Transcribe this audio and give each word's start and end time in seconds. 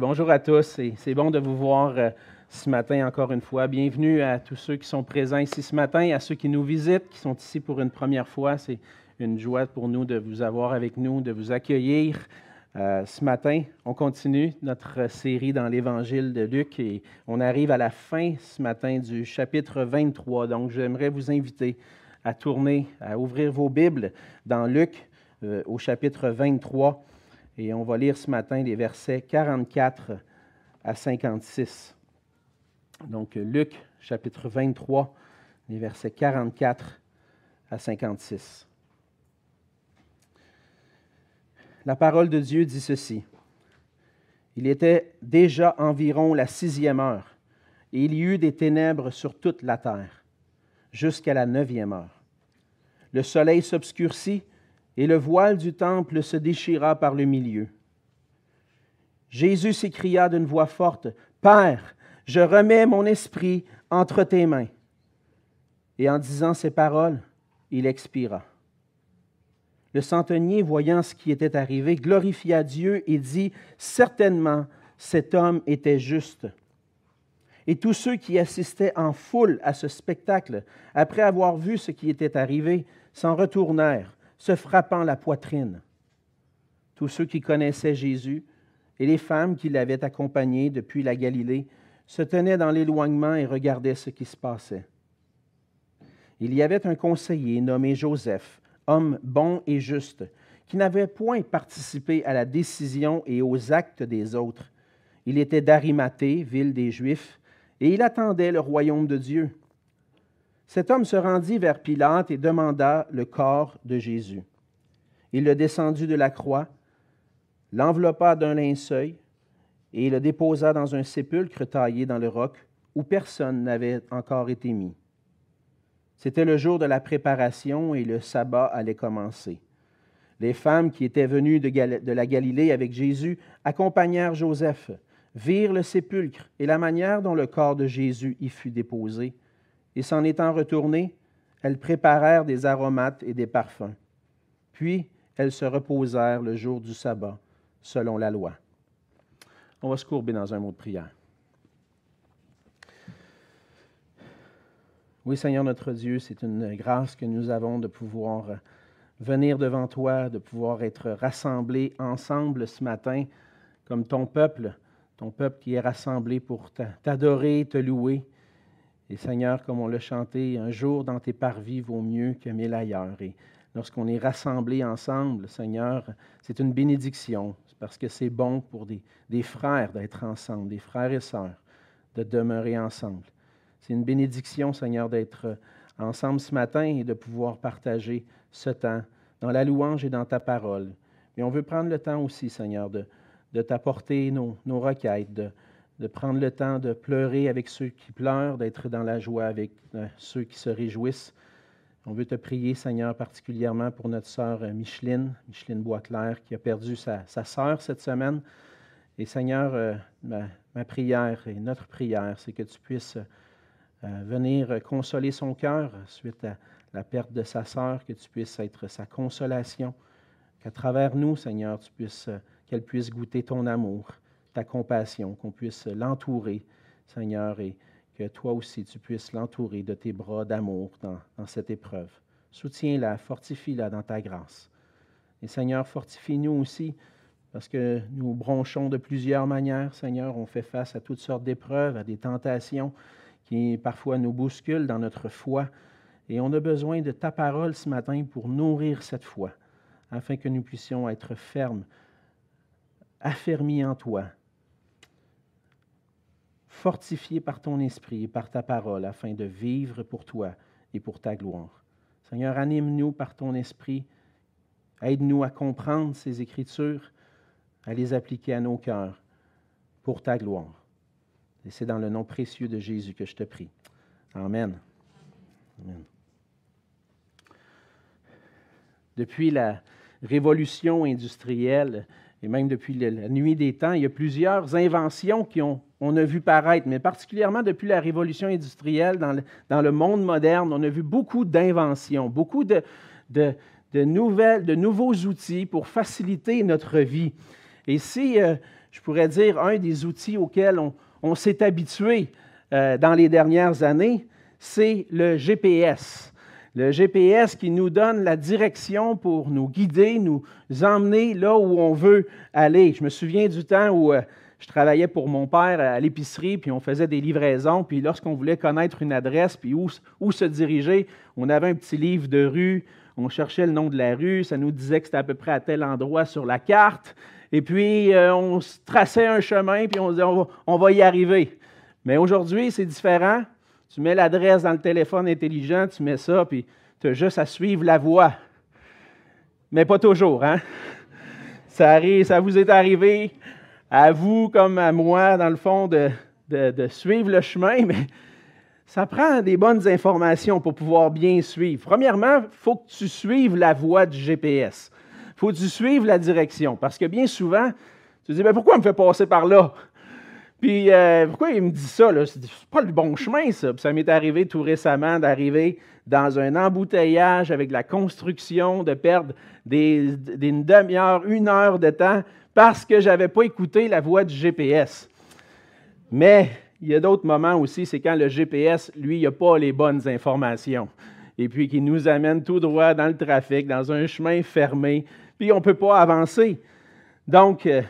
Bonjour 0.00 0.30
à 0.30 0.38
tous 0.38 0.78
et 0.78 0.94
c'est 0.96 1.12
bon 1.12 1.30
de 1.30 1.38
vous 1.38 1.54
voir 1.54 1.92
euh, 1.98 2.08
ce 2.48 2.70
matin 2.70 3.06
encore 3.06 3.32
une 3.32 3.42
fois. 3.42 3.66
Bienvenue 3.66 4.22
à 4.22 4.38
tous 4.38 4.56
ceux 4.56 4.76
qui 4.76 4.88
sont 4.88 5.02
présents 5.02 5.36
ici 5.36 5.60
ce 5.60 5.74
matin, 5.74 6.10
à 6.12 6.20
ceux 6.20 6.36
qui 6.36 6.48
nous 6.48 6.62
visitent, 6.62 7.06
qui 7.10 7.18
sont 7.18 7.34
ici 7.34 7.60
pour 7.60 7.82
une 7.82 7.90
première 7.90 8.26
fois. 8.26 8.56
C'est 8.56 8.78
une 9.18 9.38
joie 9.38 9.66
pour 9.66 9.88
nous 9.88 10.06
de 10.06 10.16
vous 10.16 10.40
avoir 10.40 10.72
avec 10.72 10.96
nous, 10.96 11.20
de 11.20 11.32
vous 11.32 11.52
accueillir. 11.52 12.16
Euh, 12.76 13.04
ce 13.04 13.22
matin, 13.22 13.64
on 13.84 13.92
continue 13.92 14.54
notre 14.62 15.10
série 15.10 15.52
dans 15.52 15.68
l'Évangile 15.68 16.32
de 16.32 16.44
Luc 16.44 16.80
et 16.80 17.02
on 17.28 17.38
arrive 17.38 17.70
à 17.70 17.76
la 17.76 17.90
fin 17.90 18.32
ce 18.40 18.62
matin 18.62 19.00
du 19.00 19.26
chapitre 19.26 19.82
23. 19.82 20.46
Donc 20.46 20.70
j'aimerais 20.70 21.10
vous 21.10 21.30
inviter 21.30 21.76
à 22.24 22.32
tourner, 22.32 22.86
à 23.02 23.18
ouvrir 23.18 23.52
vos 23.52 23.68
Bibles 23.68 24.14
dans 24.46 24.64
Luc 24.64 25.10
euh, 25.44 25.62
au 25.66 25.76
chapitre 25.76 26.30
23. 26.30 27.04
Et 27.62 27.74
on 27.74 27.82
va 27.82 27.98
lire 27.98 28.16
ce 28.16 28.30
matin 28.30 28.62
les 28.62 28.74
versets 28.74 29.20
44 29.20 30.12
à 30.82 30.94
56. 30.94 31.94
Donc 33.06 33.34
Luc 33.34 33.78
chapitre 34.00 34.48
23, 34.48 35.14
les 35.68 35.76
versets 35.76 36.10
44 36.10 37.02
à 37.70 37.78
56. 37.78 38.66
La 41.84 41.96
parole 41.96 42.30
de 42.30 42.40
Dieu 42.40 42.64
dit 42.64 42.80
ceci. 42.80 43.24
Il 44.56 44.66
était 44.66 45.12
déjà 45.20 45.74
environ 45.76 46.32
la 46.32 46.46
sixième 46.46 46.98
heure, 46.98 47.36
et 47.92 48.06
il 48.06 48.14
y 48.14 48.22
eut 48.22 48.38
des 48.38 48.56
ténèbres 48.56 49.10
sur 49.10 49.38
toute 49.38 49.60
la 49.60 49.76
terre, 49.76 50.24
jusqu'à 50.92 51.34
la 51.34 51.44
neuvième 51.44 51.92
heure. 51.92 52.22
Le 53.12 53.22
soleil 53.22 53.60
s'obscurcit, 53.60 54.44
et 54.96 55.06
le 55.06 55.16
voile 55.16 55.56
du 55.56 55.72
temple 55.72 56.22
se 56.22 56.36
déchira 56.36 56.98
par 56.98 57.14
le 57.14 57.24
milieu. 57.24 57.68
Jésus 59.28 59.72
s'écria 59.72 60.28
d'une 60.28 60.44
voix 60.44 60.66
forte, 60.66 61.08
Père, 61.40 61.94
je 62.26 62.40
remets 62.40 62.86
mon 62.86 63.06
esprit 63.06 63.64
entre 63.90 64.24
tes 64.24 64.46
mains. 64.46 64.68
Et 65.98 66.10
en 66.10 66.18
disant 66.18 66.54
ces 66.54 66.70
paroles, 66.70 67.20
il 67.70 67.86
expira. 67.86 68.44
Le 69.92 70.00
centenier, 70.00 70.62
voyant 70.62 71.02
ce 71.02 71.14
qui 71.14 71.30
était 71.30 71.56
arrivé, 71.56 71.96
glorifia 71.96 72.62
Dieu 72.62 73.02
et 73.10 73.18
dit, 73.18 73.52
Certainement, 73.78 74.66
cet 74.96 75.34
homme 75.34 75.62
était 75.66 75.98
juste. 75.98 76.46
Et 77.66 77.76
tous 77.76 77.92
ceux 77.92 78.16
qui 78.16 78.38
assistaient 78.38 78.92
en 78.96 79.12
foule 79.12 79.60
à 79.62 79.74
ce 79.74 79.88
spectacle, 79.88 80.64
après 80.94 81.22
avoir 81.22 81.56
vu 81.56 81.78
ce 81.78 81.90
qui 81.90 82.10
était 82.10 82.36
arrivé, 82.36 82.86
s'en 83.12 83.34
retournèrent 83.34 84.12
se 84.40 84.56
frappant 84.56 85.04
la 85.04 85.16
poitrine. 85.16 85.82
Tous 86.94 87.08
ceux 87.08 87.26
qui 87.26 87.42
connaissaient 87.42 87.94
Jésus 87.94 88.42
et 88.98 89.06
les 89.06 89.18
femmes 89.18 89.54
qui 89.54 89.68
l'avaient 89.68 90.02
accompagné 90.02 90.70
depuis 90.70 91.02
la 91.02 91.14
Galilée 91.14 91.66
se 92.06 92.22
tenaient 92.22 92.56
dans 92.56 92.70
l'éloignement 92.70 93.34
et 93.34 93.44
regardaient 93.44 93.94
ce 93.94 94.08
qui 94.08 94.24
se 94.24 94.36
passait. 94.36 94.86
Il 96.40 96.54
y 96.54 96.62
avait 96.62 96.86
un 96.86 96.94
conseiller 96.94 97.60
nommé 97.60 97.94
Joseph, 97.94 98.62
homme 98.86 99.18
bon 99.22 99.62
et 99.66 99.78
juste, 99.78 100.24
qui 100.66 100.78
n'avait 100.78 101.06
point 101.06 101.42
participé 101.42 102.24
à 102.24 102.32
la 102.32 102.46
décision 102.46 103.22
et 103.26 103.42
aux 103.42 103.72
actes 103.72 104.02
des 104.02 104.34
autres. 104.34 104.72
Il 105.26 105.36
était 105.36 105.60
d'Arimathée, 105.60 106.44
ville 106.44 106.72
des 106.72 106.90
Juifs, 106.90 107.38
et 107.78 107.92
il 107.92 108.00
attendait 108.00 108.52
le 108.52 108.60
royaume 108.60 109.06
de 109.06 109.18
Dieu. 109.18 109.50
Cet 110.70 110.88
homme 110.92 111.04
se 111.04 111.16
rendit 111.16 111.58
vers 111.58 111.82
Pilate 111.82 112.30
et 112.30 112.36
demanda 112.38 113.08
le 113.10 113.24
corps 113.24 113.76
de 113.84 113.98
Jésus. 113.98 114.44
Il 115.32 115.42
le 115.42 115.56
descendit 115.56 116.06
de 116.06 116.14
la 116.14 116.30
croix, 116.30 116.68
l'enveloppa 117.72 118.36
d'un 118.36 118.54
linceul 118.54 119.14
et 119.92 120.10
le 120.10 120.20
déposa 120.20 120.72
dans 120.72 120.94
un 120.94 121.02
sépulcre 121.02 121.68
taillé 121.68 122.06
dans 122.06 122.18
le 122.18 122.28
roc 122.28 122.68
où 122.94 123.02
personne 123.02 123.64
n'avait 123.64 124.00
encore 124.12 124.48
été 124.48 124.72
mis. 124.72 124.94
C'était 126.14 126.44
le 126.44 126.56
jour 126.56 126.78
de 126.78 126.84
la 126.84 127.00
préparation 127.00 127.96
et 127.96 128.04
le 128.04 128.20
sabbat 128.20 128.66
allait 128.66 128.94
commencer. 128.94 129.60
Les 130.38 130.52
femmes 130.52 130.92
qui 130.92 131.04
étaient 131.04 131.26
venues 131.26 131.58
de, 131.58 132.12
la 132.12 132.26
Galilée 132.26 132.70
avec 132.70 132.92
Jésus 132.92 133.40
accompagnèrent 133.64 134.36
Joseph, 134.36 134.92
virent 135.34 135.72
le 135.72 135.82
sépulcre 135.82 136.48
et 136.60 136.66
la 136.66 136.78
manière 136.78 137.22
dont 137.22 137.34
le 137.34 137.48
corps 137.48 137.74
de 137.74 137.88
Jésus 137.88 138.36
y 138.38 138.48
fut 138.48 138.70
déposé 138.70 139.34
et 139.96 140.02
s'en 140.02 140.24
étant 140.24 140.52
retournées, 140.52 141.14
elles 141.62 141.78
préparèrent 141.78 142.44
des 142.44 142.66
aromates 142.66 143.22
et 143.22 143.34
des 143.34 143.46
parfums. 143.46 143.94
Puis 144.72 145.08
elles 145.36 145.52
se 145.52 145.64
reposèrent 145.64 146.42
le 146.42 146.56
jour 146.56 146.80
du 146.80 146.94
sabbat, 146.94 147.38
selon 147.82 148.18
la 148.18 148.30
loi. 148.30 148.52
On 149.82 149.88
va 149.88 149.96
se 149.96 150.04
courber 150.04 150.32
dans 150.32 150.52
un 150.52 150.58
mot 150.58 150.70
de 150.70 150.76
prière. 150.76 151.10
Oui, 155.26 155.36
Seigneur 155.36 155.64
notre 155.64 155.92
Dieu, 155.92 156.18
c'est 156.18 156.42
une 156.42 156.74
grâce 156.76 157.14
que 157.14 157.26
nous 157.26 157.50
avons 157.50 157.78
de 157.78 157.86
pouvoir 157.86 158.58
venir 159.20 159.58
devant 159.58 159.86
toi, 159.86 160.30
de 160.30 160.38
pouvoir 160.38 160.82
être 160.82 161.10
rassemblés 161.10 161.92
ensemble 161.98 162.66
ce 162.66 162.82
matin 162.82 163.24
comme 163.84 164.06
ton 164.06 164.24
peuple, 164.24 164.72
ton 165.16 165.30
peuple 165.30 165.58
qui 165.60 165.74
est 165.74 165.80
rassemblé 165.80 166.40
pour 166.40 166.70
t'adorer, 167.02 167.66
te 167.68 167.76
louer. 167.76 168.24
Et 169.10 169.16
Seigneur, 169.16 169.64
comme 169.64 169.80
on 169.80 169.88
l'a 169.88 169.98
chanté, 169.98 170.56
un 170.56 170.70
jour 170.70 171.02
dans 171.02 171.18
tes 171.18 171.32
parvis 171.32 171.80
vaut 171.80 172.00
mieux 172.00 172.34
que 172.34 172.48
mille 172.48 172.72
ailleurs. 172.72 173.20
Et 173.20 173.34
lorsqu'on 173.74 174.06
est 174.06 174.18
rassemblés 174.18 174.84
ensemble, 174.84 175.48
Seigneur, 175.48 176.06
c'est 176.42 176.60
une 176.60 176.72
bénédiction, 176.72 177.56
parce 177.80 177.98
que 177.98 178.06
c'est 178.06 178.30
bon 178.30 178.60
pour 178.60 178.86
des, 178.86 179.42
frères 179.42 179.90
d'être 179.90 180.22
ensemble, 180.22 180.68
des 180.68 180.78
frères 180.78 181.10
et 181.10 181.18
sœurs, 181.18 181.60
de 182.14 182.22
demeurer 182.22 182.78
ensemble. 182.78 183.24
C'est 183.80 183.94
une 183.94 184.04
bénédiction, 184.04 184.72
Seigneur, 184.72 185.08
d'être 185.08 185.58
ensemble 185.98 186.38
ce 186.38 186.54
matin 186.54 186.84
et 186.84 187.02
de 187.02 187.14
pouvoir 187.14 187.58
partager 187.58 188.24
ce 188.52 188.70
temps 188.70 189.02
dans 189.40 189.50
la 189.50 189.64
louange 189.64 190.04
et 190.04 190.10
dans 190.10 190.24
ta 190.24 190.38
parole. 190.38 190.92
Mais 191.36 191.42
on 191.42 191.50
veut 191.50 191.64
prendre 191.64 191.90
le 191.90 191.98
temps 191.98 192.22
aussi, 192.22 192.48
Seigneur, 192.48 192.88
de, 192.88 193.62
t'apporter 193.62 194.30
nos, 194.30 194.56
requêtes, 194.66 195.42
de 196.00 196.06
prendre 196.06 196.40
le 196.40 196.50
temps 196.50 196.78
de 196.78 196.94
pleurer 196.94 197.48
avec 197.48 197.68
ceux 197.68 197.88
qui 197.88 198.10
pleurent, 198.10 198.56
d'être 198.56 198.88
dans 198.88 199.02
la 199.02 199.18
joie 199.18 199.44
avec 199.44 199.70
euh, 199.94 200.06
ceux 200.16 200.44
qui 200.44 200.58
se 200.58 200.70
réjouissent. 200.70 201.34
On 202.06 202.14
veut 202.14 202.24
te 202.24 202.34
prier, 202.34 202.74
Seigneur, 202.74 203.14
particulièrement 203.14 203.90
pour 203.90 204.08
notre 204.08 204.26
sœur 204.26 204.62
euh, 204.62 204.72
Micheline, 204.72 205.34
Micheline 205.46 205.82
Boisclair, 205.82 206.42
qui 206.42 206.54
a 206.54 206.58
perdu 206.58 206.96
sa, 206.96 207.22
sa 207.26 207.44
sœur 207.44 207.82
cette 207.82 208.00
semaine. 208.00 208.40
Et 209.18 209.26
Seigneur, 209.26 209.74
euh, 209.74 209.94
ma, 210.22 210.84
prière 210.86 211.46
et 211.46 211.54
notre 211.54 211.86
prière, 211.86 212.34
c'est 212.38 212.52
que 212.52 212.62
tu 212.62 212.80
puisses 212.80 213.18
venir 214.02 214.82
consoler 214.82 215.30
son 215.30 215.52
cœur 215.52 215.92
suite 216.06 216.42
à 216.44 216.56
la 216.94 217.04
perte 217.04 217.30
de 217.34 217.42
sa 217.42 217.66
sœur, 217.66 218.02
que 218.06 218.14
tu 218.14 218.30
puisses 218.30 218.58
être 218.58 218.88
sa 218.88 219.04
consolation, 219.04 219.92
qu'à 220.62 220.70
travers 220.70 221.14
nous, 221.14 221.36
Seigneur, 221.36 221.78
tu 221.78 221.92
puisses, 221.92 222.30
qu'elle 222.66 222.82
puisse 222.82 223.10
goûter 223.10 223.42
ton 223.42 223.66
amour 223.66 224.10
ta 224.52 224.64
compassion, 224.64 225.34
qu'on 225.34 225.50
puisse 225.50 225.86
l'entourer, 225.86 226.64
Seigneur, 227.06 227.60
et 227.60 227.76
que 228.14 228.28
toi 228.28 228.52
aussi 228.52 228.84
tu 228.84 228.98
puisses 228.98 229.32
l'entourer 229.32 229.82
de 229.82 229.94
tes 229.94 230.12
bras 230.12 230.44
d'amour 230.44 230.90
dans, 231.00 231.46
cette 231.46 231.70
épreuve. 231.70 232.10
Soutiens-la, 232.50 233.16
fortifie-la 233.16 233.90
dans 233.90 234.02
ta 234.02 234.20
grâce. 234.20 234.70
Et 235.42 235.46
Seigneur, 235.46 235.86
fortifie-nous 235.86 236.52
aussi, 236.52 236.94
parce 237.52 237.68
que 237.68 238.00
nous 238.12 238.34
bronchons 238.34 238.88
de 238.88 238.96
plusieurs 238.96 239.46
manières, 239.46 239.94
Seigneur. 239.94 240.36
On 240.36 240.46
fait 240.46 240.62
face 240.62 240.94
à 240.94 241.00
toutes 241.00 241.20
sortes 241.20 241.44
d'épreuves, 241.44 241.96
à 241.96 242.04
des 242.04 242.18
tentations 242.18 242.92
qui 243.44 243.78
parfois 243.78 244.18
nous 244.18 244.32
bousculent 244.32 244.86
dans 244.86 244.98
notre 244.98 245.28
foi. 245.28 245.68
Et 246.28 246.40
on 246.40 246.52
a 246.52 246.60
besoin 246.60 247.00
de 247.00 247.10
ta 247.10 247.32
parole 247.32 247.74
ce 247.74 247.88
matin 247.88 248.24
pour 248.24 248.48
nourrir 248.48 249.02
cette 249.02 249.24
foi, 249.24 249.52
afin 250.10 250.36
que 250.36 250.48
nous 250.48 250.62
puissions 250.62 251.08
être 251.08 251.34
fermes, 251.34 251.84
affermis 253.20 253.84
en 253.84 253.94
toi, 253.94 254.26
fortifié 256.80 257.40
par 257.40 257.60
ton 257.60 257.78
esprit 257.78 258.24
et 258.24 258.28
par 258.28 258.50
ta 258.50 258.62
parole 258.62 259.04
afin 259.04 259.34
de 259.34 259.44
vivre 259.44 260.02
pour 260.02 260.24
toi 260.24 260.54
et 260.94 260.98
pour 260.98 261.20
ta 261.20 261.36
gloire. 261.36 261.84
Seigneur, 262.22 262.56
anime-nous 262.56 263.12
par 263.12 263.36
ton 263.36 263.54
esprit. 263.54 264.04
Aide-nous 265.02 265.44
à 265.44 265.50
comprendre 265.50 266.16
ces 266.16 266.40
Écritures, 266.40 267.12
à 267.84 267.92
les 267.92 268.14
appliquer 268.14 268.54
à 268.54 268.60
nos 268.60 268.78
cœurs 268.78 269.22
pour 270.02 270.22
ta 270.22 270.38
gloire. 270.38 270.82
Et 271.66 271.70
c'est 271.70 271.84
dans 271.84 271.98
le 271.98 272.08
nom 272.08 272.24
précieux 272.24 272.68
de 272.68 272.78
Jésus 272.78 273.12
que 273.12 273.26
je 273.26 273.36
te 273.36 273.44
prie. 273.44 273.68
Amen. 274.34 274.78
Amen. 275.82 276.02
Depuis 279.18 279.50
la 279.50 279.82
révolution 280.22 281.04
industrielle, 281.04 282.06
et 282.42 282.48
même 282.48 282.68
depuis 282.68 282.94
la 282.94 283.28
nuit 283.28 283.54
des 283.54 283.74
temps, 283.74 283.92
il 283.92 284.02
y 284.02 284.06
a 284.06 284.10
plusieurs 284.10 284.74
inventions 284.74 285.44
qui 285.44 285.60
ont, 285.60 285.80
on 286.00 286.16
a 286.16 286.24
vu 286.24 286.40
paraître, 286.40 286.88
mais 286.88 286.98
particulièrement 286.98 287.62
depuis 287.62 287.86
la 287.86 288.00
révolution 288.00 288.48
industrielle 288.48 289.18
dans 289.18 289.82
le, 289.82 289.92
monde 289.92 290.24
moderne, 290.24 290.72
on 290.72 290.82
a 290.82 290.88
vu 290.88 291.02
beaucoup 291.02 291.44
d'inventions, 291.44 292.30
beaucoup 292.30 292.64
de, 292.64 292.82
nouvelles, 293.94 294.64
de 294.64 294.74
nouveaux 294.74 295.12
outils 295.12 295.66
pour 295.66 295.86
faciliter 295.86 296.62
notre 296.62 297.00
vie. 297.00 297.32
Et 297.86 297.98
si 297.98 298.40
euh, 298.40 298.54
je 298.90 299.00
pourrais 299.00 299.28
dire, 299.28 299.58
un 299.58 299.78
des 299.78 300.04
outils 300.06 300.36
auxquels 300.36 300.80
on, 301.22 301.34
s'est 301.34 301.62
habitué 301.62 302.28
euh, 302.72 302.96
dans 302.96 303.14
les 303.14 303.28
dernières 303.28 303.82
années, 303.82 304.26
c'est 304.58 305.06
le 305.10 305.36
GPS. 305.36 306.32
Le 306.76 306.92
GPS 306.92 307.56
qui 307.56 307.70
nous 307.70 307.90
donne 307.90 308.22
la 308.22 308.36
direction 308.36 309.16
pour 309.16 309.50
nous 309.50 309.68
guider, 309.68 310.20
nous 310.20 310.44
emmener 310.82 311.34
là 311.34 311.56
où 311.56 311.80
on 311.80 311.94
veut 311.94 312.28
aller. 312.52 312.92
Je 312.92 313.02
me 313.02 313.08
souviens 313.08 313.48
du 313.48 313.64
temps 313.64 313.88
où 313.88 314.12
euh, 314.12 314.22
je 314.60 314.68
travaillais 314.68 315.08
pour 315.08 315.26
mon 315.26 315.48
père 315.48 315.80
à 315.80 315.98
l'épicerie, 315.98 316.58
puis 316.58 316.70
on 316.70 316.78
faisait 316.78 317.08
des 317.08 317.20
livraisons, 317.20 317.82
puis 317.82 318.00
lorsqu'on 318.00 318.34
voulait 318.34 318.56
connaître 318.56 319.02
une 319.02 319.12
adresse, 319.12 319.56
puis 319.56 319.74
où, 319.74 319.88
se 320.30 320.44
diriger, 320.44 321.08
on 321.36 321.48
avait 321.48 321.68
un 321.68 321.74
petit 321.74 321.96
livre 321.96 322.28
de 322.28 322.44
rue, 322.44 322.84
on 323.16 323.28
cherchait 323.28 323.66
le 323.66 323.72
nom 323.72 323.88
de 323.88 323.96
la 323.96 324.14
rue, 324.14 324.44
ça 324.44 324.56
nous 324.56 324.70
disait 324.70 325.00
que 325.00 325.06
c'était 325.06 325.16
à 325.16 325.24
peu 325.24 325.34
près 325.34 325.52
à 325.52 325.60
tel 325.60 325.82
endroit 325.82 326.24
sur 326.24 326.46
la 326.46 326.58
carte, 326.58 327.16
et 327.52 327.62
puis 327.62 328.12
euh, 328.12 328.32
on 328.34 328.60
traçait 328.84 329.26
un 329.26 329.40
chemin, 329.40 329.86
puis 329.86 329.98
on 329.98 330.10
disait 330.10 330.22
on 330.22 330.76
va, 330.76 330.92
y 330.92 331.02
arriver. 331.02 331.58
Mais 332.04 332.16
aujourd'hui, 332.16 332.70
c'est 332.70 332.86
différent. 332.86 333.42
Tu 333.92 334.00
mets 334.00 334.14
l'adresse 334.14 334.62
dans 334.62 334.70
le 334.70 334.78
téléphone 334.78 335.26
intelligent, 335.26 335.88
tu 335.88 336.04
mets 336.04 336.16
ça, 336.16 336.44
puis 336.44 336.64
tu 337.00 337.08
as 337.08 337.12
juste 337.12 337.38
à 337.38 337.46
suivre 337.46 337.82
la 337.82 337.98
voie. 337.98 338.34
Mais 339.72 339.84
pas 339.84 339.98
toujours, 339.98 340.44
hein? 340.44 340.60
Ça, 341.66 341.90
arrive, 341.90 342.24
ça 342.24 342.38
vous 342.38 342.56
est 342.56 342.70
arrivé 342.70 343.32
à 343.90 344.12
vous 344.12 344.48
comme 344.48 344.78
à 344.78 344.92
moi, 344.92 345.36
dans 345.36 345.48
le 345.48 345.56
fond, 345.56 345.88
de, 345.88 346.08
suivre 346.88 347.30
le 347.30 347.40
chemin, 347.40 347.84
mais 347.86 348.06
ça 348.86 349.06
prend 349.06 349.42
des 349.42 349.56
bonnes 349.56 349.88
informations 349.88 350.60
pour 350.60 350.74
pouvoir 350.74 351.10
bien 351.10 351.42
suivre. 351.42 351.82
Premièrement, 351.84 352.42
il 352.44 352.48
faut 352.52 352.76
que 352.76 352.88
tu 352.88 353.08
suives 353.08 353.56
la 353.56 353.74
voie 353.74 354.06
du 354.06 354.18
GPS. 354.18 354.92
Il 355.30 355.32
faut 355.40 355.48
que 355.48 355.56
tu 355.56 355.68
suives 355.68 356.04
la 356.04 356.18
direction. 356.18 356.76
Parce 356.76 356.96
que 356.96 357.06
bien 357.06 357.26
souvent, 357.26 357.70
tu 358.24 358.26
te 358.26 358.32
dis, 358.34 358.44
mais 358.44 358.52
pourquoi 358.52 358.74
il 358.76 358.78
me 358.78 358.84
fait 358.84 358.92
passer 358.92 359.26
par 359.26 359.46
là? 359.46 359.72
Puis 360.60 360.90
euh, 360.90 361.26
pourquoi 361.26 361.50
il 361.50 361.62
me 361.62 361.70
dit 361.70 361.80
ça? 361.80 362.10
C'est 362.26 362.40
pas 362.70 362.82
le 362.82 362.92
bon 362.92 363.16
chemin, 363.16 363.50
ça. 363.50 363.72
Puis 363.72 363.80
ça 363.80 363.92
m'est 363.92 364.08
arrivé 364.08 364.46
tout 364.46 364.62
récemment 364.62 365.18
d'arriver 365.18 365.78
dans 366.06 366.38
un 366.38 366.56
embouteillage 366.56 367.50
avec 367.50 367.70
la 367.70 367.82
construction, 367.82 368.82
de 368.82 368.94
perdre 368.94 369.34
des, 369.64 370.16
une 370.40 370.64
demi-heure, 370.64 371.24
une 371.26 371.48
heure 371.48 371.78
de 371.78 371.90
temps 371.90 372.22
parce 372.54 372.84
que 372.84 373.00
je 373.00 373.08
n'avais 373.08 373.28
pas 373.28 373.42
écouté 373.42 373.88
la 373.88 374.00
voix 374.00 374.24
du 374.24 374.34
GPS. 374.34 375.08
Mais 376.10 376.50
il 376.82 376.88
y 376.88 376.94
a 376.94 377.00
d'autres 377.00 377.26
moments 377.26 377.54
aussi, 377.54 377.86
c'est 377.86 378.00
quand 378.00 378.16
le 378.16 378.28
GPS, 378.28 378.90
lui, 378.96 379.22
n'a 379.22 379.30
pas 379.30 379.56
les 379.56 379.72
bonnes 379.72 380.06
informations. 380.08 380.88
Et 381.38 381.48
puis 381.48 381.68
qui 381.68 381.80
nous 381.80 382.08
amène 382.08 382.42
tout 382.42 382.60
droit 382.60 382.92
dans 382.92 383.06
le 383.06 383.16
trafic, 383.16 383.66
dans 383.66 383.92
un 383.92 384.06
chemin 384.06 384.42
fermé, 384.42 385.04
puis 385.38 385.52
on 385.52 385.56
ne 385.56 385.60
peut 385.60 385.74
pas 385.74 386.00
avancer. 386.00 386.60
Donc, 387.26 387.64
euh, 387.64 387.82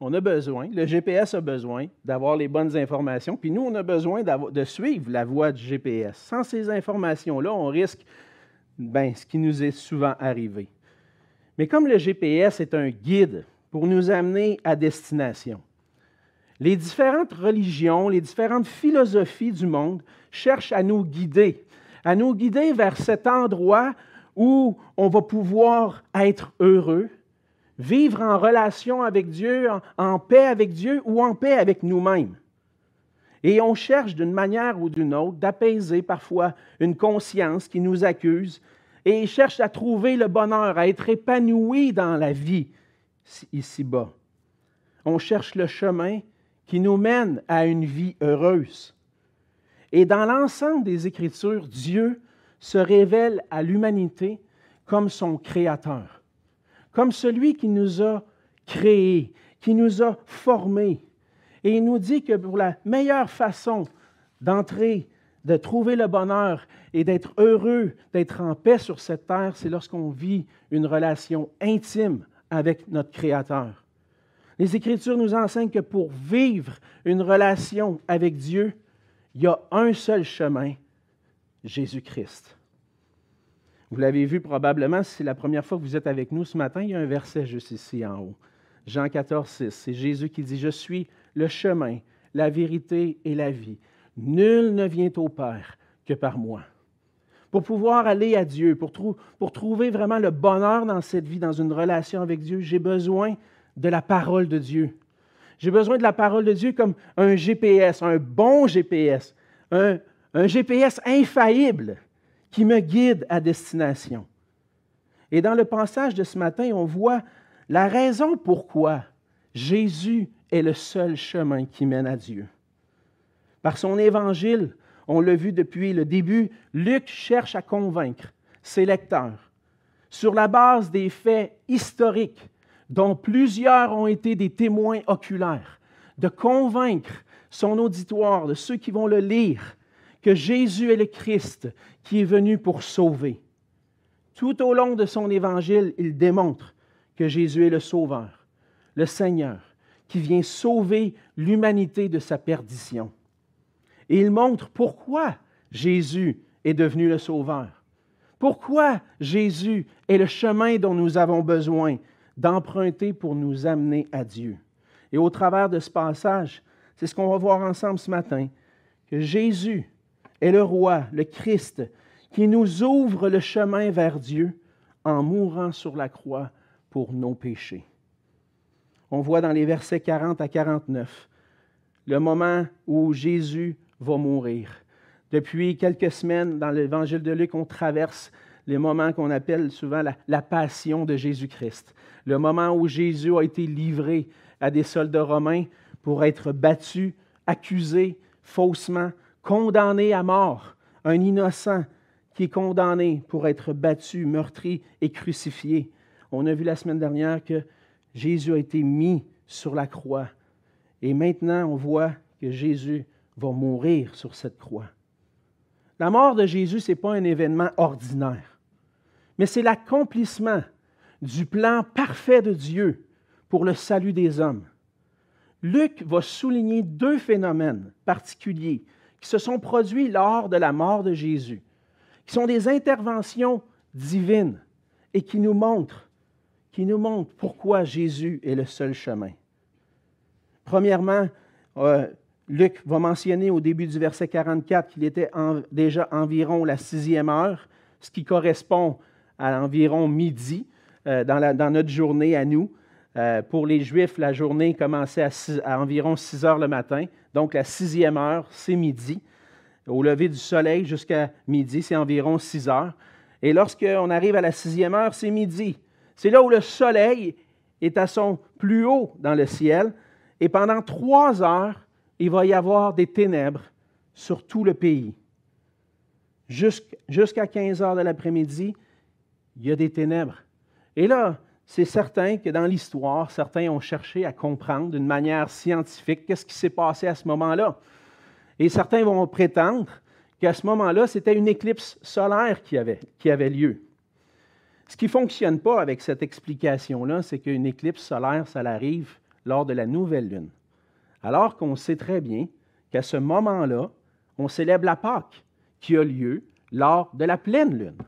on 0.00 0.14
a 0.14 0.20
besoin, 0.20 0.68
le 0.72 0.86
GPS 0.86 1.34
a 1.34 1.42
besoin 1.42 1.86
d'avoir 2.04 2.34
les 2.34 2.48
bonnes 2.48 2.74
informations, 2.74 3.36
puis 3.36 3.50
nous, 3.50 3.62
on 3.62 3.74
a 3.74 3.82
besoin 3.82 4.22
de 4.22 4.64
suivre 4.64 5.10
la 5.10 5.26
voie 5.26 5.52
du 5.52 5.62
GPS. 5.62 6.16
Sans 6.16 6.42
ces 6.42 6.70
informations-là, 6.70 7.52
on 7.52 7.66
risque 7.66 8.00
ben, 8.78 9.14
ce 9.14 9.26
qui 9.26 9.36
nous 9.36 9.62
est 9.62 9.72
souvent 9.72 10.14
arrivé. 10.18 10.68
Mais 11.58 11.66
comme 11.66 11.86
le 11.86 11.98
GPS 11.98 12.60
est 12.60 12.72
un 12.72 12.88
guide 12.88 13.44
pour 13.70 13.86
nous 13.86 14.10
amener 14.10 14.58
à 14.64 14.74
destination. 14.74 15.60
Les 16.58 16.76
différentes 16.76 17.34
religions, 17.34 18.08
les 18.08 18.20
différentes 18.20 18.66
philosophies 18.66 19.52
du 19.52 19.66
monde 19.66 20.02
cherchent 20.30 20.72
à 20.72 20.82
nous 20.82 21.04
guider, 21.04 21.62
à 22.04 22.16
nous 22.16 22.34
guider 22.34 22.72
vers 22.72 22.96
cet 22.96 23.26
endroit 23.26 23.94
où 24.34 24.76
on 24.96 25.08
va 25.08 25.20
pouvoir 25.20 26.02
être 26.14 26.52
heureux, 26.60 27.10
vivre 27.80 28.20
en 28.20 28.38
relation 28.38 29.02
avec 29.02 29.28
Dieu, 29.30 29.68
en, 29.96 30.18
paix 30.18 30.46
avec 30.46 30.72
Dieu 30.72 31.00
ou 31.04 31.22
en 31.22 31.34
paix 31.34 31.54
avec 31.54 31.82
nous-mêmes. 31.82 32.36
Et 33.42 33.60
on 33.60 33.74
cherche 33.74 34.14
d'une 34.14 34.32
manière 34.32 34.80
ou 34.80 34.90
d'une 34.90 35.14
autre 35.14 35.38
d'apaiser 35.38 36.02
parfois 36.02 36.54
une 36.78 36.94
conscience 36.94 37.68
qui 37.68 37.80
nous 37.80 38.04
accuse 38.04 38.60
et 39.06 39.26
cherche 39.26 39.60
à 39.60 39.68
trouver 39.70 40.16
le 40.16 40.28
bonheur, 40.28 40.76
à 40.76 40.86
être 40.86 41.08
épanoui 41.08 41.92
dans 41.94 42.16
la 42.16 42.32
vie, 42.32 42.68
ici-bas. 43.52 44.12
On 45.06 45.18
cherche 45.18 45.54
le 45.54 45.66
chemin 45.66 46.20
qui 46.66 46.80
nous 46.80 46.98
mène 46.98 47.42
à 47.48 47.64
une 47.64 47.86
vie 47.86 48.14
heureuse. 48.20 48.94
Et 49.90 50.04
dans 50.04 50.26
l'ensemble 50.26 50.84
des 50.84 51.06
Écritures, 51.06 51.66
Dieu 51.66 52.20
se 52.58 52.76
révèle 52.76 53.42
à 53.50 53.62
l'humanité 53.62 54.38
comme 54.84 55.08
son 55.08 55.38
créateur, 55.38 56.19
comme 56.92 57.12
celui 57.12 57.54
qui 57.54 57.68
nous 57.68 58.02
a 58.02 58.22
créés, 58.66 59.32
qui 59.60 59.74
nous 59.74 60.02
a 60.02 60.16
formés. 60.26 61.04
Et 61.62 61.76
il 61.76 61.84
nous 61.84 61.98
dit 61.98 62.22
que 62.22 62.36
pour 62.36 62.56
la 62.56 62.76
meilleure 62.84 63.30
façon 63.30 63.84
d'entrer, 64.40 65.08
de 65.44 65.56
trouver 65.56 65.96
le 65.96 66.06
bonheur 66.06 66.66
et 66.92 67.04
d'être 67.04 67.32
heureux, 67.38 67.92
d'être 68.12 68.40
en 68.40 68.54
paix 68.54 68.78
sur 68.78 69.00
cette 69.00 69.26
terre, 69.26 69.52
c'est 69.54 69.68
lorsqu'on 69.68 70.10
vit 70.10 70.46
une 70.70 70.86
relation 70.86 71.48
intime 71.60 72.26
avec 72.50 72.88
notre 72.88 73.10
Créateur. 73.10 73.84
Les 74.58 74.76
Écritures 74.76 75.16
nous 75.16 75.34
enseignent 75.34 75.70
que 75.70 75.78
pour 75.78 76.10
vivre 76.10 76.74
une 77.04 77.22
relation 77.22 78.00
avec 78.08 78.36
Dieu, 78.36 78.74
il 79.34 79.42
y 79.42 79.46
a 79.46 79.58
un 79.70 79.92
seul 79.92 80.24
chemin, 80.24 80.74
Jésus-Christ. 81.64 82.59
Vous 83.90 83.98
l'avez 83.98 84.24
vu 84.24 84.40
probablement, 84.40 85.02
c'est 85.02 85.24
la 85.24 85.34
première 85.34 85.64
fois 85.64 85.76
que 85.78 85.82
vous 85.82 85.96
êtes 85.96 86.06
avec 86.06 86.30
nous 86.30 86.44
ce 86.44 86.56
matin, 86.56 86.82
il 86.82 86.90
y 86.90 86.94
a 86.94 86.98
un 87.00 87.06
verset 87.06 87.44
juste 87.44 87.72
ici 87.72 88.06
en 88.06 88.20
haut. 88.20 88.36
Jean 88.86 89.08
14, 89.08 89.48
6. 89.48 89.70
C'est 89.70 89.92
Jésus 89.92 90.30
qui 90.30 90.42
dit, 90.42 90.58
Je 90.58 90.68
suis 90.68 91.08
le 91.34 91.48
chemin, 91.48 91.98
la 92.32 92.50
vérité 92.50 93.18
et 93.24 93.34
la 93.34 93.50
vie. 93.50 93.78
Nul 94.16 94.74
ne 94.74 94.86
vient 94.86 95.10
au 95.16 95.28
Père 95.28 95.76
que 96.06 96.14
par 96.14 96.38
moi 96.38 96.62
pour 97.50 97.62
pouvoir 97.62 98.06
aller 98.06 98.36
à 98.36 98.44
Dieu, 98.44 98.76
pour, 98.76 98.92
trouver 99.52 99.90
vraiment 99.90 100.18
le 100.18 100.30
bonheur 100.30 100.86
dans 100.86 101.00
cette 101.00 101.26
vie, 101.26 101.38
dans 101.38 101.52
une 101.52 101.72
relation 101.72 102.22
avec 102.22 102.40
Dieu, 102.40 102.60
j'ai 102.60 102.78
besoin 102.78 103.36
de 103.76 103.88
la 103.88 104.02
parole 104.02 104.48
de 104.48 104.58
Dieu. 104.58 104.96
J'ai 105.58 105.70
besoin 105.70 105.98
de 105.98 106.02
la 106.02 106.12
parole 106.12 106.44
de 106.44 106.52
Dieu 106.52 106.72
comme 106.72 106.94
un 107.16 107.36
GPS, 107.36 108.02
un 108.02 108.18
bon 108.18 108.66
GPS, 108.66 109.34
un 109.72 109.98
GPS 110.46 111.00
infaillible 111.04 111.96
qui 112.50 112.64
me 112.64 112.80
guide 112.80 113.26
à 113.28 113.40
destination. 113.40 114.26
Et 115.30 115.42
dans 115.42 115.54
le 115.54 115.64
passage 115.64 116.14
de 116.14 116.24
ce 116.24 116.38
matin, 116.38 116.70
on 116.74 116.84
voit 116.84 117.22
la 117.68 117.86
raison 117.86 118.36
pourquoi 118.36 119.04
Jésus 119.54 120.28
est 120.50 120.62
le 120.62 120.74
seul 120.74 121.16
chemin 121.16 121.66
qui 121.66 121.86
mène 121.86 122.06
à 122.06 122.16
Dieu. 122.16 122.46
Par 123.62 123.78
son 123.78 123.98
évangile, 123.98 124.74
on 125.06 125.20
l'a 125.20 125.36
vu 125.36 125.52
depuis 125.52 125.92
le 125.92 126.04
début, 126.04 126.50
Luc 126.72 127.06
cherche 127.08 127.54
à 127.54 127.62
convaincre 127.62 128.32
ses 128.62 128.86
lecteurs 128.86 129.50
sur 130.10 130.34
la 130.34 130.48
base 130.48 130.90
des 130.90 131.08
faits 131.08 131.56
historiques 131.68 132.48
dont 132.88 133.14
plusieurs 133.14 133.92
ont 133.92 134.08
été 134.08 134.34
des 134.34 134.50
témoins 134.50 135.00
oculaires, 135.06 135.80
de 136.18 136.28
convaincre 136.28 137.24
son 137.48 137.78
auditoire, 137.78 138.46
de 138.46 138.54
ceux 138.54 138.76
qui 138.76 138.90
vont 138.90 139.06
le 139.06 139.18
lire, 139.18 139.76
que 140.22 140.34
Jésus 140.34 140.92
est 140.92 140.96
le 140.96 141.06
Christ 141.06 141.68
qui 142.02 142.20
est 142.20 142.24
venu 142.24 142.58
pour 142.58 142.82
sauver. 142.82 143.40
Tout 144.34 144.62
au 144.62 144.74
long 144.74 144.94
de 144.94 145.06
son 145.06 145.30
évangile, 145.30 145.94
il 145.98 146.16
démontre 146.16 146.74
que 147.16 147.28
Jésus 147.28 147.66
est 147.66 147.70
le 147.70 147.80
Sauveur, 147.80 148.46
le 148.94 149.06
Seigneur, 149.06 149.60
qui 150.08 150.20
vient 150.20 150.42
sauver 150.42 151.14
l'humanité 151.36 152.08
de 152.08 152.18
sa 152.18 152.38
perdition. 152.38 153.12
Et 154.08 154.20
il 154.20 154.30
montre 154.30 154.70
pourquoi 154.70 155.36
Jésus 155.70 156.40
est 156.64 156.74
devenu 156.74 157.08
le 157.08 157.18
Sauveur. 157.18 157.68
Pourquoi 158.38 159.00
Jésus 159.20 159.86
est 160.08 160.18
le 160.18 160.26
chemin 160.26 160.76
dont 160.78 160.94
nous 160.94 161.18
avons 161.18 161.40
besoin 161.42 161.98
d'emprunter 162.36 163.12
pour 163.12 163.34
nous 163.34 163.66
amener 163.66 164.08
à 164.12 164.24
Dieu. 164.24 164.56
Et 165.12 165.18
au 165.18 165.28
travers 165.28 165.68
de 165.68 165.78
ce 165.78 165.90
passage, 165.90 166.62
c'est 166.96 167.06
ce 167.06 167.14
qu'on 167.14 167.28
va 167.28 167.36
voir 167.36 167.60
ensemble 167.60 167.98
ce 167.98 168.10
matin, 168.10 168.48
que 169.08 169.20
Jésus 169.20 169.88
est 170.40 170.52
le 170.52 170.62
roi, 170.62 171.04
le 171.12 171.24
Christ, 171.24 171.82
qui 172.32 172.48
nous 172.48 172.82
ouvre 172.82 173.28
le 173.28 173.40
chemin 173.40 173.90
vers 173.90 174.18
Dieu 174.18 174.58
en 175.04 175.22
mourant 175.22 175.72
sur 175.72 175.96
la 175.96 176.08
croix 176.08 176.50
pour 176.90 177.12
nos 177.12 177.34
péchés. 177.34 177.86
On 179.10 179.20
voit 179.20 179.40
dans 179.40 179.52
les 179.52 179.64
versets 179.64 180.00
40 180.00 180.40
à 180.40 180.48
49 180.48 181.28
le 182.06 182.18
moment 182.18 182.66
où 182.86 183.12
Jésus 183.12 183.76
va 184.00 184.16
mourir. 184.16 184.70
Depuis 185.30 185.76
quelques 185.76 186.10
semaines, 186.10 186.58
dans 186.58 186.70
l'évangile 186.70 187.22
de 187.22 187.30
Luc, 187.30 187.54
on 187.54 187.64
traverse 187.64 188.32
les 188.66 188.78
moments 188.78 189.12
qu'on 189.12 189.30
appelle 189.30 189.70
souvent 189.70 190.02
la, 190.26 190.42
passion 190.42 191.04
de 191.04 191.16
Jésus-Christ. 191.16 191.94
Le 192.24 192.38
moment 192.38 192.70
où 192.70 192.88
Jésus 192.88 193.36
a 193.36 193.42
été 193.42 193.66
livré 193.66 194.28
à 194.60 194.70
des 194.70 194.82
soldats 194.82 195.22
romains 195.22 195.64
pour 196.02 196.24
être 196.24 196.52
battu, 196.52 197.14
accusé 197.46 198.18
faussement, 198.42 199.12
condamné 199.42 200.12
à 200.12 200.22
mort. 200.22 200.76
Un 201.04 201.20
innocent 201.20 201.84
qui 202.34 202.44
est 202.44 202.48
condamné 202.48 203.22
pour 203.28 203.48
être 203.48 203.72
battu, 203.72 204.26
meurtri 204.26 204.82
et 205.00 205.10
crucifié. 205.10 205.90
On 206.32 206.46
a 206.46 206.54
vu 206.54 206.64
la 206.64 206.76
semaine 206.76 206.98
dernière 206.98 207.42
que 207.44 207.64
Jésus 208.14 208.52
a 208.52 208.58
été 208.58 208.82
mis 208.82 209.24
sur 209.46 209.74
la 209.74 209.86
croix 209.86 210.28
Et 211.02 211.14
maintenant, 211.14 211.66
on 211.66 211.76
voit 211.76 212.12
que 212.40 212.50
Jésus 212.50 213.04
va 213.36 213.50
mourir 213.50 214.14
sur 214.14 214.34
cette 214.34 214.58
croix. 214.58 214.90
La 215.98 216.10
mort 216.10 216.34
de 216.34 216.46
Jésus, 216.46 216.80
ce 216.80 216.92
n'est 216.92 216.96
pas 216.96 217.14
un 217.14 217.24
événement 217.24 217.70
ordinaire, 217.76 218.58
mais 219.38 219.46
c'est 219.46 219.62
l'accomplissement 219.62 220.62
du 221.20 221.46
plan 221.46 221.82
parfait 221.82 222.42
de 222.42 222.52
Dieu 222.52 223.06
pour 223.48 223.64
le 223.64 223.74
salut 223.74 224.12
des 224.12 224.40
hommes. 224.40 224.64
Luc 225.62 226.02
va 226.06 226.22
souligner 226.22 226.82
deux 226.82 227.18
phénomènes 227.18 227.92
particuliers 228.06 228.82
qui 229.20 229.28
se 229.28 229.38
sont 229.38 229.58
produits 229.58 230.08
lors 230.08 230.48
de 230.48 230.56
la 230.56 230.72
mort 230.72 231.02
de 231.02 231.12
Jésus, 231.12 231.62
qui 232.26 232.34
sont 232.34 232.46
des 232.46 232.68
interventions 232.68 233.62
divines 233.94 234.60
et 235.14 235.22
qui 235.22 235.38
nous 235.38 235.54
montrent, 235.54 236.08
qui 236.72 236.86
nous 236.86 236.98
montrent 236.98 237.34
pourquoi 237.36 237.84
Jésus 237.84 238.40
est 238.42 238.54
le 238.54 238.64
seul 238.64 238.92
chemin. 238.92 239.30
Premièrement, 240.64 241.28
euh, 241.76 242.06
Luc 242.48 242.82
va 242.84 242.98
mentionner 242.98 243.50
au 243.50 243.60
début 243.60 243.86
du 243.86 243.98
verset 243.98 244.28
44 244.28 244.88
qu'il 244.88 245.04
était 245.04 245.30
déjà 245.70 246.08
environ 246.10 246.64
la 246.64 246.76
sixième 246.76 247.28
heure, 247.28 247.68
ce 248.00 248.10
qui 248.10 248.24
correspond 248.24 248.98
à 249.38 249.62
environ 249.62 250.08
midi 250.08 250.66
euh, 251.06 251.24
dans, 251.24 251.72
notre 251.72 251.88
journée 251.88 252.36
à 252.36 252.44
nous. 252.44 252.70
Euh, 253.16 253.42
pour 253.42 253.66
les 253.66 253.80
Juifs, 253.80 254.18
la 254.18 254.32
journée 254.32 254.74
commençait 254.74 255.28
à, 255.64 255.80
environ 255.80 256.16
6 256.16 256.44
heures 256.44 256.58
le 256.58 256.68
matin, 256.68 257.06
donc 257.34 257.54
la 257.54 257.64
sixième 257.64 258.16
heure, 258.16 258.46
c'est 258.50 258.76
midi. 258.76 259.20
Au 259.86 260.02
lever 260.02 260.28
du 260.28 260.36
soleil 260.36 260.84
jusqu'à 260.84 261.30
midi, 261.46 261.82
c'est 261.82 261.96
environ 261.96 262.38
6 262.38 262.68
heures. 262.68 262.94
Et 263.42 263.52
lorsqu'on 263.52 264.10
arrive 264.10 264.36
à 264.36 264.40
la 264.40 264.52
sixième 264.52 264.94
heure, 264.94 265.14
c'est 265.14 265.30
midi. 265.30 265.78
C'est 266.16 266.30
là 266.30 266.42
où 266.42 266.48
le 266.48 266.60
soleil 266.60 267.34
est 267.80 267.96
à 267.96 268.06
son 268.06 268.38
plus 268.58 268.84
haut 268.84 269.14
dans 269.18 269.34
le 269.34 269.46
ciel. 269.46 269.94
Et 270.38 270.48
pendant 270.48 270.82
trois 270.82 271.42
heures, 271.42 271.86
il 272.18 272.30
va 272.30 272.44
y 272.44 272.52
avoir 272.52 272.92
des 272.92 273.06
ténèbres 273.06 273.62
sur 274.12 274.46
tout 274.46 274.64
le 274.64 274.74
pays. 274.74 275.14
Jusqu'à 276.48 277.46
15 277.46 277.80
heures 277.80 277.96
de 277.96 278.02
l'après-midi, 278.02 278.74
il 279.56 279.66
y 279.66 279.72
a 279.72 279.76
des 279.76 279.90
ténèbres. 279.90 280.42
Et 280.96 281.06
là, 281.06 281.38
c'est 281.70 281.84
certain 281.84 282.36
que 282.36 282.50
dans 282.50 282.66
l'histoire, 282.66 283.30
certains 283.30 283.68
ont 283.68 283.78
cherché 283.78 284.26
à 284.26 284.32
comprendre 284.32 284.90
d'une 284.90 285.06
manière 285.06 285.48
scientifique 285.48 286.26
qu'est-ce 286.26 286.44
qui 286.44 286.54
s'est 286.54 286.68
passé 286.68 287.06
à 287.06 287.14
ce 287.14 287.28
moment-là. 287.28 287.78
Et 288.58 288.68
certains 288.68 289.04
vont 289.04 289.24
prétendre 289.28 289.92
qu'à 290.40 290.52
ce 290.52 290.66
moment-là, 290.66 291.06
c'était 291.06 291.32
une 291.32 291.46
éclipse 291.46 291.96
solaire 292.02 292.64
qui 292.64 292.76
avait, 292.76 292.98
qui 293.20 293.30
avait 293.30 293.50
lieu. 293.50 293.84
Ce 294.88 294.96
qui 294.96 295.04
ne 295.04 295.10
fonctionne 295.10 295.60
pas 295.60 295.80
avec 295.80 296.00
cette 296.00 296.24
explication-là, 296.24 297.22
c'est 297.22 297.38
qu'une 297.38 297.66
éclipse 297.66 298.02
solaire, 298.02 298.48
ça 298.48 298.62
arrive 298.62 299.18
lors 299.44 299.64
de 299.64 299.72
la 299.72 299.86
nouvelle 299.86 300.28
lune. 300.28 300.50
Alors 301.22 301.56
qu'on 301.56 301.76
sait 301.76 301.94
très 301.94 302.20
bien 302.20 302.48
qu'à 302.90 303.02
ce 303.02 303.16
moment-là, 303.16 303.92
on 304.38 304.48
célèbre 304.48 304.86
la 304.86 304.96
Pâque 304.96 305.44
qui 305.78 305.96
a 305.96 306.02
lieu 306.02 306.42
lors 306.72 307.14
de 307.14 307.24
la 307.26 307.38
pleine 307.38 307.78
lune. 307.78 307.98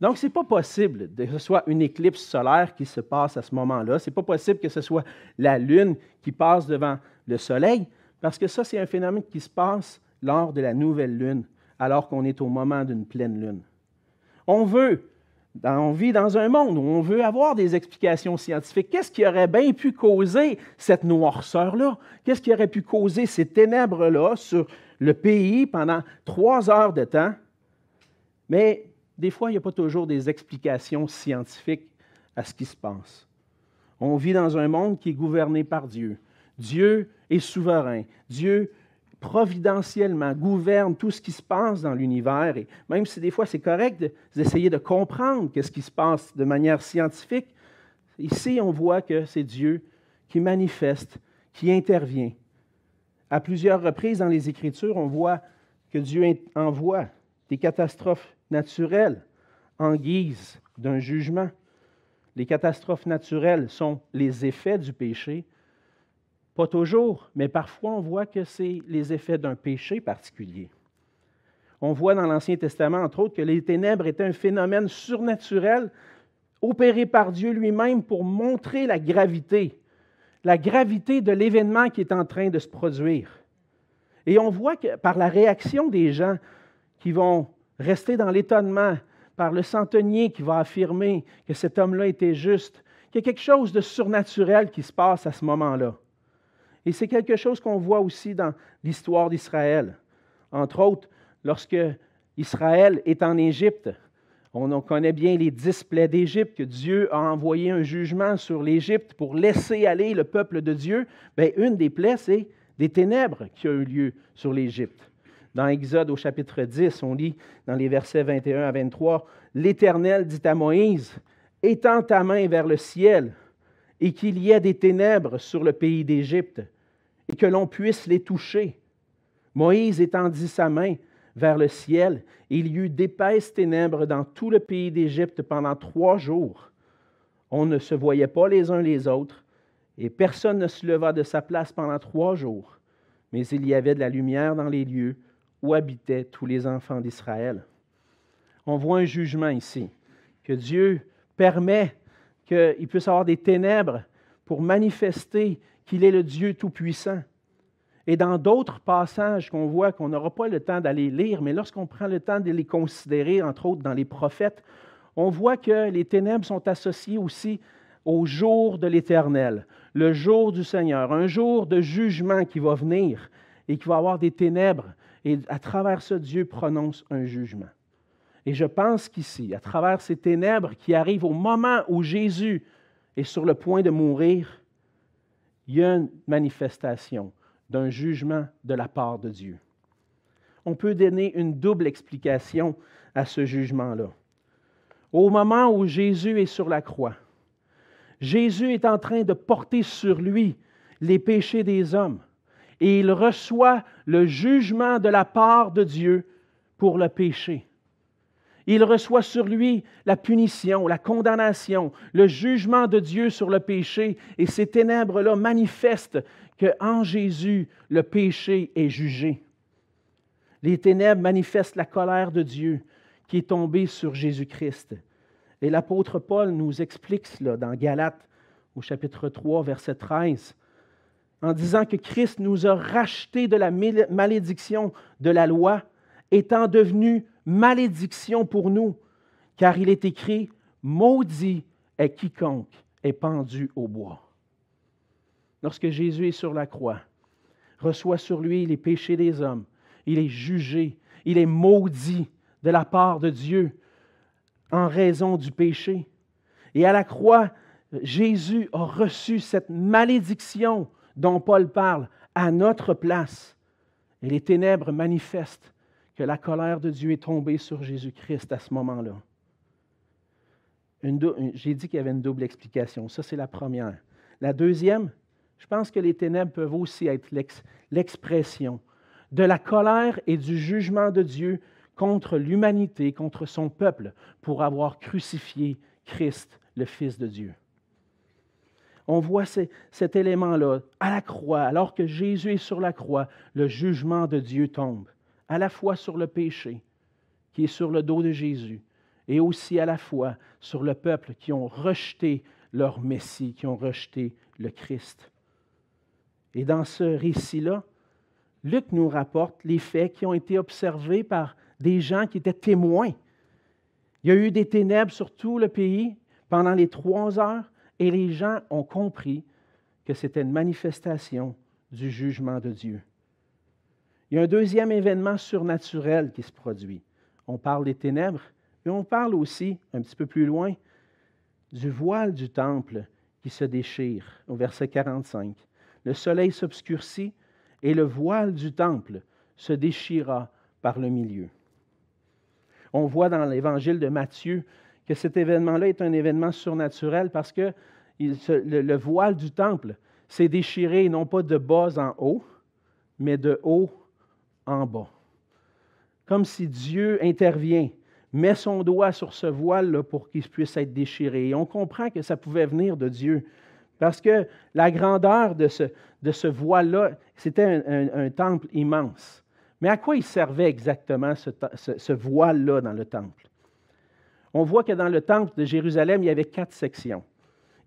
Donc, 0.00 0.18
ce 0.18 0.26
n'est 0.26 0.32
pas 0.32 0.44
possible 0.44 1.08
que 1.16 1.26
ce 1.26 1.38
soit 1.38 1.62
une 1.66 1.80
éclipse 1.80 2.20
solaire 2.20 2.74
qui 2.74 2.84
se 2.84 3.00
passe 3.00 3.36
à 3.36 3.42
ce 3.42 3.54
moment-là. 3.54 3.98
Ce 3.98 4.10
n'est 4.10 4.14
pas 4.14 4.22
possible 4.22 4.60
que 4.60 4.68
ce 4.68 4.80
soit 4.82 5.04
la 5.38 5.58
Lune 5.58 5.96
qui 6.20 6.32
passe 6.32 6.66
devant 6.66 6.98
le 7.26 7.38
Soleil, 7.38 7.86
parce 8.20 8.38
que 8.38 8.46
ça, 8.46 8.62
c'est 8.62 8.78
un 8.78 8.86
phénomène 8.86 9.24
qui 9.24 9.40
se 9.40 9.48
passe 9.48 10.00
lors 10.22 10.52
de 10.52 10.60
la 10.60 10.74
nouvelle 10.74 11.16
Lune, 11.16 11.44
alors 11.78 12.08
qu'on 12.08 12.24
est 12.24 12.40
au 12.40 12.48
moment 12.48 12.84
d'une 12.84 13.06
pleine 13.06 13.40
Lune. 13.40 13.62
On 14.46 14.64
veut, 14.64 15.08
on 15.64 15.92
vit 15.92 16.12
dans 16.12 16.36
un 16.36 16.48
monde 16.48 16.76
où 16.76 16.82
on 16.82 17.00
veut 17.00 17.24
avoir 17.24 17.54
des 17.54 17.74
explications 17.74 18.36
scientifiques. 18.36 18.90
Qu'est-ce 18.90 19.10
qui 19.10 19.26
aurait 19.26 19.48
bien 19.48 19.72
pu 19.72 19.92
causer 19.92 20.58
cette 20.76 21.04
noirceur-là? 21.04 21.98
Qu'est-ce 22.22 22.42
qui 22.42 22.52
aurait 22.52 22.68
pu 22.68 22.82
causer 22.82 23.26
ces 23.26 23.46
ténèbres-là 23.46 24.36
sur 24.36 24.66
le 24.98 25.14
pays 25.14 25.66
pendant 25.66 26.02
trois 26.24 26.70
heures 26.70 26.92
de 26.92 27.04
temps? 27.04 27.34
Mais 28.48 28.86
des 29.18 29.30
fois, 29.30 29.50
il 29.50 29.54
n'y 29.54 29.58
a 29.58 29.62
pas 29.62 29.72
toujours 29.72 30.06
des 30.06 30.28
explications 30.28 31.06
scientifiques 31.06 31.88
à 32.34 32.44
ce 32.44 32.52
qui 32.52 32.64
se 32.64 32.76
passe. 32.76 33.26
On 33.98 34.16
vit 34.16 34.34
dans 34.34 34.58
un 34.58 34.68
monde 34.68 34.98
qui 34.98 35.10
est 35.10 35.14
gouverné 35.14 35.64
par 35.64 35.88
Dieu. 35.88 36.18
Dieu 36.58 37.08
est 37.30 37.38
souverain. 37.38 38.02
Dieu, 38.28 38.70
providentiellement, 39.20 40.32
gouverne 40.34 40.94
tout 40.94 41.10
ce 41.10 41.20
qui 41.20 41.32
se 41.32 41.42
passe 41.42 41.80
dans 41.80 41.94
l'univers. 41.94 42.56
Et 42.58 42.66
même 42.88 43.06
si 43.06 43.20
des 43.20 43.30
fois 43.30 43.46
c'est 43.46 43.58
correct 43.58 44.04
d'essayer 44.34 44.68
de, 44.68 44.76
comprendre 44.76 45.50
ce 45.54 45.70
qui 45.70 45.82
se 45.82 45.90
passe 45.90 46.36
de 46.36 46.44
manière 46.44 46.82
scientifique, 46.82 47.48
ici 48.18 48.58
on 48.60 48.70
voit 48.70 49.00
que 49.00 49.24
c'est 49.24 49.42
Dieu 49.42 49.82
qui 50.28 50.40
manifeste, 50.40 51.18
qui 51.54 51.72
intervient. 51.72 52.32
À 53.30 53.40
plusieurs 53.40 53.82
reprises 53.82 54.18
dans 54.18 54.28
les 54.28 54.48
Écritures, 54.48 54.96
on 54.96 55.06
voit 55.06 55.40
que 55.90 55.98
Dieu 55.98 56.38
envoie 56.54 57.06
des 57.48 57.58
catastrophes 57.58 58.34
naturelles 58.50 59.24
en 59.78 59.94
guise 59.96 60.60
d'un 60.78 60.98
jugement. 60.98 61.48
Les 62.34 62.46
catastrophes 62.46 63.06
naturelles 63.06 63.70
sont 63.70 64.00
les 64.12 64.44
effets 64.44 64.78
du 64.78 64.92
péché. 64.92 65.44
Pas 66.54 66.66
toujours, 66.66 67.30
mais 67.34 67.48
parfois 67.48 67.92
on 67.92 68.00
voit 68.00 68.26
que 68.26 68.44
c'est 68.44 68.80
les 68.88 69.12
effets 69.12 69.38
d'un 69.38 69.54
péché 69.54 70.00
particulier. 70.00 70.68
On 71.80 71.92
voit 71.92 72.14
dans 72.14 72.26
l'Ancien 72.26 72.56
Testament, 72.56 73.02
entre 73.02 73.20
autres, 73.20 73.36
que 73.36 73.42
les 73.42 73.62
ténèbres 73.62 74.06
étaient 74.06 74.24
un 74.24 74.32
phénomène 74.32 74.88
surnaturel 74.88 75.90
opéré 76.62 77.04
par 77.04 77.32
Dieu 77.32 77.52
lui-même 77.52 78.02
pour 78.02 78.24
montrer 78.24 78.86
la 78.86 78.98
gravité, 78.98 79.78
la 80.42 80.56
gravité 80.56 81.20
de 81.20 81.32
l'événement 81.32 81.90
qui 81.90 82.00
est 82.00 82.12
en 82.12 82.24
train 82.24 82.48
de 82.48 82.58
se 82.58 82.68
produire. 82.68 83.30
Et 84.24 84.38
on 84.38 84.50
voit 84.50 84.76
que 84.76 84.96
par 84.96 85.18
la 85.18 85.28
réaction 85.28 85.88
des 85.88 86.12
gens 86.12 86.38
qui 87.06 87.12
vont 87.12 87.46
rester 87.78 88.16
dans 88.16 88.32
l'étonnement 88.32 88.96
par 89.36 89.52
le 89.52 89.62
centenier 89.62 90.32
qui 90.32 90.42
va 90.42 90.58
affirmer 90.58 91.24
que 91.46 91.54
cet 91.54 91.78
homme-là 91.78 92.08
était 92.08 92.34
juste, 92.34 92.82
qu'il 93.12 93.20
y 93.20 93.22
a 93.22 93.26
quelque 93.26 93.40
chose 93.40 93.70
de 93.70 93.80
surnaturel 93.80 94.72
qui 94.72 94.82
se 94.82 94.92
passe 94.92 95.24
à 95.24 95.30
ce 95.30 95.44
moment-là. 95.44 95.94
Et 96.84 96.90
c'est 96.90 97.06
quelque 97.06 97.36
chose 97.36 97.60
qu'on 97.60 97.76
voit 97.76 98.00
aussi 98.00 98.34
dans 98.34 98.52
l'histoire 98.82 99.30
d'Israël. 99.30 99.96
Entre 100.50 100.80
autres, 100.80 101.08
lorsque 101.44 101.76
Israël 102.36 103.00
est 103.06 103.22
en 103.22 103.36
Égypte, 103.36 103.88
on 104.52 104.80
connaît 104.80 105.12
bien 105.12 105.36
les 105.36 105.52
dix 105.52 105.84
plaies 105.84 106.08
d'Égypte, 106.08 106.58
que 106.58 106.64
Dieu 106.64 107.08
a 107.14 107.20
envoyé 107.20 107.70
un 107.70 107.84
jugement 107.84 108.36
sur 108.36 108.64
l'Égypte 108.64 109.14
pour 109.14 109.36
laisser 109.36 109.86
aller 109.86 110.12
le 110.12 110.24
peuple 110.24 110.60
de 110.60 110.74
Dieu. 110.74 111.06
Bien, 111.36 111.50
une 111.56 111.76
des 111.76 111.88
plaies, 111.88 112.16
c'est 112.16 112.48
des 112.80 112.88
ténèbres 112.88 113.46
qui 113.54 113.68
ont 113.68 113.74
eu 113.74 113.84
lieu 113.84 114.12
sur 114.34 114.52
l'Égypte. 114.52 115.08
Dans 115.56 115.68
Exode 115.68 116.10
au 116.10 116.16
chapitre 116.16 116.64
10, 116.64 117.02
on 117.02 117.14
lit 117.14 117.34
dans 117.66 117.76
les 117.76 117.88
versets 117.88 118.22
21 118.22 118.60
à 118.60 118.72
23, 118.72 119.24
L'Éternel 119.54 120.26
dit 120.26 120.46
à 120.46 120.54
Moïse, 120.54 121.18
Étends 121.62 122.02
ta 122.02 122.22
main 122.22 122.46
vers 122.46 122.66
le 122.66 122.76
ciel, 122.76 123.32
et 123.98 124.12
qu'il 124.12 124.36
y 124.36 124.50
ait 124.50 124.60
des 124.60 124.74
ténèbres 124.74 125.38
sur 125.38 125.64
le 125.64 125.72
pays 125.72 126.04
d'Égypte, 126.04 126.60
et 127.26 127.36
que 127.36 127.46
l'on 127.46 127.66
puisse 127.66 128.06
les 128.06 128.20
toucher. 128.20 128.78
Moïse 129.54 129.98
étendit 130.02 130.46
sa 130.46 130.68
main 130.68 130.96
vers 131.34 131.56
le 131.56 131.68
ciel, 131.68 132.22
et 132.50 132.58
il 132.58 132.66
y 132.66 132.76
eut 132.76 132.90
d'épaisses 132.90 133.54
ténèbres 133.54 134.04
dans 134.04 134.24
tout 134.24 134.50
le 134.50 134.60
pays 134.60 134.90
d'Égypte 134.90 135.40
pendant 135.40 135.74
trois 135.74 136.18
jours. 136.18 136.70
On 137.50 137.64
ne 137.64 137.78
se 137.78 137.94
voyait 137.94 138.26
pas 138.26 138.46
les 138.46 138.70
uns 138.70 138.82
les 138.82 139.08
autres, 139.08 139.42
et 139.96 140.10
personne 140.10 140.58
ne 140.58 140.66
se 140.66 140.84
leva 140.84 141.14
de 141.14 141.22
sa 141.22 141.40
place 141.40 141.72
pendant 141.72 141.98
trois 141.98 142.34
jours. 142.34 142.78
Mais 143.32 143.46
il 143.46 143.66
y 143.66 143.72
avait 143.72 143.94
de 143.94 144.00
la 144.00 144.10
lumière 144.10 144.54
dans 144.54 144.68
les 144.68 144.84
lieux 144.84 145.16
où 145.62 145.74
habitaient 145.74 146.24
tous 146.24 146.46
les 146.46 146.66
enfants 146.66 147.00
d'Israël. 147.00 147.64
On 148.66 148.76
voit 148.76 148.98
un 148.98 149.04
jugement 149.04 149.48
ici, 149.48 149.88
que 150.44 150.52
Dieu 150.52 151.00
permet 151.36 151.94
qu'il 152.44 152.88
puisse 152.88 153.08
avoir 153.08 153.24
des 153.24 153.36
ténèbres 153.36 154.02
pour 154.44 154.60
manifester 154.60 155.60
qu'il 155.84 156.04
est 156.04 156.10
le 156.10 156.22
Dieu 156.22 156.54
Tout-Puissant. 156.54 157.22
Et 158.06 158.16
dans 158.16 158.38
d'autres 158.38 158.80
passages 158.80 159.50
qu'on 159.50 159.66
voit 159.66 159.92
qu'on 159.92 160.08
n'aura 160.08 160.30
pas 160.30 160.48
le 160.48 160.60
temps 160.60 160.80
d'aller 160.80 161.10
lire, 161.10 161.42
mais 161.42 161.52
lorsqu'on 161.52 161.86
prend 161.86 162.06
le 162.06 162.20
temps 162.20 162.38
de 162.38 162.52
les 162.52 162.64
considérer, 162.64 163.42
entre 163.42 163.66
autres 163.66 163.82
dans 163.82 163.94
les 163.94 164.04
prophètes, 164.04 164.62
on 165.16 165.30
voit 165.30 165.56
que 165.56 165.90
les 165.90 166.04
ténèbres 166.04 166.44
sont 166.44 166.68
associées 166.68 167.18
aussi 167.18 167.60
au 168.04 168.24
jour 168.26 168.78
de 168.78 168.86
l'Éternel, 168.86 169.66
le 169.94 170.12
jour 170.12 170.52
du 170.52 170.62
Seigneur, 170.62 171.12
un 171.12 171.26
jour 171.26 171.66
de 171.66 171.80
jugement 171.80 172.44
qui 172.44 172.60
va 172.60 172.74
venir 172.74 173.30
et 173.66 173.76
qui 173.76 173.88
va 173.88 173.96
avoir 173.96 174.18
des 174.18 174.30
ténèbres 174.30 174.86
et 175.26 175.40
à 175.48 175.58
travers 175.58 176.02
ça, 176.02 176.20
Dieu 176.20 176.44
prononce 176.44 177.04
un 177.10 177.24
jugement. 177.24 177.66
Et 178.46 178.54
je 178.54 178.64
pense 178.64 179.08
qu'ici, 179.08 179.56
à 179.56 179.58
travers 179.58 180.00
ces 180.00 180.14
ténèbres 180.14 180.76
qui 180.76 180.94
arrivent 180.94 181.24
au 181.24 181.32
moment 181.32 181.82
où 181.88 182.04
Jésus 182.04 182.64
est 183.16 183.24
sur 183.24 183.44
le 183.44 183.54
point 183.54 183.82
de 183.82 183.90
mourir, 183.90 184.62
il 185.66 185.74
y 185.74 185.82
a 185.82 185.96
une 185.96 186.08
manifestation 186.28 187.32
d'un 187.68 187.90
jugement 187.90 188.46
de 188.62 188.74
la 188.74 188.86
part 188.86 189.18
de 189.18 189.28
Dieu. 189.28 189.58
On 190.64 190.76
peut 190.76 190.94
donner 190.94 191.36
une 191.36 191.58
double 191.58 191.88
explication 191.88 192.76
à 193.16 193.24
ce 193.24 193.44
jugement-là. 193.44 194.10
Au 195.12 195.28
moment 195.28 195.76
où 195.76 195.88
Jésus 195.88 196.40
est 196.40 196.46
sur 196.46 196.68
la 196.68 196.82
croix, 196.82 197.16
Jésus 198.20 198.72
est 198.72 198.84
en 198.84 198.98
train 198.98 199.24
de 199.24 199.32
porter 199.32 199.82
sur 199.82 200.20
lui 200.20 200.56
les 201.00 201.18
péchés 201.18 201.64
des 201.64 201.96
hommes 201.96 202.20
et 202.80 203.00
il 203.00 203.10
reçoit 203.10 203.84
le 204.04 204.26
jugement 204.26 204.98
de 204.98 205.08
la 205.08 205.24
part 205.24 205.72
de 205.72 205.84
Dieu 205.84 206.26
pour 206.78 206.98
le 206.98 207.08
péché. 207.08 207.66
Il 208.66 208.82
reçoit 208.82 209.22
sur 209.22 209.44
lui 209.44 209.84
la 210.06 210.16
punition, 210.16 210.88
la 210.88 210.98
condamnation, 210.98 211.92
le 212.12 212.26
jugement 212.26 212.88
de 212.88 212.98
Dieu 212.98 213.30
sur 213.30 213.48
le 213.48 213.60
péché, 213.60 214.16
et 214.38 214.46
ces 214.46 214.66
ténèbres-là 214.66 215.36
manifestent 215.36 216.18
qu'en 216.58 217.04
Jésus, 217.04 217.68
le 217.88 218.02
péché 218.02 218.72
est 218.74 218.88
jugé. 218.88 219.42
Les 220.62 220.78
ténèbres 220.78 221.22
manifestent 221.22 221.76
la 221.76 221.84
colère 221.84 222.32
de 222.32 222.42
Dieu 222.42 222.80
qui 223.28 223.38
est 223.38 223.48
tombée 223.48 223.86
sur 223.86 224.14
Jésus-Christ. 224.14 224.96
Et 225.62 225.70
l'apôtre 225.70 226.18
Paul 226.18 226.50
nous 226.50 226.82
explique 226.82 227.26
cela 227.26 227.56
dans 227.56 227.74
Galates 227.74 228.28
au 228.74 228.82
chapitre 228.82 229.28
3, 229.28 229.62
verset 229.62 229.94
13, 229.94 230.54
en 231.42 231.52
disant 231.52 231.84
que 231.84 231.96
Christ 231.96 232.38
nous 232.38 232.66
a 232.66 232.74
rachetés 232.74 233.48
de 233.48 233.56
la 233.56 233.70
malédiction 233.70 234.92
de 235.20 235.30
la 235.30 235.46
loi, 235.46 235.82
étant 236.30 236.66
devenu 236.66 237.24
malédiction 237.44 238.44
pour 238.44 238.70
nous, 238.70 238.96
car 239.56 239.78
il 239.78 239.88
est 239.88 240.04
écrit, 240.04 240.50
Maudit 240.82 241.64
est 241.98 242.10
quiconque 242.10 242.84
est 243.02 243.12
pendu 243.12 243.70
au 243.76 243.88
bois. 243.88 244.20
Lorsque 245.62 245.88
Jésus 245.90 246.28
est 246.28 246.32
sur 246.32 246.52
la 246.52 246.66
croix, 246.66 247.00
reçoit 247.78 248.18
sur 248.18 248.40
lui 248.40 248.66
les 248.66 248.76
péchés 248.76 249.16
des 249.16 249.40
hommes, 249.40 249.64
il 250.06 250.18
est 250.18 250.28
jugé, 250.28 250.96
il 251.24 251.38
est 251.38 251.46
maudit 251.46 252.28
de 252.62 252.70
la 252.70 252.84
part 252.84 253.20
de 253.20 253.30
Dieu 253.30 253.76
en 254.70 254.88
raison 254.88 255.36
du 255.36 255.50
péché. 255.50 256.06
Et 256.74 256.86
à 256.86 256.92
la 256.92 257.04
croix, 257.04 257.50
Jésus 258.02 258.68
a 258.72 258.84
reçu 258.84 259.40
cette 259.40 259.70
malédiction 259.70 260.88
dont 261.16 261.40
Paul 261.40 261.68
parle 261.68 262.08
à 262.34 262.50
notre 262.50 262.94
place. 262.94 263.56
Et 264.22 264.28
les 264.28 264.40
ténèbres 264.40 264.92
manifestent 264.92 265.72
que 266.14 266.22
la 266.22 266.38
colère 266.38 266.80
de 266.80 266.90
Dieu 266.90 267.12
est 267.12 267.22
tombée 267.22 267.58
sur 267.58 267.82
Jésus-Christ 267.82 268.52
à 268.52 268.58
ce 268.58 268.72
moment-là. 268.74 269.16
J'ai 271.02 271.74
dit 271.74 271.88
qu'il 271.88 271.98
y 271.98 272.00
avait 272.00 272.10
une 272.10 272.22
double 272.22 272.42
explication. 272.42 273.08
Ça, 273.08 273.22
c'est 273.22 273.36
la 273.36 273.46
première. 273.46 273.98
La 274.40 274.52
deuxième, 274.52 275.10
je 275.58 275.66
pense 275.66 275.90
que 275.90 276.00
les 276.00 276.14
ténèbres 276.14 276.52
peuvent 276.52 276.74
aussi 276.74 277.06
être 277.06 277.28
l'expression 277.90 278.80
de 279.32 279.42
la 279.42 279.58
colère 279.58 280.18
et 280.26 280.36
du 280.36 280.58
jugement 280.58 281.10
de 281.10 281.22
Dieu 281.22 281.60
contre 281.94 282.38
l'humanité, 282.38 283.12
contre 283.12 283.46
son 283.46 283.68
peuple, 283.68 284.12
pour 284.40 284.62
avoir 284.62 284.98
crucifié 284.98 285.78
Christ, 286.04 286.60
le 286.76 286.84
Fils 286.84 287.18
de 287.18 287.26
Dieu. 287.26 287.54
On 289.08 289.20
voit 289.20 289.44
cet 289.46 290.16
élément-là 290.16 290.80
à 290.98 291.10
la 291.10 291.20
croix, 291.20 291.62
alors 291.62 291.94
que 291.94 292.06
Jésus 292.06 292.54
est 292.54 292.56
sur 292.56 292.80
la 292.80 292.92
croix, 292.92 293.28
le 293.54 293.68
jugement 293.68 294.26
de 294.26 294.40
Dieu 294.40 294.68
tombe, 294.68 295.08
à 295.48 295.58
la 295.58 295.68
fois 295.68 295.94
sur 295.94 296.16
le 296.16 296.26
péché 296.26 296.82
qui 297.52 297.64
est 297.64 297.68
sur 297.68 297.90
le 297.90 298.02
dos 298.02 298.22
de 298.22 298.32
Jésus, 298.32 298.82
et 299.28 299.40
aussi 299.40 299.78
à 299.80 299.86
la 299.86 299.96
fois 299.96 300.36
sur 300.60 300.82
le 300.82 300.94
peuple 300.94 301.34
qui 301.38 301.52
ont 301.52 301.68
rejeté 301.68 302.42
leur 302.72 303.00
Messie, 303.00 303.54
qui 303.54 303.66
ont 303.66 303.76
rejeté 303.76 304.34
le 304.58 304.70
Christ. 304.70 305.30
Et 306.54 306.64
dans 306.64 306.84
ce 306.84 307.04
récit-là, 307.04 307.84
Luc 308.64 308.90
nous 308.92 309.08
rapporte 309.08 309.62
les 309.64 309.78
faits 309.78 310.12
qui 310.12 310.26
ont 310.26 310.34
été 310.34 310.58
observés 310.58 311.22
par 311.22 311.56
des 311.80 312.00
gens 312.00 312.26
qui 312.26 312.38
étaient 312.38 312.52
témoins. 312.52 313.12
Il 314.22 314.28
y 314.28 314.32
a 314.32 314.34
eu 314.34 314.50
des 314.50 314.68
ténèbres 314.68 315.12
sur 315.12 315.34
tout 315.34 315.58
le 315.58 315.68
pays 315.68 316.16
pendant 316.48 316.74
les 316.74 316.88
trois 316.88 317.38
heures 317.38 317.70
et 317.98 318.10
les 318.10 318.32
gens 318.32 318.60
ont 318.70 318.82
compris 318.82 319.44
que 320.04 320.14
c'était 320.14 320.42
une 320.42 320.52
manifestation 320.52 321.54
du 321.90 322.10
jugement 322.10 322.60
de 322.60 322.70
Dieu. 322.70 323.02
Il 324.30 324.36
y 324.36 324.38
a 324.38 324.42
un 324.42 324.48
deuxième 324.48 324.92
événement 324.92 325.36
surnaturel 325.36 326.32
qui 326.32 326.42
se 326.42 326.52
produit. 326.52 327.02
On 327.46 327.58
parle 327.58 327.84
des 327.84 327.94
ténèbres, 327.94 328.42
mais 328.84 328.90
on 328.90 329.04
parle 329.04 329.34
aussi, 329.34 329.78
un 329.92 330.02
petit 330.02 330.16
peu 330.16 330.26
plus 330.26 330.46
loin, 330.46 330.74
du 331.72 331.90
voile 331.90 332.32
du 332.32 332.48
temple 332.48 333.06
qui 333.42 333.50
se 333.50 333.64
déchire, 333.64 334.24
au 334.48 334.56
verset 334.56 334.88
45. 334.88 335.56
Le 336.04 336.14
soleil 336.14 336.52
s'obscurcit 336.52 337.32
et 337.82 337.94
le 337.94 338.02
voile 338.02 338.54
du 338.54 338.72
temple 338.72 339.22
se 339.56 339.72
déchira 339.72 340.50
par 340.82 340.98
le 340.98 341.08
milieu. 341.08 341.48
On 342.92 343.06
voit 343.06 343.28
dans 343.28 343.44
l'évangile 343.44 343.98
de 343.98 344.08
Matthieu 344.08 344.64
que 345.06 345.14
cet 345.14 345.36
événement-là 345.36 345.88
est 345.88 346.02
un 346.02 346.12
événement 346.12 346.52
surnaturel 346.52 347.30
parce 347.30 347.52
que 347.52 347.72
le, 348.18 348.96
voile 348.96 349.36
du 349.36 349.50
temple 349.50 349.96
s'est 350.28 350.48
déchiré 350.48 351.08
non 351.08 351.26
pas 351.26 351.42
de 351.42 351.58
bas 351.58 351.98
en 351.98 352.14
haut, 352.18 352.44
mais 353.18 353.36
de 353.36 353.60
haut 353.62 353.90
en 354.66 354.84
bas. 354.86 355.08
Comme 356.26 356.44
si 356.44 356.66
Dieu 356.66 357.18
intervient, 357.22 357.88
met 358.32 358.54
son 358.54 358.82
doigt 358.82 359.12
sur 359.12 359.32
ce 359.32 359.46
voile-là 359.46 360.02
pour 360.02 360.28
qu'il 360.28 360.48
puisse 360.48 360.76
être 360.76 360.92
déchiré. 360.92 361.50
Et 361.50 361.54
on 361.54 361.66
comprend 361.66 362.10
que 362.10 362.22
ça 362.22 362.36
pouvait 362.36 362.66
venir 362.66 362.96
de 362.96 363.08
Dieu. 363.08 363.46
Parce 363.98 364.20
que 364.20 364.46
la 364.74 364.90
grandeur 364.90 365.54
de 365.54 365.68
ce, 365.68 366.46
voile-là, 366.46 367.12
c'était 367.36 367.82
un, 367.86 368.28
temple 368.30 368.66
immense. 368.72 369.44
Mais 369.80 369.88
à 369.88 369.96
quoi 369.96 370.16
il 370.16 370.24
servait 370.24 370.68
exactement 370.68 371.34
ce 371.34 372.12
voile-là 372.12 372.80
dans 372.80 372.92
le 372.92 373.04
temple? 373.04 373.46
On 374.56 374.64
voit 374.64 374.84
que 374.84 374.92
dans 374.92 375.10
le 375.10 375.20
temple 375.20 375.52
de 375.54 375.66
Jérusalem, 375.66 376.22
il 376.22 376.26
y 376.26 376.30
avait 376.30 376.46
quatre 376.46 376.72
sections. 376.72 377.22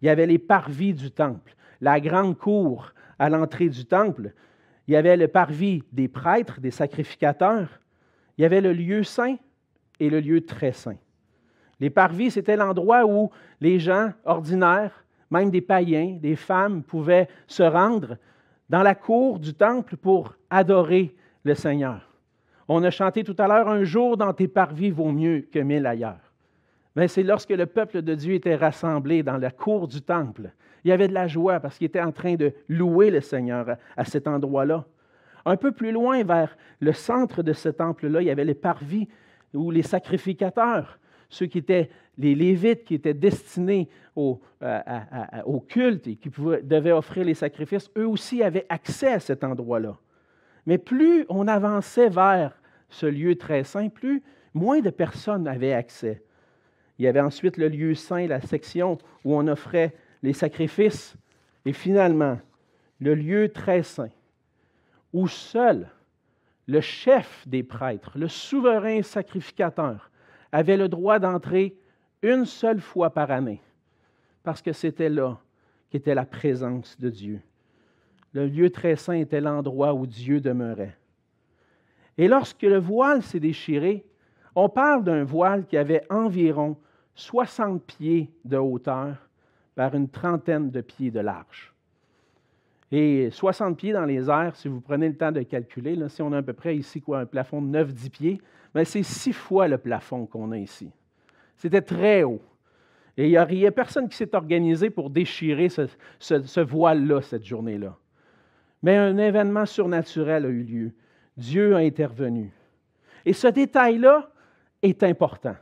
Il 0.02 0.06
y 0.06 0.10
avait 0.10 0.28
les 0.28 0.38
parvis 0.38 0.94
du 0.94 1.10
temple, 1.10 1.56
la 1.82 2.00
grande 2.00 2.38
cour 2.38 2.94
à 3.18 3.28
l'entrée 3.28 3.70
du 3.70 3.86
temple. 3.86 4.34
Il 4.88 4.94
y 4.94 4.96
avait 4.96 5.18
le 5.18 5.28
parvis 5.28 5.84
des 5.92 6.08
prêtres, 6.08 6.62
des 6.62 6.70
sacrificateurs. 6.70 7.80
Il 8.38 8.44
y 8.44 8.46
avait 8.46 8.62
le 8.62 8.72
lieu 8.72 9.02
saint 9.02 9.38
et 10.00 10.12
le 10.12 10.20
lieu 10.20 10.46
très 10.46 10.72
saint. 10.72 10.98
Les 11.80 11.90
parvis, 11.90 12.30
c'était 12.30 12.56
l'endroit 12.56 13.04
où 13.04 13.32
les 13.62 13.80
gens 13.80 14.12
ordinaires, 14.24 15.04
même 15.32 15.50
des 15.50 15.62
païens, 15.62 16.20
des 16.22 16.36
femmes, 16.36 16.84
pouvaient 16.84 17.30
se 17.48 17.64
rendre 17.64 18.18
dans 18.70 18.84
la 18.84 18.94
cour 18.94 19.40
du 19.40 19.56
temple 19.56 19.98
pour 19.98 20.36
adorer 20.52 21.16
le 21.44 21.56
Seigneur. 21.56 22.08
On 22.68 22.84
a 22.84 22.92
chanté 22.92 23.24
tout 23.24 23.36
à 23.40 23.48
l'heure, 23.48 23.70
un 23.70 23.84
jour 23.86 24.18
dans 24.18 24.34
tes 24.34 24.48
parvis 24.48 24.92
vaut 24.92 25.12
mieux 25.12 25.48
que 25.52 25.58
mille 25.58 25.88
ailleurs 25.88 26.29
c'est 27.08 27.24
lorsque 27.24 27.52
le 27.52 27.66
peuple 27.66 28.02
de 28.02 28.16
Dieu 28.16 28.34
était 28.34 28.56
rassemblé 28.56 29.24
dans 29.24 29.38
la 29.38 29.52
cour 29.52 29.88
du 29.88 30.02
temple. 30.02 30.52
Il 30.84 30.90
y 30.90 30.92
avait 30.92 31.08
de 31.08 31.14
la 31.14 31.28
joie 31.28 31.60
parce 31.60 31.78
qu'il 31.78 31.86
était 31.86 32.02
en 32.02 32.12
train 32.12 32.36
de 32.36 32.54
louer 32.68 33.12
le 33.12 33.22
Seigneur 33.22 33.78
à 33.98 34.06
cet 34.06 34.28
endroit-là. 34.28 34.86
Un 35.46 35.58
peu 35.58 35.72
plus 35.72 35.92
loin, 35.92 36.24
vers 36.24 36.58
le 36.80 36.94
centre 36.94 37.44
de 37.44 37.54
ce 37.54 37.70
temple-là, 37.70 38.22
il 38.22 38.28
y 38.28 38.32
avait 38.32 38.46
les 38.46 38.54
parvis 38.54 39.08
ou 39.54 39.72
les 39.72 39.82
sacrificateurs, 39.82 41.00
ceux 41.30 41.46
qui 41.46 41.60
étaient 41.60 41.90
les 42.18 42.36
Lévites 42.36 42.84
qui 42.84 42.96
étaient 42.96 43.14
destinés 43.14 43.90
au, 44.16 44.42
au 45.46 45.60
culte 45.62 46.08
et 46.08 46.16
qui 46.18 46.30
devaient 46.30 46.92
offrir 46.92 47.24
les 47.24 47.34
sacrifices. 47.34 47.90
Eux 47.98 48.08
aussi 48.08 48.44
avaient 48.44 48.66
accès 48.68 49.14
à 49.14 49.20
cet 49.20 49.44
endroit-là. 49.44 49.98
Mais 50.66 50.78
plus 50.78 51.26
on 51.30 51.48
avançait 51.48 52.10
vers 52.10 52.62
ce 52.90 53.06
lieu 53.06 53.36
très 53.36 53.64
saint, 53.64 53.88
plus 53.90 54.22
moins 54.54 54.82
de 54.82 54.90
personnes 54.90 55.48
avaient 55.48 55.74
accès. 55.74 56.22
Il 57.00 57.06
y 57.06 57.08
avait 57.08 57.22
ensuite 57.22 57.56
le 57.56 57.70
lieu 57.70 57.96
saint, 57.96 58.28
la 58.28 58.42
section 58.42 58.98
où 59.24 59.34
on 59.34 59.48
offrait 59.48 59.96
les 60.22 60.34
sacrifices. 60.34 61.16
Et 61.66 61.72
finalement, 61.72 62.38
le 63.00 63.16
lieu 63.16 63.50
très 63.50 63.84
saint, 63.84 64.10
où 65.14 65.28
seul 65.28 65.90
le 66.68 66.82
chef 66.82 67.48
des 67.48 67.64
prêtres, 67.64 68.12
le 68.20 68.28
souverain 68.28 69.02
sacrificateur, 69.02 70.12
avait 70.52 70.78
le 70.78 70.90
droit 70.90 71.20
d'entrer 71.20 71.78
une 72.22 72.46
seule 72.46 72.82
fois 72.82 73.12
par 73.12 73.32
année, 73.32 73.62
parce 74.44 74.62
que 74.62 74.74
c'était 74.74 75.10
là 75.10 75.40
qu'était 75.90 76.14
la 76.14 76.26
présence 76.26 77.00
de 77.00 77.10
Dieu. 77.10 77.42
Le 78.34 78.46
lieu 78.46 78.70
très 78.70 78.98
saint 78.98 79.14
était 79.14 79.42
l'endroit 79.42 79.94
où 79.94 80.06
Dieu 80.06 80.42
demeurait. 80.42 80.98
Et 82.18 82.28
lorsque 82.28 82.62
le 82.64 82.78
voile 82.78 83.24
s'est 83.24 83.40
déchiré, 83.40 84.06
on 84.54 84.68
parle 84.68 85.04
d'un 85.06 85.24
voile 85.24 85.66
qui 85.66 85.78
avait 85.78 86.04
environ 86.10 86.78
60 87.20 87.84
pieds 87.84 88.32
de 88.46 88.58
hauteur 88.58 89.16
par 89.76 89.94
une 89.94 90.08
trentaine 90.08 90.72
de 90.72 90.82
pieds 90.82 91.12
de 91.12 91.20
large. 91.20 91.74
Et 92.92 93.30
60 93.30 93.78
pieds 93.78 93.92
dans 93.92 94.06
les 94.06 94.30
airs, 94.30 94.56
si 94.56 94.68
vous 94.68 94.80
prenez 94.80 95.10
le 95.10 95.16
temps 95.16 95.32
de 95.32 95.42
calculer, 95.44 95.96
là, 95.96 96.10
si 96.10 96.22
on 96.22 96.32
a 96.32 96.38
à 96.38 96.42
peu 96.42 96.54
près 96.54 96.76
ici 96.76 97.02
quoi, 97.02 97.20
un 97.20 97.26
plafond 97.26 97.62
de 97.62 97.78
9-10 97.78 98.10
pieds, 98.10 98.42
ben, 98.74 98.86
c'est 98.86 99.04
six 99.04 99.34
fois 99.34 99.68
le 99.68 99.78
plafond 99.78 100.26
qu'on 100.26 100.52
a 100.52 100.58
ici. 100.58 100.90
C'était 101.58 101.82
très 101.82 102.24
haut. 102.24 102.42
Et 103.18 103.30
il 103.30 103.48
n'y 103.50 103.68
a, 103.68 103.72
personne 103.72 104.08
qui 104.08 104.16
s'est 104.16 104.34
organisé 104.34 104.90
pour 104.90 105.10
déchirer 105.10 105.68
ce, 105.68 105.88
ce 106.20 106.60
voile-là 106.62 107.22
cette 107.22 107.44
journée-là. 107.44 107.98
Mais 108.82 108.96
un 108.96 109.18
événement 109.18 109.66
surnaturel 109.66 110.46
a 110.46 110.50
eu 110.50 110.64
lieu. 110.64 110.92
Dieu 111.36 111.76
a 111.76 111.80
intervenu. 111.80 112.54
Et 113.26 113.34
ce 113.34 113.48
détail-là 113.48 114.32
est 114.82 115.04
important. 115.04 115.56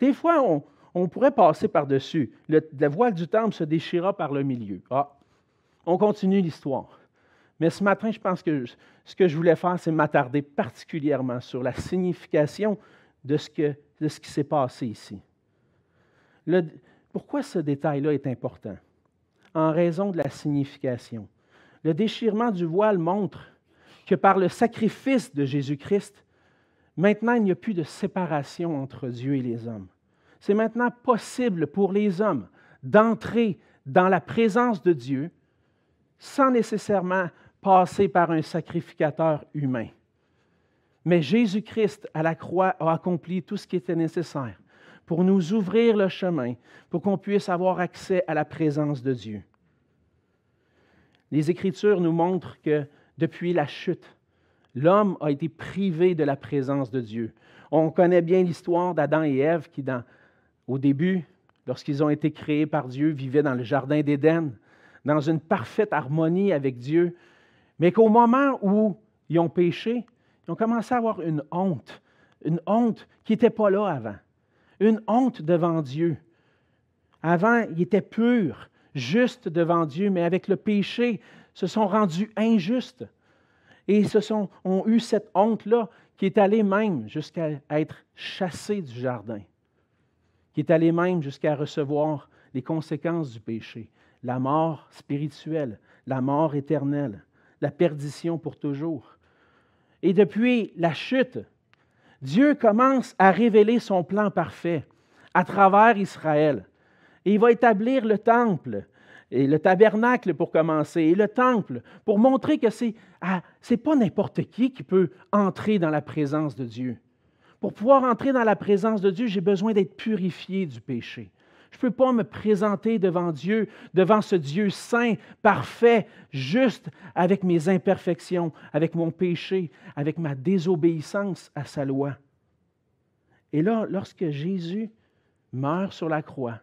Des 0.00 0.12
fois, 0.12 0.62
on, 0.94 1.08
pourrait 1.08 1.30
passer 1.30 1.68
par-dessus. 1.68 2.32
La 2.48 2.88
voile 2.88 3.14
du 3.14 3.26
temple 3.28 3.54
se 3.54 3.64
déchira 3.64 4.16
par 4.16 4.32
le 4.32 4.42
milieu. 4.42 4.80
Ah, 4.90 5.16
On 5.84 5.98
continue 5.98 6.40
l'histoire. 6.40 7.00
Mais 7.58 7.70
ce 7.70 7.82
matin, 7.82 8.10
je 8.10 8.18
pense 8.18 8.42
que 8.42 8.64
ce 9.04 9.16
que 9.16 9.28
je 9.28 9.36
voulais 9.36 9.56
faire, 9.56 9.78
c'est 9.78 9.92
m'attarder 9.92 10.42
particulièrement 10.42 11.40
sur 11.40 11.62
la 11.62 11.72
signification 11.72 12.78
de 13.24 13.36
ce, 13.36 13.48
que, 13.48 13.74
de 14.00 14.08
ce 14.08 14.20
qui 14.20 14.30
s'est 14.30 14.44
passé 14.44 14.86
ici. 14.86 15.18
pourquoi 17.12 17.42
ce 17.42 17.58
détail-là 17.58 18.12
est 18.12 18.26
important? 18.26 18.76
En 19.54 19.72
raison 19.72 20.10
de 20.10 20.18
la 20.18 20.28
signification. 20.28 21.26
Le 21.82 21.94
déchirement 21.94 22.50
du 22.50 22.66
voile 22.66 22.98
montre 22.98 23.40
que 24.06 24.14
par 24.14 24.38
le 24.38 24.48
sacrifice 24.48 25.34
de 25.34 25.44
Jésus-Christ, 25.44 26.25
maintenant 26.96 27.34
il 27.34 27.42
n'y 27.42 27.50
a 27.50 27.56
plus 27.56 27.74
de 27.74 27.82
séparation 27.82 28.80
entre 28.80 29.08
Dieu 29.08 29.36
et 29.36 29.42
les 29.42 29.66
hommes. 29.68 29.88
C'est 30.40 30.54
maintenant 30.54 30.90
possible 30.90 31.66
pour 31.66 31.92
les 31.92 32.20
hommes 32.20 32.48
d'entrer 32.82 33.58
dans 33.84 34.08
la 34.08 34.20
présence 34.20 34.82
de 34.82 34.92
Dieu 34.92 35.30
sans 36.18 36.50
nécessairement 36.50 37.28
passer 37.60 38.08
par 38.08 38.30
un 38.30 38.42
sacrificateur 38.42 39.44
humain. 39.54 39.88
Mais 41.04 41.22
Jésus-Christ 41.22 42.08
à 42.14 42.22
la 42.22 42.34
croix 42.34 42.74
a 42.80 42.92
accompli 42.92 43.42
tout 43.42 43.56
ce 43.56 43.66
qui 43.66 43.76
était 43.76 43.96
nécessaire 43.96 44.60
pour 45.06 45.22
nous 45.22 45.52
ouvrir 45.52 45.96
le 45.96 46.08
chemin, 46.08 46.54
pour 46.90 47.00
qu'on 47.00 47.16
puisse 47.16 47.48
avoir 47.48 47.78
accès 47.78 48.24
à 48.26 48.34
la 48.34 48.44
présence 48.44 49.02
de 49.02 49.12
Dieu. 49.12 49.42
Les 51.30 51.50
Écritures 51.50 52.00
nous 52.00 52.12
montrent 52.12 52.60
que 52.60 52.86
depuis 53.18 53.52
la 53.52 53.66
chute, 53.66 54.15
l'homme 54.76 55.16
a 55.20 55.32
été 55.32 55.48
privé 55.48 56.14
de 56.14 56.22
la 56.22 56.36
présence 56.36 56.90
de 56.90 57.00
Dieu. 57.00 57.32
On 57.72 57.90
connaît 57.90 58.22
bien 58.22 58.44
l'histoire 58.44 58.94
d'Adam 58.94 59.24
et 59.24 59.38
Ève 59.38 59.68
qui, 59.70 59.84
au 60.68 60.78
début, 60.78 61.24
lorsqu'ils 61.66 62.04
ont 62.04 62.10
été 62.10 62.30
créés 62.30 62.66
par 62.66 62.86
Dieu, 62.86 63.08
vivaient 63.08 63.42
dans 63.42 63.54
le 63.54 63.64
Jardin 63.64 64.02
d'Éden, 64.02 64.52
dans 65.04 65.20
une 65.20 65.40
parfaite 65.40 65.92
harmonie 65.92 66.52
avec 66.52 66.78
Dieu, 66.78 67.16
mais 67.78 67.90
qu'au 67.90 68.08
moment 68.08 68.58
où 68.62 68.96
ils 69.28 69.38
ont 69.38 69.48
péché, 69.48 70.04
ils 70.46 70.50
ont 70.50 70.56
commencé 70.56 70.94
à 70.94 70.98
avoir 70.98 71.22
une 71.22 71.42
honte, 71.50 72.00
une 72.44 72.60
honte 72.66 73.08
qui 73.24 73.32
n'était 73.32 73.50
pas 73.50 73.70
là 73.70 73.86
avant, 73.86 74.16
une 74.78 75.00
honte 75.08 75.42
devant 75.42 75.82
Dieu. 75.82 76.16
Avant, 77.22 77.64
ils 77.70 77.82
étaient 77.82 78.02
purs, 78.02 78.68
justes 78.94 79.48
devant 79.48 79.86
Dieu, 79.86 80.10
mais 80.10 80.22
avec 80.22 80.48
le 80.48 80.56
péché, 80.56 81.20
se 81.54 81.66
sont 81.66 81.88
rendus 81.88 82.30
injustes. 82.36 83.06
Et 83.88 83.98
ils 83.98 84.08
sont, 84.08 84.48
ont 84.64 84.84
eu 84.86 85.00
cette 85.00 85.30
honte-là 85.34 85.88
qui 86.16 86.26
est 86.26 86.38
allée 86.38 86.62
même 86.62 87.08
jusqu'à 87.08 87.50
être 87.70 88.04
chassés 88.14 88.82
du 88.82 88.92
jardin, 88.92 89.42
qui 90.52 90.60
est 90.60 90.70
allée 90.70 90.92
même 90.92 91.22
jusqu'à 91.22 91.54
recevoir 91.54 92.28
les 92.54 92.62
conséquences 92.62 93.32
du 93.32 93.40
péché, 93.40 93.90
la 94.22 94.38
mort 94.38 94.88
spirituelle, 94.90 95.78
la 96.06 96.20
mort 96.20 96.54
éternelle, 96.54 97.22
la 97.60 97.70
perdition 97.70 98.38
pour 98.38 98.58
toujours. 98.58 99.16
Et 100.02 100.12
depuis 100.12 100.72
la 100.76 100.94
chute, 100.94 101.38
Dieu 102.22 102.54
commence 102.54 103.14
à 103.18 103.30
révéler 103.30 103.78
son 103.78 104.02
plan 104.02 104.30
parfait 104.30 104.86
à 105.34 105.44
travers 105.44 105.98
Israël. 105.98 106.64
Et 107.24 107.34
il 107.34 107.40
va 107.40 107.52
établir 107.52 108.04
le 108.04 108.18
temple, 108.18 108.86
et 109.30 109.46
le 109.46 109.58
tabernacle 109.58 110.34
pour 110.34 110.50
commencer, 110.50 111.02
et 111.02 111.14
le 111.14 111.28
temple, 111.28 111.82
pour 112.04 112.18
montrer 112.18 112.58
que 112.58 112.70
ce 112.70 112.86
n'est 112.86 112.94
ah, 113.20 113.42
pas 113.84 113.96
n'importe 113.96 114.42
qui 114.50 114.72
qui 114.72 114.82
peut 114.82 115.10
entrer 115.32 115.78
dans 115.78 115.90
la 115.90 116.02
présence 116.02 116.54
de 116.54 116.64
Dieu. 116.64 116.98
Pour 117.60 117.72
pouvoir 117.72 118.04
entrer 118.04 118.32
dans 118.32 118.44
la 118.44 118.56
présence 118.56 119.00
de 119.00 119.10
Dieu, 119.10 119.26
j'ai 119.26 119.40
besoin 119.40 119.72
d'être 119.72 119.96
purifié 119.96 120.66
du 120.66 120.80
péché. 120.80 121.32
Je 121.72 121.78
ne 121.78 121.80
peux 121.80 121.90
pas 121.90 122.12
me 122.12 122.22
présenter 122.22 122.98
devant 122.98 123.32
Dieu, 123.32 123.68
devant 123.92 124.22
ce 124.22 124.36
Dieu 124.36 124.70
saint, 124.70 125.14
parfait, 125.42 126.06
juste, 126.30 126.88
avec 127.14 127.42
mes 127.42 127.68
imperfections, 127.68 128.52
avec 128.72 128.94
mon 128.94 129.10
péché, 129.10 129.70
avec 129.96 130.18
ma 130.18 130.34
désobéissance 130.34 131.50
à 131.54 131.64
sa 131.64 131.84
loi. 131.84 132.16
Et 133.52 133.62
là, 133.62 133.86
lorsque 133.90 134.30
Jésus 134.30 134.90
meurt 135.52 135.92
sur 135.92 136.08
la 136.08 136.22
croix, 136.22 136.60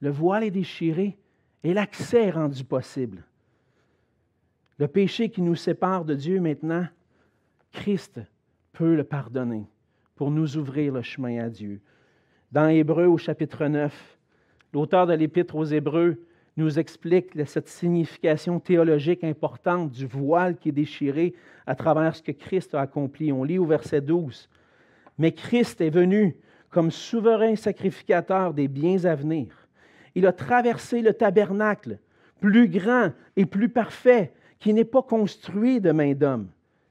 le 0.00 0.10
voile 0.10 0.44
est 0.44 0.50
déchiré 0.50 1.18
et 1.64 1.74
l'accès 1.74 2.24
est 2.26 2.30
rendu 2.30 2.64
possible. 2.64 3.24
Le 4.78 4.86
péché 4.86 5.28
qui 5.28 5.42
nous 5.42 5.56
sépare 5.56 6.04
de 6.04 6.14
Dieu 6.14 6.40
maintenant, 6.40 6.86
Christ 7.72 8.20
peut 8.72 8.94
le 8.94 9.04
pardonner 9.04 9.66
pour 10.14 10.30
nous 10.30 10.56
ouvrir 10.56 10.92
le 10.92 11.02
chemin 11.02 11.44
à 11.44 11.48
Dieu. 11.48 11.80
Dans 12.52 12.68
Hébreu 12.68 13.06
au 13.06 13.18
chapitre 13.18 13.66
9, 13.66 14.18
l'auteur 14.72 15.06
de 15.06 15.14
l'Épître 15.14 15.56
aux 15.56 15.64
Hébreux 15.64 16.22
nous 16.56 16.78
explique 16.78 17.30
cette 17.46 17.68
signification 17.68 18.58
théologique 18.58 19.22
importante 19.22 19.90
du 19.90 20.06
voile 20.06 20.56
qui 20.56 20.70
est 20.70 20.72
déchiré 20.72 21.34
à 21.66 21.74
travers 21.74 22.16
ce 22.16 22.22
que 22.22 22.32
Christ 22.32 22.74
a 22.74 22.80
accompli. 22.80 23.32
On 23.32 23.44
lit 23.44 23.58
au 23.58 23.66
verset 23.66 24.00
12. 24.00 24.48
Mais 25.18 25.32
Christ 25.32 25.80
est 25.80 25.90
venu 25.90 26.36
comme 26.70 26.90
souverain 26.90 27.56
sacrificateur 27.56 28.54
des 28.54 28.68
biens 28.68 29.04
à 29.04 29.14
venir. 29.14 29.57
Il 30.18 30.26
a 30.26 30.32
traversé 30.32 31.00
le 31.00 31.14
tabernacle, 31.14 32.00
plus 32.40 32.68
grand 32.68 33.12
et 33.36 33.46
plus 33.46 33.68
parfait, 33.68 34.32
qui 34.58 34.74
n'est 34.74 34.84
pas 34.84 35.00
construit 35.00 35.80
de 35.80 35.92
main 35.92 36.12
d'homme, 36.12 36.48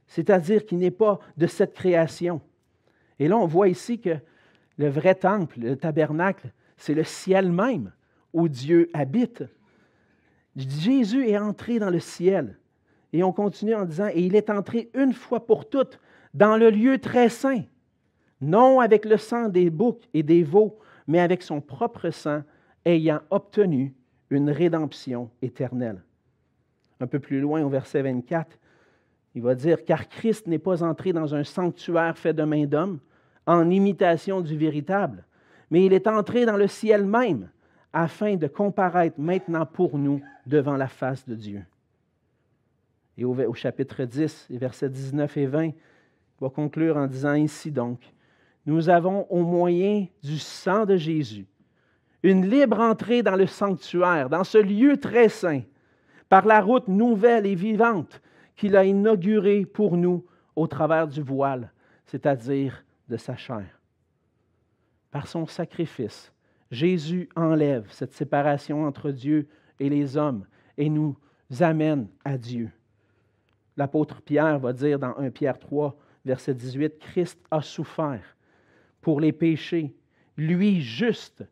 c'est-à-dire 0.07 0.65
qui 0.65 0.77
n'est 0.77 0.91
pas 0.91 1.19
de 1.35 1.45
cette 1.45 1.73
création. 1.73 2.39
Et 3.19 3.27
là, 3.27 3.35
on 3.35 3.45
voit 3.45 3.67
ici 3.67 3.99
que 3.99 4.15
le 4.77 4.87
vrai 4.87 5.13
temple, 5.13 5.59
le 5.59 5.75
tabernacle, 5.75 6.53
c'est 6.77 6.93
le 6.93 7.03
ciel 7.03 7.51
même 7.51 7.91
où 8.31 8.47
Dieu 8.47 8.89
habite. 8.93 9.43
Jésus 10.55 11.27
est 11.27 11.37
entré 11.37 11.79
dans 11.79 11.89
le 11.89 11.99
ciel. 11.99 12.57
Et 13.11 13.23
on 13.23 13.33
continue 13.33 13.75
en 13.75 13.83
disant, 13.83 14.07
et 14.07 14.21
il 14.21 14.37
est 14.37 14.49
entré 14.49 14.89
une 14.93 15.11
fois 15.11 15.45
pour 15.45 15.67
toutes 15.67 15.99
dans 16.33 16.55
le 16.55 16.69
lieu 16.69 16.97
très 16.99 17.27
saint, 17.27 17.63
non 18.39 18.79
avec 18.79 19.03
le 19.03 19.17
sang 19.17 19.49
des 19.49 19.69
boucs 19.69 20.07
et 20.13 20.23
des 20.23 20.43
veaux, 20.43 20.79
mais 21.07 21.19
avec 21.19 21.43
son 21.43 21.59
propre 21.59 22.09
sang, 22.09 22.43
ayant 22.87 23.21
obtenu 23.29 23.93
une 24.29 24.49
rédemption 24.49 25.29
éternelle. 25.41 26.01
Un 26.99 27.07
peu 27.07 27.19
plus 27.19 27.39
loin, 27.39 27.61
au 27.63 27.69
verset 27.69 28.01
24, 28.01 28.57
il 29.35 29.41
va 29.41 29.55
dire, 29.55 29.83
car 29.85 30.07
Christ 30.07 30.47
n'est 30.47 30.57
pas 30.57 30.83
entré 30.83 31.13
dans 31.13 31.35
un 31.35 31.43
sanctuaire 31.43 32.17
fait 32.17 32.33
de 32.33 32.43
main 32.43 32.65
d'homme, 32.65 32.99
en 33.45 33.69
imitation 33.69 34.41
du 34.41 34.57
véritable, 34.57 35.25
mais 35.69 35.85
il 35.85 35.93
est 35.93 36.07
entré 36.07 36.45
dans 36.45 36.57
le 36.57 36.67
ciel 36.67 37.05
même 37.05 37.49
afin 37.93 38.35
de 38.35 38.47
comparaître 38.47 39.19
maintenant 39.19 39.65
pour 39.65 39.97
nous 39.97 40.21
devant 40.45 40.75
la 40.75 40.87
face 40.87 41.27
de 41.27 41.35
Dieu. 41.35 41.63
Et 43.17 43.25
au, 43.25 43.53
chapitre 43.53 44.03
10, 44.03 44.47
versets 44.49 44.89
19 44.89 45.37
et 45.37 45.45
20, 45.45 45.63
il 45.65 45.73
va 46.39 46.49
conclure 46.49 46.97
en 46.97 47.07
disant 47.07 47.29
ainsi 47.29 47.71
donc, 47.71 47.99
nous 48.65 48.89
avons 48.89 49.25
au 49.29 49.43
moyen 49.43 50.07
du 50.21 50.37
sang 50.37 50.85
de 50.85 50.97
Jésus 50.97 51.47
une 52.23 52.49
libre 52.49 52.79
entrée 52.79 53.23
dans 53.23 53.35
le 53.35 53.47
sanctuaire, 53.47 54.29
dans 54.29 54.43
ce 54.43 54.57
lieu 54.57 54.97
très 54.97 55.29
saint, 55.29 55.61
par 56.29 56.45
la 56.45 56.61
route 56.61 56.87
nouvelle 56.87 57.45
et 57.45 57.55
vivante 57.55 58.21
qu'il 58.55 58.75
a 58.75 58.85
inaugurée 58.85 59.65
pour 59.65 59.97
nous 59.97 60.25
au 60.55 60.67
travers 60.67 61.07
du 61.07 61.21
voile, 61.21 61.71
c'est-à-dire 62.05 62.83
de 63.07 63.17
sa 63.17 63.35
chair. 63.35 63.79
Par 65.11 65.27
son 65.27 65.45
sacrifice, 65.45 66.33
Jésus 66.71 67.29
enlève 67.35 67.87
cette 67.91 68.13
séparation 68.13 68.85
entre 68.85 69.11
Dieu 69.11 69.47
et 69.79 69.89
les 69.89 70.17
hommes 70.17 70.45
et 70.77 70.89
nous 70.89 71.15
amène 71.59 72.07
à 72.25 72.37
Dieu. 72.37 72.69
L'apôtre 73.77 74.21
Pierre 74.21 74.59
va 74.59 74.73
dire 74.73 74.99
dans 74.99 75.15
1 75.17 75.29
Pierre 75.29 75.59
3, 75.59 75.95
verset 76.25 76.55
18, 76.55 76.99
Christ 76.99 77.39
a 77.51 77.61
souffert 77.61 78.35
pour 79.01 79.21
les 79.21 79.31
péchés, 79.31 79.95
lui 80.35 80.81
juste, 80.81 81.45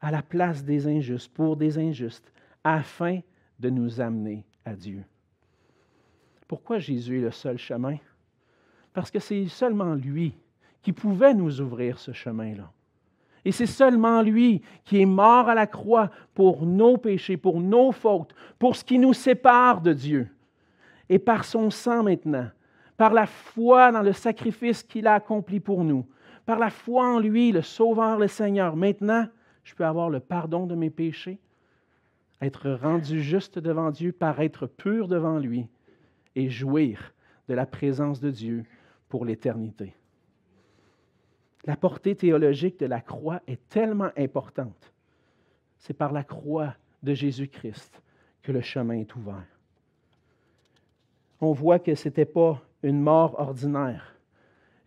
à 0.00 0.10
la 0.10 0.22
place 0.22 0.64
des 0.64 0.86
injustes, 0.86 1.32
pour 1.32 1.56
des 1.56 1.78
injustes, 1.78 2.32
afin 2.64 3.20
de 3.58 3.70
nous 3.70 4.00
amener 4.00 4.44
à 4.64 4.74
Dieu. 4.74 5.04
Pourquoi 6.48 6.78
Jésus 6.78 7.18
est 7.18 7.22
le 7.22 7.30
seul 7.30 7.58
chemin? 7.58 7.96
Parce 8.92 9.10
que 9.10 9.18
c'est 9.20 9.46
seulement 9.46 9.94
lui 9.94 10.34
qui 10.82 10.92
pouvait 10.92 11.34
nous 11.34 11.60
ouvrir 11.60 11.98
ce 11.98 12.12
chemin-là. 12.12 12.70
Et 13.44 13.52
c'est 13.52 13.66
seulement 13.66 14.22
lui 14.22 14.62
qui 14.84 15.00
est 15.00 15.06
mort 15.06 15.48
à 15.48 15.54
la 15.54 15.66
croix 15.66 16.10
pour 16.34 16.66
nos 16.66 16.96
péchés, 16.96 17.36
pour 17.36 17.60
nos 17.60 17.92
fautes, 17.92 18.34
pour 18.58 18.76
ce 18.76 18.84
qui 18.84 18.98
nous 18.98 19.14
sépare 19.14 19.80
de 19.80 19.92
Dieu. 19.92 20.28
Et 21.08 21.18
par 21.18 21.44
son 21.44 21.70
sang 21.70 22.02
maintenant, 22.02 22.48
par 22.96 23.12
la 23.12 23.26
foi 23.26 23.92
dans 23.92 24.02
le 24.02 24.12
sacrifice 24.12 24.82
qu'il 24.82 25.06
a 25.06 25.14
accompli 25.14 25.58
pour 25.58 25.84
nous, 25.84 26.06
par 26.44 26.58
la 26.58 26.70
foi 26.70 27.14
en 27.14 27.18
lui, 27.18 27.52
le 27.52 27.62
Sauveur, 27.62 28.18
le 28.18 28.28
Seigneur, 28.28 28.76
maintenant, 28.76 29.26
je 29.70 29.74
peux 29.76 29.86
avoir 29.86 30.10
le 30.10 30.18
pardon 30.18 30.66
de 30.66 30.74
mes 30.74 30.90
péchés, 30.90 31.38
être 32.42 32.72
rendu 32.72 33.22
juste 33.22 33.60
devant 33.60 33.92
Dieu, 33.92 34.10
paraître 34.10 34.66
pur 34.66 35.06
devant 35.06 35.38
lui 35.38 35.68
et 36.34 36.50
jouir 36.50 37.14
de 37.48 37.54
la 37.54 37.66
présence 37.66 38.18
de 38.20 38.32
Dieu 38.32 38.64
pour 39.08 39.24
l'éternité. 39.24 39.94
La 41.66 41.76
portée 41.76 42.16
théologique 42.16 42.80
de 42.80 42.86
la 42.86 43.00
croix 43.00 43.42
est 43.46 43.68
tellement 43.68 44.10
importante. 44.16 44.92
C'est 45.78 45.94
par 45.94 46.12
la 46.12 46.24
croix 46.24 46.74
de 47.04 47.14
Jésus-Christ 47.14 48.02
que 48.42 48.50
le 48.50 48.62
chemin 48.62 48.94
est 48.94 49.14
ouvert. 49.14 49.60
On 51.40 51.52
voit 51.52 51.78
que 51.78 51.94
ce 51.94 52.08
n'était 52.08 52.24
pas 52.24 52.60
une 52.82 53.00
mort 53.00 53.38
ordinaire. 53.38 54.16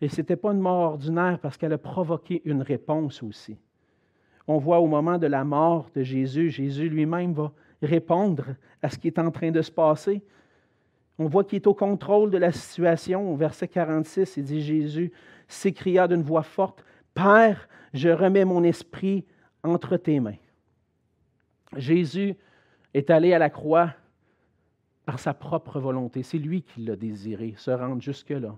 Et 0.02 0.10
ce 0.10 0.20
n'était 0.20 0.36
pas 0.36 0.52
une 0.52 0.60
mort 0.60 0.92
ordinaire 0.92 1.40
parce 1.40 1.56
qu'elle 1.56 1.72
a 1.72 1.78
provoqué 1.78 2.42
une 2.44 2.64
réponse 2.64 3.24
aussi. 3.24 3.58
On 4.48 4.58
voit 4.58 4.80
au 4.80 4.88
moment 4.88 5.18
de 5.18 5.28
la 5.28 5.44
mort 5.44 5.90
de 5.96 6.04
Jésus, 6.04 6.50
Jésus 6.50 6.90
lui-même 6.90 7.34
va 7.34 7.52
répondre 7.82 8.46
à 8.82 8.90
ce 8.90 8.98
qui 8.98 9.08
est 9.08 9.20
en 9.20 9.32
train 9.32 9.52
de 9.52 9.62
se 9.62 9.72
passer. 9.72 10.22
On 11.20 11.28
voit 11.28 11.44
qu'il 11.44 11.58
est 11.58 11.68
au 11.68 11.74
contrôle 11.74 12.32
de 12.32 12.38
la 12.38 12.52
situation. 12.52 13.32
Au 13.32 13.36
verset 13.36 13.68
46, 13.68 14.38
il 14.38 14.44
dit 14.44 14.62
Jésus 14.62 15.12
s'écria 15.48 16.08
d'une 16.08 16.24
voix 16.24 16.44
forte 16.44 16.84
Père, 17.14 17.70
je 17.94 18.10
remets 18.10 18.46
mon 18.46 18.64
esprit 18.64 19.24
entre 19.64 19.98
tes 19.98 20.20
mains. 20.20 20.38
Jésus 21.78 22.36
est 22.94 23.10
allé 23.10 23.34
à 23.34 23.40
la 23.40 23.50
croix 23.50 23.94
par 25.06 25.20
sa 25.20 25.34
propre 25.34 25.80
volonté. 25.80 26.24
C'est 26.24 26.38
lui 26.38 26.64
qui 26.64 26.84
l'a 26.84 26.96
désiré, 26.96 27.54
se 27.58 27.72
rendre 27.72 28.02
jusque-là. 28.02 28.56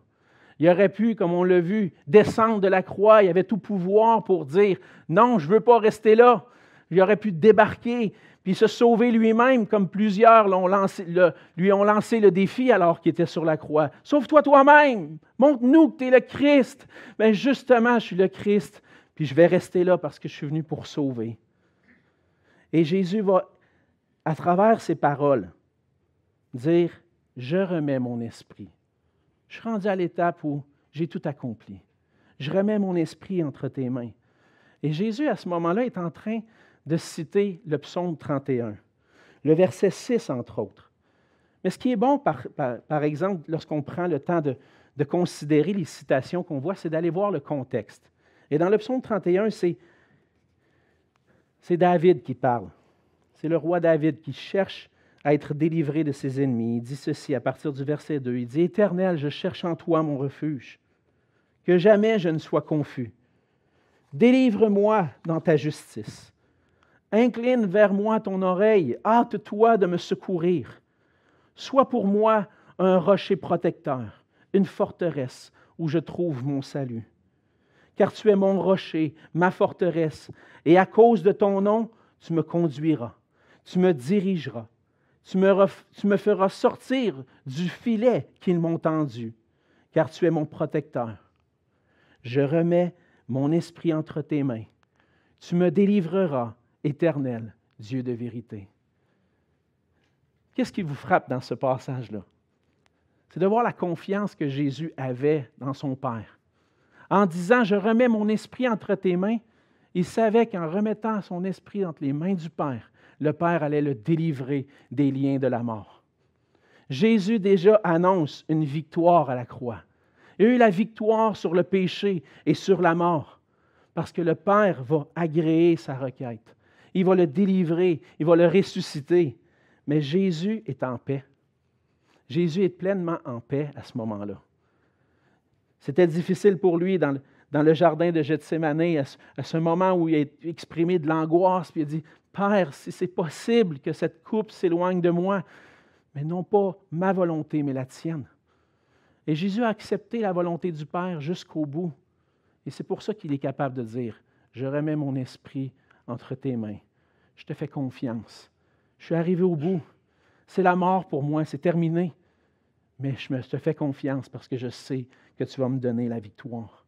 Il 0.59 0.69
aurait 0.69 0.89
pu, 0.89 1.15
comme 1.15 1.33
on 1.33 1.43
l'a 1.43 1.59
vu, 1.59 1.93
descendre 2.07 2.61
de 2.61 2.67
la 2.67 2.81
croix. 2.81 3.23
Il 3.23 3.29
avait 3.29 3.43
tout 3.43 3.57
pouvoir 3.57 4.23
pour 4.23 4.45
dire 4.45 4.77
Non, 5.09 5.37
je 5.39 5.47
ne 5.47 5.53
veux 5.53 5.59
pas 5.59 5.79
rester 5.79 6.15
là. 6.15 6.45
Il 6.91 7.01
aurait 7.01 7.17
pu 7.17 7.31
débarquer 7.31 8.13
puis 8.45 8.53
se 8.53 8.67
sauver 8.67 9.11
lui-même, 9.11 9.65
comme 9.65 9.89
plusieurs 9.89 10.47
lui 10.47 11.73
ont 11.73 11.83
lancé 11.83 12.19
le 12.19 12.29
défi 12.29 12.71
alors 12.71 13.01
qu'il 13.01 13.09
était 13.09 13.25
sur 13.25 13.43
la 13.43 13.57
croix. 13.57 13.89
Sauve-toi 14.03 14.43
toi-même. 14.43 15.17
Montre-nous 15.39 15.89
que 15.89 15.97
tu 15.97 16.05
es 16.05 16.11
le 16.11 16.19
Christ. 16.19 16.87
Mais 17.17 17.33
justement, 17.33 17.97
je 17.97 18.05
suis 18.05 18.15
le 18.15 18.27
Christ. 18.27 18.83
Puis 19.15 19.25
je 19.25 19.33
vais 19.33 19.47
rester 19.47 19.83
là 19.83 19.97
parce 19.97 20.19
que 20.19 20.29
je 20.29 20.35
suis 20.35 20.45
venu 20.45 20.61
pour 20.61 20.85
sauver. 20.85 21.39
Et 22.71 22.83
Jésus 22.83 23.21
va, 23.21 23.49
à 24.25 24.35
travers 24.35 24.79
ses 24.79 24.93
paroles, 24.95 25.51
dire 26.53 26.91
Je 27.37 27.57
remets 27.57 27.97
mon 27.97 28.19
esprit. 28.19 28.69
Je 29.47 29.59
suis 29.59 29.69
rendu 29.69 29.87
à 29.87 29.95
l'étape 29.95 30.43
où 30.43 30.63
j'ai 30.91 31.07
tout 31.07 31.21
accompli. 31.25 31.79
Je 32.39 32.51
remets 32.51 32.79
mon 32.79 32.95
esprit 32.95 33.43
entre 33.43 33.67
tes 33.67 33.89
mains. 33.89 34.11
Et 34.83 34.91
Jésus, 34.91 35.27
à 35.27 35.35
ce 35.35 35.47
moment-là, 35.49 35.85
est 35.85 35.97
en 35.97 36.11
train 36.11 36.41
de 36.85 36.97
citer 36.97 37.61
le 37.65 37.77
psaume 37.77 38.17
31, 38.17 38.75
le 39.43 39.53
verset 39.53 39.89
6, 39.89 40.29
entre 40.29 40.59
autres. 40.59 40.91
Mais 41.63 41.71
ce 41.71 41.79
qui 41.79 41.91
est 41.91 41.95
bon, 41.95 42.19
par, 42.19 43.03
exemple, 43.03 43.43
lorsqu'on 43.47 43.81
prend 43.81 44.07
le 44.07 44.19
temps 44.19 44.41
de, 44.41 44.55
considérer 45.03 45.73
les 45.73 45.85
citations 45.85 46.43
qu'on 46.43 46.59
voit, 46.59 46.75
c'est 46.75 46.89
d'aller 46.89 47.09
voir 47.09 47.31
le 47.31 47.39
contexte. 47.39 48.11
Et 48.51 48.57
dans 48.57 48.69
le 48.69 48.77
psaume 48.77 49.01
31, 49.01 49.49
c'est, 49.49 49.75
c'est 51.59 51.77
David 51.77 52.21
qui 52.21 52.35
parle. 52.35 52.69
C'est 53.33 53.47
le 53.47 53.57
roi 53.57 53.79
David 53.79 54.21
qui 54.21 54.31
cherche 54.31 54.89
à 55.25 55.33
être 55.33 55.55
délivré 55.55 56.03
de 56.03 56.11
ses 56.11 56.39
ennemis. 56.39 56.77
Il 56.77 56.81
dit 56.83 56.95
ceci 56.95 57.33
à 57.33 57.41
partir 57.41 57.73
du 57.73 57.83
verset 57.83 58.19
2. 58.19 58.37
Il 58.37 58.45
dit, 58.45 58.61
Éternel, 58.61 59.17
je 59.17 59.27
cherche 59.27 59.65
en 59.65 59.75
toi 59.75 60.03
mon 60.03 60.17
refuge, 60.17 60.79
que 61.65 61.79
jamais 61.79 62.19
je 62.19 62.29
ne 62.29 62.37
sois 62.37 62.61
confus. 62.61 63.11
Délivre-moi 64.13 65.09
dans 65.25 65.41
ta 65.41 65.57
justice. 65.57 66.31
Incline 67.11 67.65
vers 67.65 67.91
moi 67.91 68.19
ton 68.19 68.43
oreille, 68.43 68.97
hâte-toi 69.03 69.77
de 69.77 69.87
me 69.87 69.97
secourir. 69.97 70.79
Sois 71.55 71.89
pour 71.89 72.05
moi 72.05 72.47
un 72.77 72.99
rocher 72.99 73.35
protecteur, 73.35 74.23
une 74.53 74.65
forteresse 74.65 75.51
où 75.79 75.87
je 75.87 75.99
trouve 75.99 76.45
mon 76.45 76.61
salut. 76.61 77.09
Car 77.95 78.13
tu 78.13 78.29
es 78.29 78.35
mon 78.35 78.61
rocher, 78.61 79.15
ma 79.33 79.49
forteresse, 79.49 80.29
et 80.65 80.77
à 80.77 80.85
cause 80.85 81.23
de 81.23 81.31
ton 81.31 81.61
nom, 81.61 81.89
tu 82.19 82.33
me 82.33 82.43
conduiras, 82.43 83.15
tu 83.63 83.79
me 83.79 83.91
dirigeras 83.91 84.67
tu 85.25 85.37
me, 85.37 86.17
feras 86.17 86.49
sortir 86.49 87.23
du 87.45 87.67
filet 87.67 88.29
qu'ils 88.39 88.59
m'ont 88.59 88.77
tendu, 88.77 89.33
car 89.91 90.09
tu 90.09 90.25
es 90.25 90.29
mon 90.29 90.45
protecteur. 90.45 91.17
Je 92.21 92.41
remets 92.41 92.93
mon 93.27 93.51
esprit 93.51 93.93
entre 93.93 94.21
tes 94.21 94.43
mains. 94.43 94.65
Tu 95.39 95.55
me 95.55 95.71
délivreras, 95.71 96.53
éternel 96.83 97.55
Dieu 97.79 98.03
de 98.03 98.11
vérité. 98.11 98.67
Qu'est-ce 100.53 100.71
qui 100.71 100.83
vous 100.83 100.95
frappe 100.95 101.29
dans 101.29 101.41
ce 101.41 101.55
passage-là? 101.55 102.23
C'est 103.29 103.39
de 103.39 103.47
voir 103.47 103.63
la 103.63 103.73
confiance 103.73 104.35
que 104.35 104.47
Jésus 104.47 104.93
avait 104.95 105.49
dans 105.57 105.73
son 105.73 105.95
Père. 105.95 106.39
En 107.09 107.25
disant, 107.25 107.63
je 107.63 107.75
remets 107.75 108.07
mon 108.07 108.27
esprit 108.29 108.67
entre 108.69 108.95
tes 108.95 109.17
mains, 109.17 109.37
il 109.93 110.05
savait 110.05 110.45
qu'en 110.45 110.69
remettant 110.69 111.21
son 111.21 111.43
esprit 111.43 111.85
entre 111.85 112.03
les 112.03 112.13
mains 112.13 112.33
du 112.33 112.49
Père, 112.49 112.91
le 113.19 113.33
Père 113.33 113.63
allait 113.63 113.81
le 113.81 113.95
délivrer 113.95 114.67
des 114.91 115.11
liens 115.11 115.37
de 115.37 115.47
la 115.47 115.63
mort. 115.63 116.03
Jésus 116.89 117.39
déjà 117.39 117.79
annonce 117.83 118.45
une 118.49 118.63
victoire 118.63 119.29
à 119.29 119.35
la 119.35 119.45
croix. 119.45 119.81
Il 120.37 120.45
a 120.45 120.49
eu 120.49 120.57
la 120.57 120.69
victoire 120.69 121.35
sur 121.35 121.53
le 121.53 121.63
péché 121.63 122.23
et 122.45 122.53
sur 122.53 122.81
la 122.81 122.93
mort, 122.93 123.39
parce 123.93 124.11
que 124.11 124.21
le 124.21 124.35
Père 124.35 124.83
va 124.83 125.07
agréer 125.15 125.77
sa 125.77 125.95
requête. 125.95 126.55
Il 126.93 127.05
va 127.05 127.15
le 127.15 127.27
délivrer, 127.27 128.01
il 128.19 128.25
va 128.25 128.35
le 128.35 128.47
ressusciter. 128.47 129.37
Mais 129.87 130.01
Jésus 130.01 130.63
est 130.65 130.83
en 130.83 130.97
paix. 130.97 131.23
Jésus 132.27 132.63
est 132.63 132.69
pleinement 132.69 133.19
en 133.25 133.39
paix 133.39 133.69
à 133.75 133.83
ce 133.83 133.97
moment-là. 133.97 134.41
C'était 135.79 136.07
difficile 136.07 136.57
pour 136.57 136.77
lui 136.77 136.97
dans 136.97 137.19
le, 137.51 137.73
jardin 137.73 138.11
de 138.11 138.23
Gethsemane, 138.23 138.81
à 139.37 139.43
ce, 139.43 139.57
moment 139.57 139.93
où 139.93 140.09
il 140.09 140.15
a 140.15 140.47
exprimé 140.47 140.97
de 140.97 141.07
l'angoisse, 141.07 141.71
puis 141.71 141.81
il 141.81 141.83
a 141.83 141.87
dit 141.87 142.03
Père, 142.35 142.73
si 142.73 142.91
c'est 142.91 143.07
possible 143.07 143.79
que 143.79 143.93
cette 143.93 144.23
coupe 144.23 144.51
s'éloigne 144.51 144.99
de 144.99 145.09
moi, 145.09 145.43
mais 146.13 146.23
non 146.23 146.43
pas 146.43 146.77
ma 146.91 147.13
volonté, 147.13 147.63
mais 147.63 147.73
la 147.73 147.85
tienne. 147.85 148.27
Et 149.25 149.35
Jésus 149.35 149.63
a 149.63 149.69
accepté 149.69 150.19
la 150.19 150.33
volonté 150.33 150.71
du 150.71 150.85
Père 150.85 151.21
jusqu'au 151.21 151.65
bout. 151.65 151.93
Et 152.65 152.71
c'est 152.71 152.83
pour 152.83 153.01
ça 153.01 153.13
qu'il 153.13 153.33
est 153.33 153.39
capable 153.39 153.75
de 153.75 153.83
dire, 153.83 154.21
je 154.51 154.65
remets 154.65 154.95
mon 154.95 155.15
esprit 155.15 155.71
entre 156.07 156.35
tes 156.35 156.57
mains. 156.57 156.77
Je 157.35 157.45
te 157.45 157.53
fais 157.53 157.67
confiance. 157.67 158.51
Je 158.97 159.05
suis 159.05 159.15
arrivé 159.15 159.43
au 159.43 159.55
bout. 159.55 159.81
C'est 160.45 160.63
la 160.63 160.75
mort 160.75 161.07
pour 161.07 161.23
moi, 161.23 161.45
c'est 161.45 161.57
terminé. 161.57 162.13
Mais 162.99 163.15
je 163.17 163.49
te 163.49 163.57
fais 163.57 163.73
confiance 163.73 164.29
parce 164.29 164.47
que 164.47 164.57
je 164.57 164.69
sais 164.69 165.07
que 165.37 165.43
tu 165.43 165.59
vas 165.59 165.69
me 165.69 165.79
donner 165.79 166.07
la 166.07 166.19
victoire. 166.19 166.85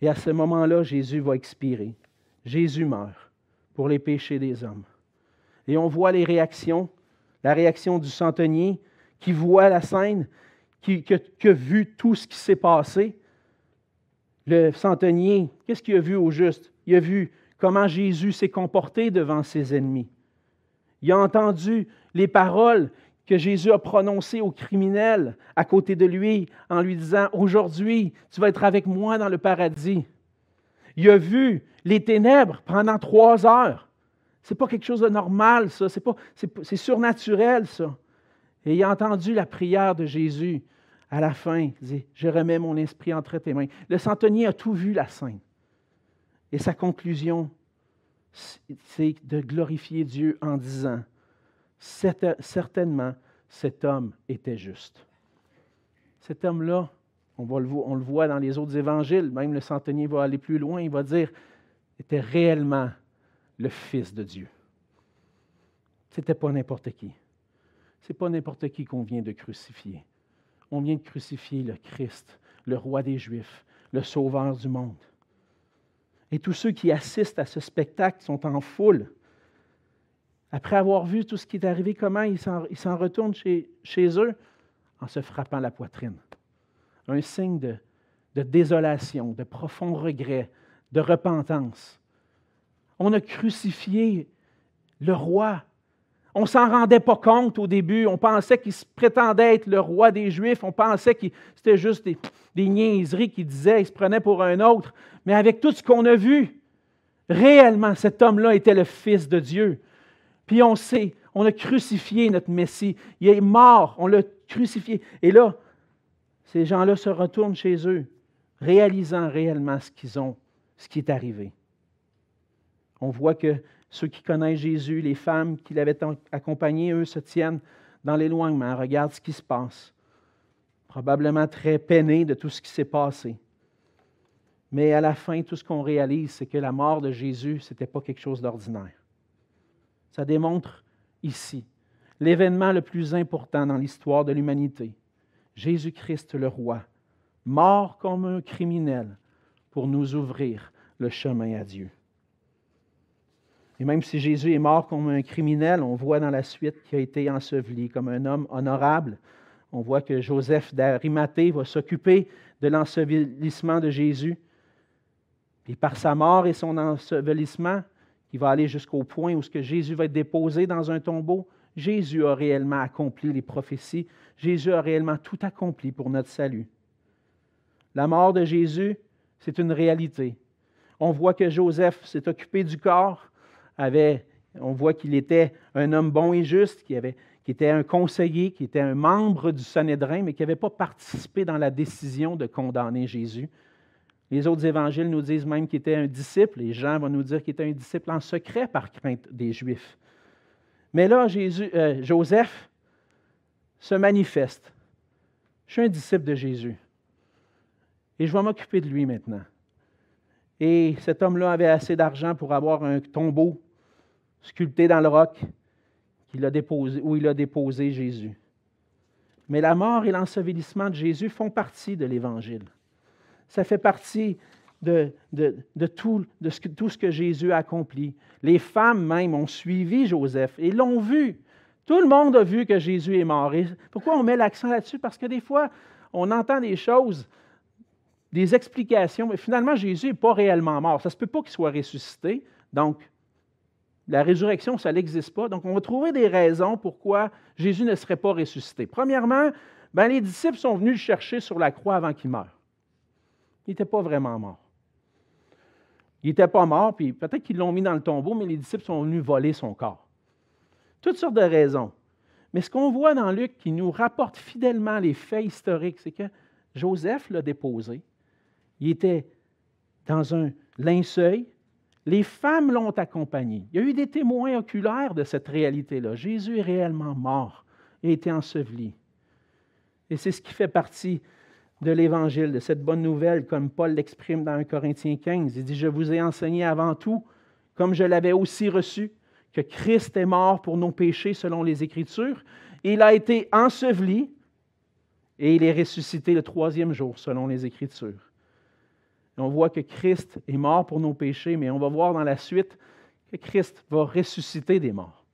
Et 0.00 0.08
à 0.08 0.14
ce 0.14 0.30
moment-là, 0.30 0.82
Jésus 0.82 1.20
va 1.20 1.34
expirer. 1.34 1.96
Jésus 2.44 2.84
meurt 2.84 3.25
pour 3.76 3.88
les 3.88 3.98
péchés 3.98 4.38
des 4.38 4.64
hommes. 4.64 4.84
Et 5.68 5.76
on 5.76 5.86
voit 5.86 6.10
les 6.10 6.24
réactions, 6.24 6.88
la 7.44 7.52
réaction 7.52 7.98
du 7.98 8.08
centenier 8.08 8.80
qui 9.20 9.32
voit 9.32 9.68
la 9.68 9.82
scène, 9.82 10.26
qui, 10.80 11.04
a 11.12 11.52
vu 11.52 11.94
tout 11.96 12.14
ce 12.14 12.26
qui 12.26 12.38
s'est 12.38 12.56
passé. 12.56 13.16
Le 14.46 14.72
centenier, 14.72 15.50
qu'est-ce 15.66 15.82
qu'il 15.82 15.96
a 15.96 16.00
vu 16.00 16.16
au 16.16 16.30
juste? 16.30 16.72
Il 16.86 16.94
a 16.94 17.00
vu 17.00 17.32
comment 17.58 17.86
Jésus 17.86 18.32
s'est 18.32 18.48
comporté 18.48 19.10
devant 19.10 19.42
ses 19.42 19.74
ennemis. 19.74 20.08
Il 21.02 21.12
a 21.12 21.18
entendu 21.18 21.88
les 22.14 22.28
paroles 22.28 22.90
que 23.26 23.36
Jésus 23.36 23.72
a 23.72 23.78
prononcées 23.78 24.40
aux 24.40 24.52
criminels 24.52 25.36
à 25.56 25.64
côté 25.64 25.96
de 25.96 26.06
lui 26.06 26.48
en 26.70 26.80
lui 26.80 26.96
disant, 26.96 27.28
Aujourd'hui, 27.32 28.12
tu 28.30 28.40
vas 28.40 28.48
être 28.48 28.64
avec 28.64 28.86
moi 28.86 29.18
dans 29.18 29.28
le 29.28 29.38
paradis. 29.38 30.06
Il 30.96 31.10
a 31.10 31.18
vu 31.18 31.62
les 31.84 32.02
ténèbres 32.02 32.62
pendant 32.64 32.98
trois 32.98 33.46
heures. 33.46 33.88
Ce 34.42 34.54
n'est 34.54 34.58
pas 34.58 34.66
quelque 34.66 34.84
chose 34.84 35.00
de 35.00 35.08
normal, 35.08 35.70
ça. 35.70 35.88
C'est, 35.88 36.00
pas, 36.00 36.16
c'est, 36.34 36.76
surnaturel, 36.76 37.66
ça. 37.66 37.96
Et 38.64 38.74
il 38.74 38.82
a 38.82 38.90
entendu 38.90 39.34
la 39.34 39.46
prière 39.46 39.94
de 39.94 40.06
Jésus 40.06 40.62
à 41.10 41.20
la 41.20 41.34
fin. 41.34 41.58
Il 41.58 41.74
dit, 41.80 42.06
je 42.14 42.28
remets 42.28 42.58
mon 42.58 42.76
esprit 42.76 43.12
entre 43.12 43.38
tes 43.38 43.54
mains. 43.54 43.66
Le 43.88 43.98
centenier 43.98 44.46
a 44.46 44.52
tout 44.52 44.72
vu 44.72 44.92
la 44.92 45.06
scène. 45.06 45.40
Et 46.52 46.58
sa 46.58 46.74
conclusion, 46.74 47.50
c'est 48.32 49.14
de 49.24 49.40
glorifier 49.40 50.04
Dieu 50.04 50.38
en 50.40 50.56
disant, 50.56 51.02
certainement, 51.78 53.14
cet 53.48 53.84
homme 53.84 54.12
était 54.28 54.56
juste. 54.56 55.06
Cet 56.20 56.44
homme-là, 56.44 56.90
on, 57.38 57.58
le 57.58 58.02
voit 58.02 58.28
dans 58.28 58.38
les 58.38 58.58
autres 58.58 58.76
évangiles, 58.76 59.30
même 59.30 59.52
le 59.52 59.60
centenier 59.60 60.06
va 60.06 60.22
aller 60.22 60.38
plus 60.38 60.58
loin, 60.58 60.80
il 60.80 60.90
va 60.90 61.02
dire, 61.02 61.30
était 62.00 62.20
réellement 62.20 62.90
le 63.58 63.68
Fils 63.68 64.14
de 64.14 64.22
Dieu. 64.22 64.48
Ce 66.10 66.20
n'était 66.20 66.34
pas 66.34 66.50
n'importe 66.50 66.90
qui. 66.92 67.12
Ce 68.00 68.12
n'est 68.12 68.16
pas 68.16 68.28
n'importe 68.28 68.68
qui 68.68 68.84
qu'on 68.84 69.02
vient 69.02 69.22
de 69.22 69.32
crucifier. 69.32 70.04
On 70.70 70.80
vient 70.80 70.96
de 70.96 71.02
crucifier 71.02 71.62
le 71.62 71.74
Christ, 71.74 72.38
le 72.64 72.76
roi 72.76 73.02
des 73.02 73.18
Juifs, 73.18 73.64
le 73.92 74.02
sauveur 74.02 74.56
du 74.56 74.68
monde. 74.68 74.96
Et 76.30 76.38
tous 76.38 76.52
ceux 76.52 76.72
qui 76.72 76.90
assistent 76.90 77.38
à 77.38 77.46
ce 77.46 77.60
spectacle 77.60 78.22
sont 78.22 78.44
en 78.46 78.60
foule. 78.60 79.12
Après 80.50 80.76
avoir 80.76 81.04
vu 81.04 81.24
tout 81.24 81.36
ce 81.36 81.46
qui 81.46 81.56
est 81.56 81.64
arrivé, 81.64 81.94
comment 81.94 82.22
ils 82.22 82.38
s'en 82.38 82.96
retournent 82.96 83.34
chez, 83.34 83.68
eux? 84.18 84.34
En 85.00 85.06
se 85.06 85.20
frappant 85.20 85.60
la 85.60 85.70
poitrine. 85.70 86.16
Un 87.08 87.20
signe 87.20 87.58
de, 87.58 88.42
désolation, 88.42 89.32
de 89.32 89.44
profond 89.44 89.94
regret, 89.94 90.50
de 90.92 91.00
repentance. 91.00 91.98
On 92.98 93.12
a 93.12 93.20
crucifié 93.20 94.28
le 95.00 95.14
roi. 95.14 95.62
On 96.34 96.42
ne 96.42 96.46
s'en 96.46 96.68
rendait 96.68 97.00
pas 97.00 97.16
compte 97.16 97.58
au 97.58 97.66
début. 97.66 98.06
On 98.06 98.18
pensait 98.18 98.58
qu'il 98.58 98.72
prétendait 98.94 99.54
être 99.54 99.66
le 99.66 99.80
roi 99.80 100.10
des 100.10 100.30
Juifs. 100.30 100.64
On 100.64 100.72
pensait 100.72 101.14
que 101.14 101.26
c'était 101.54 101.76
juste 101.76 102.04
des, 102.04 102.18
des 102.54 102.68
niaiseries 102.68 103.30
qu'il 103.30 103.46
disait. 103.46 103.82
Il 103.82 103.86
se 103.86 103.92
prenait 103.92 104.20
pour 104.20 104.42
un 104.42 104.60
autre. 104.60 104.92
Mais 105.24 105.34
avec 105.34 105.60
tout 105.60 105.72
ce 105.72 105.82
qu'on 105.82 106.04
a 106.04 106.14
vu, 106.14 106.60
réellement, 107.28 107.94
cet 107.94 108.20
homme-là 108.22 108.54
était 108.54 108.74
le 108.74 108.84
Fils 108.84 109.28
de 109.28 109.40
Dieu. 109.40 109.80
Puis 110.46 110.62
on 110.62 110.76
sait, 110.76 111.14
on 111.34 111.44
a 111.44 111.52
crucifié 111.52 112.30
notre 112.30 112.50
Messie. 112.50 112.96
Il 113.20 113.28
est 113.28 113.40
mort, 113.40 113.94
on 113.98 114.06
l'a 114.06 114.22
crucifié. 114.48 115.02
Et 115.22 115.32
là, 115.32 115.56
ces 116.46 116.64
gens-là 116.64 116.96
se 116.96 117.10
retournent 117.10 117.54
chez 117.54 117.86
eux, 117.86 118.06
réalisant 118.60 119.28
réellement 119.28 119.78
ce 119.80 119.90
qu'ils 119.90 120.18
ont, 120.18 120.36
ce 120.76 120.88
qui 120.88 121.00
est 121.00 121.10
arrivé. 121.10 121.52
On 123.00 123.10
voit 123.10 123.34
que 123.34 123.62
ceux 123.90 124.06
qui 124.06 124.22
connaissent 124.22 124.60
Jésus, 124.60 125.00
les 125.00 125.14
femmes 125.14 125.58
qui 125.58 125.74
l'avaient 125.74 125.98
accompagné, 126.32 126.92
eux 126.92 127.04
se 127.04 127.18
tiennent 127.18 127.60
dans 128.04 128.16
l'éloignement, 128.16 128.76
regardent 128.76 129.12
ce 129.12 129.20
qui 129.20 129.32
se 129.32 129.42
passe. 129.42 129.92
Probablement 130.88 131.46
très 131.46 131.78
peinés 131.78 132.24
de 132.24 132.34
tout 132.34 132.48
ce 132.48 132.62
qui 132.62 132.70
s'est 132.70 132.84
passé. 132.84 133.36
Mais 134.70 134.92
à 134.92 135.00
la 135.00 135.14
fin, 135.14 135.42
tout 135.42 135.56
ce 135.56 135.64
qu'on 135.64 135.82
réalise, 135.82 136.30
c'est 136.32 136.46
que 136.46 136.58
la 136.58 136.72
mort 136.72 137.00
de 137.00 137.10
Jésus, 137.10 137.60
ce 137.60 137.74
n'était 137.74 137.86
pas 137.86 138.00
quelque 138.00 138.20
chose 138.20 138.40
d'ordinaire. 138.40 139.02
Ça 140.10 140.24
démontre 140.24 140.84
ici 141.22 141.64
l'événement 142.20 142.72
le 142.72 142.82
plus 142.82 143.14
important 143.14 143.66
dans 143.66 143.76
l'histoire 143.76 144.24
de 144.24 144.32
l'humanité. 144.32 144.92
Jésus-Christ 145.56 146.34
le 146.34 146.46
roi, 146.46 146.82
mort 147.44 147.98
comme 147.98 148.24
un 148.24 148.40
criminel 148.40 149.16
pour 149.70 149.88
nous 149.88 150.14
ouvrir 150.14 150.72
le 150.98 151.08
chemin 151.08 151.58
à 151.58 151.64
Dieu. 151.64 151.90
Et 153.78 153.84
même 153.84 154.02
si 154.02 154.18
Jésus 154.18 154.54
est 154.54 154.58
mort 154.58 154.86
comme 154.86 155.08
un 155.08 155.22
criminel, 155.22 155.82
on 155.82 155.96
voit 155.96 156.20
dans 156.20 156.30
la 156.30 156.42
suite 156.42 156.82
qu'il 156.84 156.98
a 156.98 157.02
été 157.02 157.30
enseveli 157.30 157.88
comme 157.88 158.08
un 158.08 158.24
homme 158.24 158.46
honorable. 158.48 159.18
On 159.72 159.80
voit 159.80 160.00
que 160.00 160.20
Joseph 160.20 160.74
d'Arimathée 160.74 161.50
va 161.50 161.64
s'occuper 161.64 162.28
de 162.62 162.68
l'ensevelissement 162.68 163.80
de 163.80 163.90
Jésus. 163.90 164.38
Et 165.68 165.76
par 165.76 165.96
sa 165.96 166.14
mort 166.14 166.46
et 166.46 166.54
son 166.54 166.78
ensevelissement, 166.78 167.82
qui 168.30 168.38
va 168.38 168.50
aller 168.50 168.66
jusqu'au 168.66 169.04
point 169.04 169.34
où 169.34 169.42
ce 169.42 169.50
que 169.50 169.62
Jésus 169.62 169.94
va 169.94 170.06
être 170.06 170.12
déposé 170.12 170.66
dans 170.66 170.90
un 170.90 171.00
tombeau, 171.00 171.46
Jésus 171.76 172.24
a 172.24 172.34
réellement 172.34 172.80
accompli 172.80 173.32
les 173.32 173.42
prophéties. 173.42 174.06
Jésus 174.36 174.72
a 174.72 174.80
réellement 174.80 175.18
tout 175.18 175.38
accompli 175.42 175.92
pour 175.92 176.10
notre 176.10 176.30
salut. 176.30 176.66
La 177.94 178.06
mort 178.06 178.32
de 178.32 178.44
Jésus, 178.44 178.96
c'est 179.38 179.58
une 179.58 179.72
réalité. 179.72 180.36
On 180.98 181.12
voit 181.12 181.34
que 181.34 181.50
Joseph 181.50 182.04
s'est 182.04 182.28
occupé 182.28 182.64
du 182.64 182.78
corps, 182.78 183.30
on 183.78 184.72
voit 184.72 184.94
qu'il 184.94 185.14
était 185.14 185.52
un 185.74 185.92
homme 185.92 186.10
bon 186.10 186.32
et 186.32 186.44
juste, 186.44 186.82
qui 186.84 186.94
était 186.94 187.68
un 187.68 187.82
conseiller, 187.82 188.50
qui 188.52 188.64
était 188.64 188.80
un 188.80 188.94
membre 188.94 189.52
du 189.52 189.62
Sanhédrin, 189.62 190.22
mais 190.22 190.32
qui 190.32 190.42
n'avait 190.42 190.56
pas 190.56 190.70
participé 190.70 191.44
dans 191.44 191.58
la 191.58 191.70
décision 191.70 192.36
de 192.36 192.46
condamner 192.46 193.06
Jésus. 193.06 193.50
Les 194.30 194.46
autres 194.46 194.64
évangiles 194.64 195.10
nous 195.10 195.22
disent 195.22 195.46
même 195.46 195.68
qu'il 195.68 195.78
était 195.78 195.94
un 195.94 196.06
disciple, 196.06 196.62
et 196.62 196.72
Jean 196.72 196.98
va 196.98 197.08
nous 197.08 197.22
dire 197.22 197.42
qu'il 197.42 197.52
était 197.52 197.64
un 197.64 197.72
disciple 197.72 198.10
en 198.10 198.20
secret 198.20 198.66
par 198.66 198.90
crainte 198.90 199.28
des 199.30 199.52
Juifs. 199.52 199.98
Mais 200.96 201.08
là, 201.08 201.26
euh, 201.26 202.02
Joseph 202.02 202.70
se 203.78 203.94
manifeste. 203.94 204.72
Je 205.66 205.74
suis 205.74 205.82
un 205.82 205.88
disciple 205.88 206.24
de 206.24 206.34
Jésus. 206.34 206.74
Et 208.18 208.26
je 208.26 208.32
vais 208.32 208.42
m'occuper 208.42 208.80
de 208.80 208.88
lui 208.88 209.04
maintenant. 209.04 209.42
Et 210.58 210.96
cet 211.00 211.20
homme-là 211.20 211.52
avait 211.52 211.66
assez 211.66 211.96
d'argent 211.96 212.34
pour 212.34 212.54
avoir 212.54 212.82
un 212.82 213.00
tombeau 213.00 213.60
sculpté 214.40 214.88
dans 214.88 215.02
le 215.02 215.08
roc 215.08 215.38
a 216.42 216.50
déposé, 216.50 217.02
où 217.02 217.14
il 217.14 217.28
a 217.28 217.34
déposé 217.34 217.92
Jésus. 217.92 218.32
Mais 219.50 219.60
la 219.60 219.74
mort 219.74 220.06
et 220.06 220.12
l'ensevelissement 220.12 220.88
de 220.88 220.94
Jésus 220.94 221.28
font 221.28 221.50
partie 221.50 221.98
de 221.98 222.06
l'Évangile. 222.06 222.64
Ça 223.48 223.64
fait 223.64 223.76
partie 223.76 224.38
de, 224.82 225.12
tout, 225.86 226.24
ce 226.48 226.98
que, 226.98 227.10
Jésus 227.10 227.52
a 227.52 227.58
accompli. 227.58 228.14
Les 228.42 228.58
femmes 228.58 229.04
même 229.04 229.34
ont 229.34 229.46
suivi 229.46 230.06
Joseph 230.06 230.54
et 230.58 230.70
l'ont 230.70 231.00
vu. 231.00 231.40
Tout 231.86 232.00
le 232.00 232.08
monde 232.08 232.36
a 232.36 232.44
vu 232.44 232.66
que 232.66 232.78
Jésus 232.78 233.18
est 233.18 233.24
mort. 233.24 233.52
Pourquoi 233.90 234.18
on 234.18 234.22
met 234.22 234.36
l'accent 234.36 234.68
là-dessus? 234.68 234.98
Parce 234.98 235.16
que 235.16 235.26
des 235.26 235.40
fois, 235.40 235.70
on 236.12 236.30
entend 236.30 236.60
des 236.60 236.76
choses, 236.76 237.28
des 238.32 238.54
explications, 238.54 239.28
mais 239.28 239.36
finalement, 239.36 239.76
Jésus 239.76 240.08
n'est 240.08 240.14
pas 240.14 240.32
réellement 240.32 240.80
mort. 240.80 241.00
Ça 241.00 241.08
ne 241.08 241.12
se 241.12 241.16
peut 241.16 241.26
pas 241.26 241.42
qu'il 241.42 241.50
soit 241.50 241.70
ressuscité. 241.70 242.44
Donc, 242.72 242.98
la 244.08 244.22
résurrection, 244.22 244.78
ça 244.78 244.92
n'existe 244.92 245.34
pas. 245.34 245.48
Donc, 245.48 245.64
on 245.64 245.74
va 245.74 245.80
trouver 245.80 246.12
des 246.12 246.28
raisons 246.28 246.76
pourquoi 246.76 247.30
Jésus 247.56 247.84
ne 247.84 247.94
serait 247.94 248.16
pas 248.16 248.32
ressuscité. 248.32 248.86
Premièrement, 248.86 249.50
ben, 249.94 250.08
les 250.08 250.20
disciples 250.20 250.58
sont 250.58 250.76
venus 250.76 250.92
le 250.92 250.98
chercher 250.98 251.40
sur 251.40 251.58
la 251.58 251.70
croix 251.70 251.96
avant 251.96 252.12
qu'il 252.12 252.30
meure. 252.30 252.56
Il 253.66 253.70
n'était 253.70 253.84
pas 253.84 254.02
vraiment 254.02 254.38
mort. 254.38 254.65
Il 256.26 256.30
n'était 256.30 256.48
pas 256.48 256.66
mort, 256.66 256.96
puis 256.96 257.12
peut-être 257.12 257.44
qu'ils 257.44 257.56
l'ont 257.56 257.70
mis 257.70 257.82
dans 257.82 257.94
le 257.94 258.00
tombeau, 258.00 258.34
mais 258.34 258.46
les 258.46 258.56
disciples 258.56 258.82
sont 258.82 259.04
venus 259.04 259.22
voler 259.22 259.52
son 259.52 259.74
corps. 259.74 260.08
Toutes 261.00 261.18
sortes 261.18 261.36
de 261.36 261.40
raisons. 261.40 261.92
Mais 262.52 262.60
ce 262.62 262.68
qu'on 262.68 262.90
voit 262.90 263.14
dans 263.14 263.30
Luc 263.30 263.56
qui 263.56 263.70
nous 263.70 263.92
rapporte 263.92 264.36
fidèlement 264.36 264.98
les 264.98 265.14
faits 265.14 265.44
historiques, 265.44 266.00
c'est 266.00 266.10
que 266.10 266.24
Joseph 266.74 267.30
l'a 267.30 267.42
déposé. 267.42 268.02
Il 268.80 268.90
était 268.90 269.24
dans 270.08 270.34
un 270.34 270.50
linceuil, 270.78 271.46
les 272.06 272.24
femmes 272.24 272.72
l'ont 272.72 272.90
accompagné. 272.90 273.62
Il 273.72 273.80
y 273.80 273.84
a 273.84 273.86
eu 273.86 273.94
des 273.94 274.08
témoins 274.08 274.56
oculaires 274.56 275.14
de 275.14 275.22
cette 275.22 275.46
réalité-là. 275.46 276.16
Jésus 276.16 276.58
est 276.58 276.62
réellement 276.62 277.14
mort 277.14 277.64
et 278.02 278.08
a 278.08 278.12
été 278.12 278.32
enseveli. 278.32 278.92
Et 280.10 280.16
c'est 280.16 280.32
ce 280.32 280.42
qui 280.42 280.52
fait 280.52 280.66
partie 280.66 281.22
de 281.82 281.92
l'Évangile, 281.92 282.52
de 282.52 282.60
cette 282.60 282.82
bonne 282.82 283.02
nouvelle, 283.02 283.46
comme 283.46 283.70
Paul 283.70 283.92
l'exprime 283.92 284.44
dans 284.44 284.52
1 284.52 284.64
Corinthiens 284.64 285.16
15. 285.16 285.56
Il 285.56 285.64
dit, 285.64 285.76
je 285.76 285.86
vous 285.86 286.12
ai 286.12 286.22
enseigné 286.22 286.64
avant 286.64 286.94
tout, 286.94 287.24
comme 287.74 287.94
je 287.94 288.04
l'avais 288.04 288.32
aussi 288.32 288.68
reçu, 288.68 289.12
que 289.52 289.60
Christ 289.60 290.16
est 290.16 290.26
mort 290.26 290.62
pour 290.62 290.76
nos 290.76 290.90
péchés 290.90 291.34
selon 291.34 291.62
les 291.62 291.82
Écritures. 291.82 292.42
Il 292.84 293.02
a 293.02 293.14
été 293.14 293.48
enseveli 293.52 294.30
et 295.38 295.54
il 295.54 295.62
est 295.62 295.72
ressuscité 295.72 296.34
le 296.34 296.42
troisième 296.42 296.92
jour 296.92 297.18
selon 297.18 297.46
les 297.46 297.66
Écritures 297.66 298.26
on 299.38 299.48
voit 299.48 299.70
que 299.70 299.80
Christ 299.80 300.40
est 300.48 300.56
mort 300.56 300.86
pour 300.86 301.00
nos 301.00 301.14
péchés, 301.14 301.56
mais 301.56 301.70
on 301.70 301.78
va 301.78 301.88
voir 301.88 302.14
dans 302.14 302.24
la 302.24 302.36
suite 302.36 302.78
que 303.30 303.36
Christ 303.36 303.84
va 303.90 304.04
ressusciter 304.04 304.80
des 304.80 304.92
morts. 304.92 305.24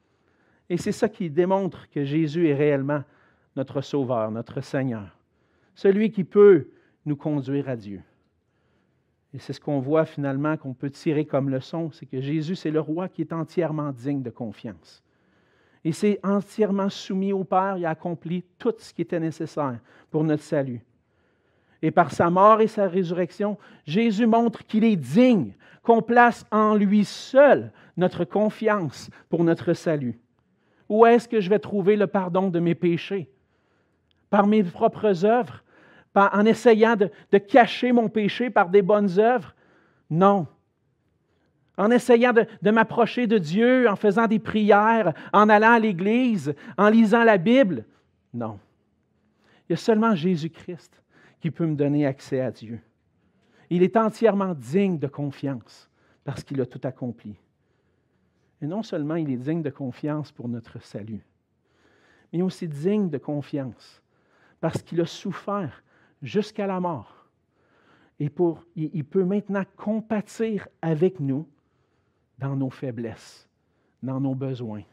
Et 0.68 0.76
c'est 0.76 0.92
ça 0.92 1.08
qui 1.08 1.30
démontre 1.30 1.88
que 1.90 2.04
Jésus 2.04 2.48
est 2.48 2.54
réellement 2.54 3.02
notre 3.54 3.80
Sauveur, 3.80 4.30
notre 4.30 4.60
Seigneur, 4.60 5.16
celui 5.74 6.10
qui 6.10 6.24
peut 6.24 6.68
nous 7.04 7.16
conduire 7.16 7.68
à 7.68 7.76
Dieu. 7.76 8.02
Et 9.34 9.38
c'est 9.38 9.52
ce 9.52 9.60
qu'on 9.60 9.80
voit 9.80 10.04
finalement 10.04 10.56
qu'on 10.56 10.74
peut 10.74 10.90
tirer 10.90 11.24
comme 11.24 11.48
leçon, 11.48 11.90
c'est 11.90 12.06
que 12.06 12.20
Jésus, 12.20 12.54
c'est 12.54 12.70
le 12.70 12.80
roi 12.80 13.08
qui 13.08 13.22
est 13.22 13.32
entièrement 13.32 13.90
digne 13.92 14.22
de 14.22 14.30
confiance. 14.30 15.02
Il 15.84 15.94
s'est 15.94 16.20
entièrement 16.22 16.90
soumis 16.90 17.32
au 17.32 17.44
Père, 17.44 17.76
il 17.78 17.86
a 17.86 17.90
accompli 17.90 18.44
tout 18.58 18.74
ce 18.78 18.92
qui 18.92 19.02
était 19.02 19.18
nécessaire 19.18 19.80
pour 20.10 20.22
notre 20.22 20.42
salut. 20.42 20.84
Et 21.80 21.90
par 21.90 22.12
sa 22.12 22.30
mort 22.30 22.60
et 22.60 22.68
sa 22.68 22.86
résurrection, 22.86 23.58
Jésus 23.84 24.26
montre 24.26 24.64
qu'il 24.64 24.84
est 24.84 24.96
digne, 24.96 25.54
qu'on 25.82 26.02
place 26.02 26.46
en 26.52 26.76
lui 26.76 27.04
seul 27.04 27.72
notre 27.96 28.24
confiance 28.24 29.10
pour 29.28 29.42
notre 29.42 29.72
salut. 29.72 30.20
Où 30.88 31.06
est-ce 31.06 31.26
que 31.26 31.40
je 31.40 31.50
vais 31.50 31.58
trouver 31.58 31.96
le 31.96 32.06
pardon 32.06 32.50
de 32.50 32.60
mes 32.60 32.76
péchés? 32.76 33.28
Par 34.32 34.46
mes 34.46 34.64
propres 34.64 35.26
œuvres? 35.26 35.62
en 36.14 36.44
essayant 36.46 36.96
de, 36.96 37.38
cacher 37.38 37.92
mon 37.92 38.08
péché 38.08 38.48
par 38.50 38.70
des 38.70 38.82
bonnes 38.82 39.18
œuvres? 39.18 39.54
Non. 40.10 40.46
En 41.76 41.90
essayant 41.90 42.32
de, 42.32 42.70
m'approcher 42.70 43.26
de 43.26 43.38
Dieu, 43.38 43.88
en 43.88 43.96
faisant 43.96 44.26
des 44.26 44.38
prières, 44.38 45.12
en 45.32 45.48
allant 45.48 45.72
à 45.72 45.78
l'Église, 45.78 46.54
en 46.78 46.88
lisant 46.88 47.24
la 47.24 47.36
Bible? 47.36 47.84
Non. 48.32 48.58
Il 49.68 49.72
y 49.72 49.74
a 49.74 49.76
seulement 49.76 50.14
Jésus-Christ 50.14 51.02
qui 51.40 51.50
peut 51.50 51.66
me 51.66 51.76
donner 51.76 52.06
accès 52.06 52.40
à 52.40 52.50
Dieu. 52.50 52.80
Il 53.70 53.82
est 53.82 53.96
entièrement 53.96 54.54
digne 54.54 54.98
de 54.98 55.08
confiance 55.08 55.90
parce 56.24 56.42
qu'il 56.42 56.60
a 56.60 56.66
tout 56.66 56.80
accompli. 56.84 57.36
Et 58.62 58.66
non 58.66 58.82
seulement 58.82 59.16
il 59.16 59.30
est 59.30 59.36
digne 59.36 59.62
de 59.62 59.70
confiance 59.70 60.30
pour 60.30 60.48
notre 60.48 60.80
salut, 60.82 61.24
mais 62.32 62.42
aussi 62.42 62.68
digne 62.68 63.10
de 63.10 63.18
confiance 63.18 64.01
parce 64.62 64.80
qu'il 64.80 65.00
a 65.00 65.06
souffert 65.06 65.82
jusqu'à 66.22 66.68
la 66.68 66.78
mort. 66.78 67.26
Et 68.20 68.30
il 68.76 69.04
peut 69.04 69.24
maintenant 69.24 69.64
compatir 69.76 70.68
avec 70.80 71.18
nous 71.18 71.48
dans 72.38 72.54
nos 72.54 72.70
faiblesses, 72.70 73.48
dans 74.04 74.20
nos 74.20 74.36
besoins. 74.36 74.84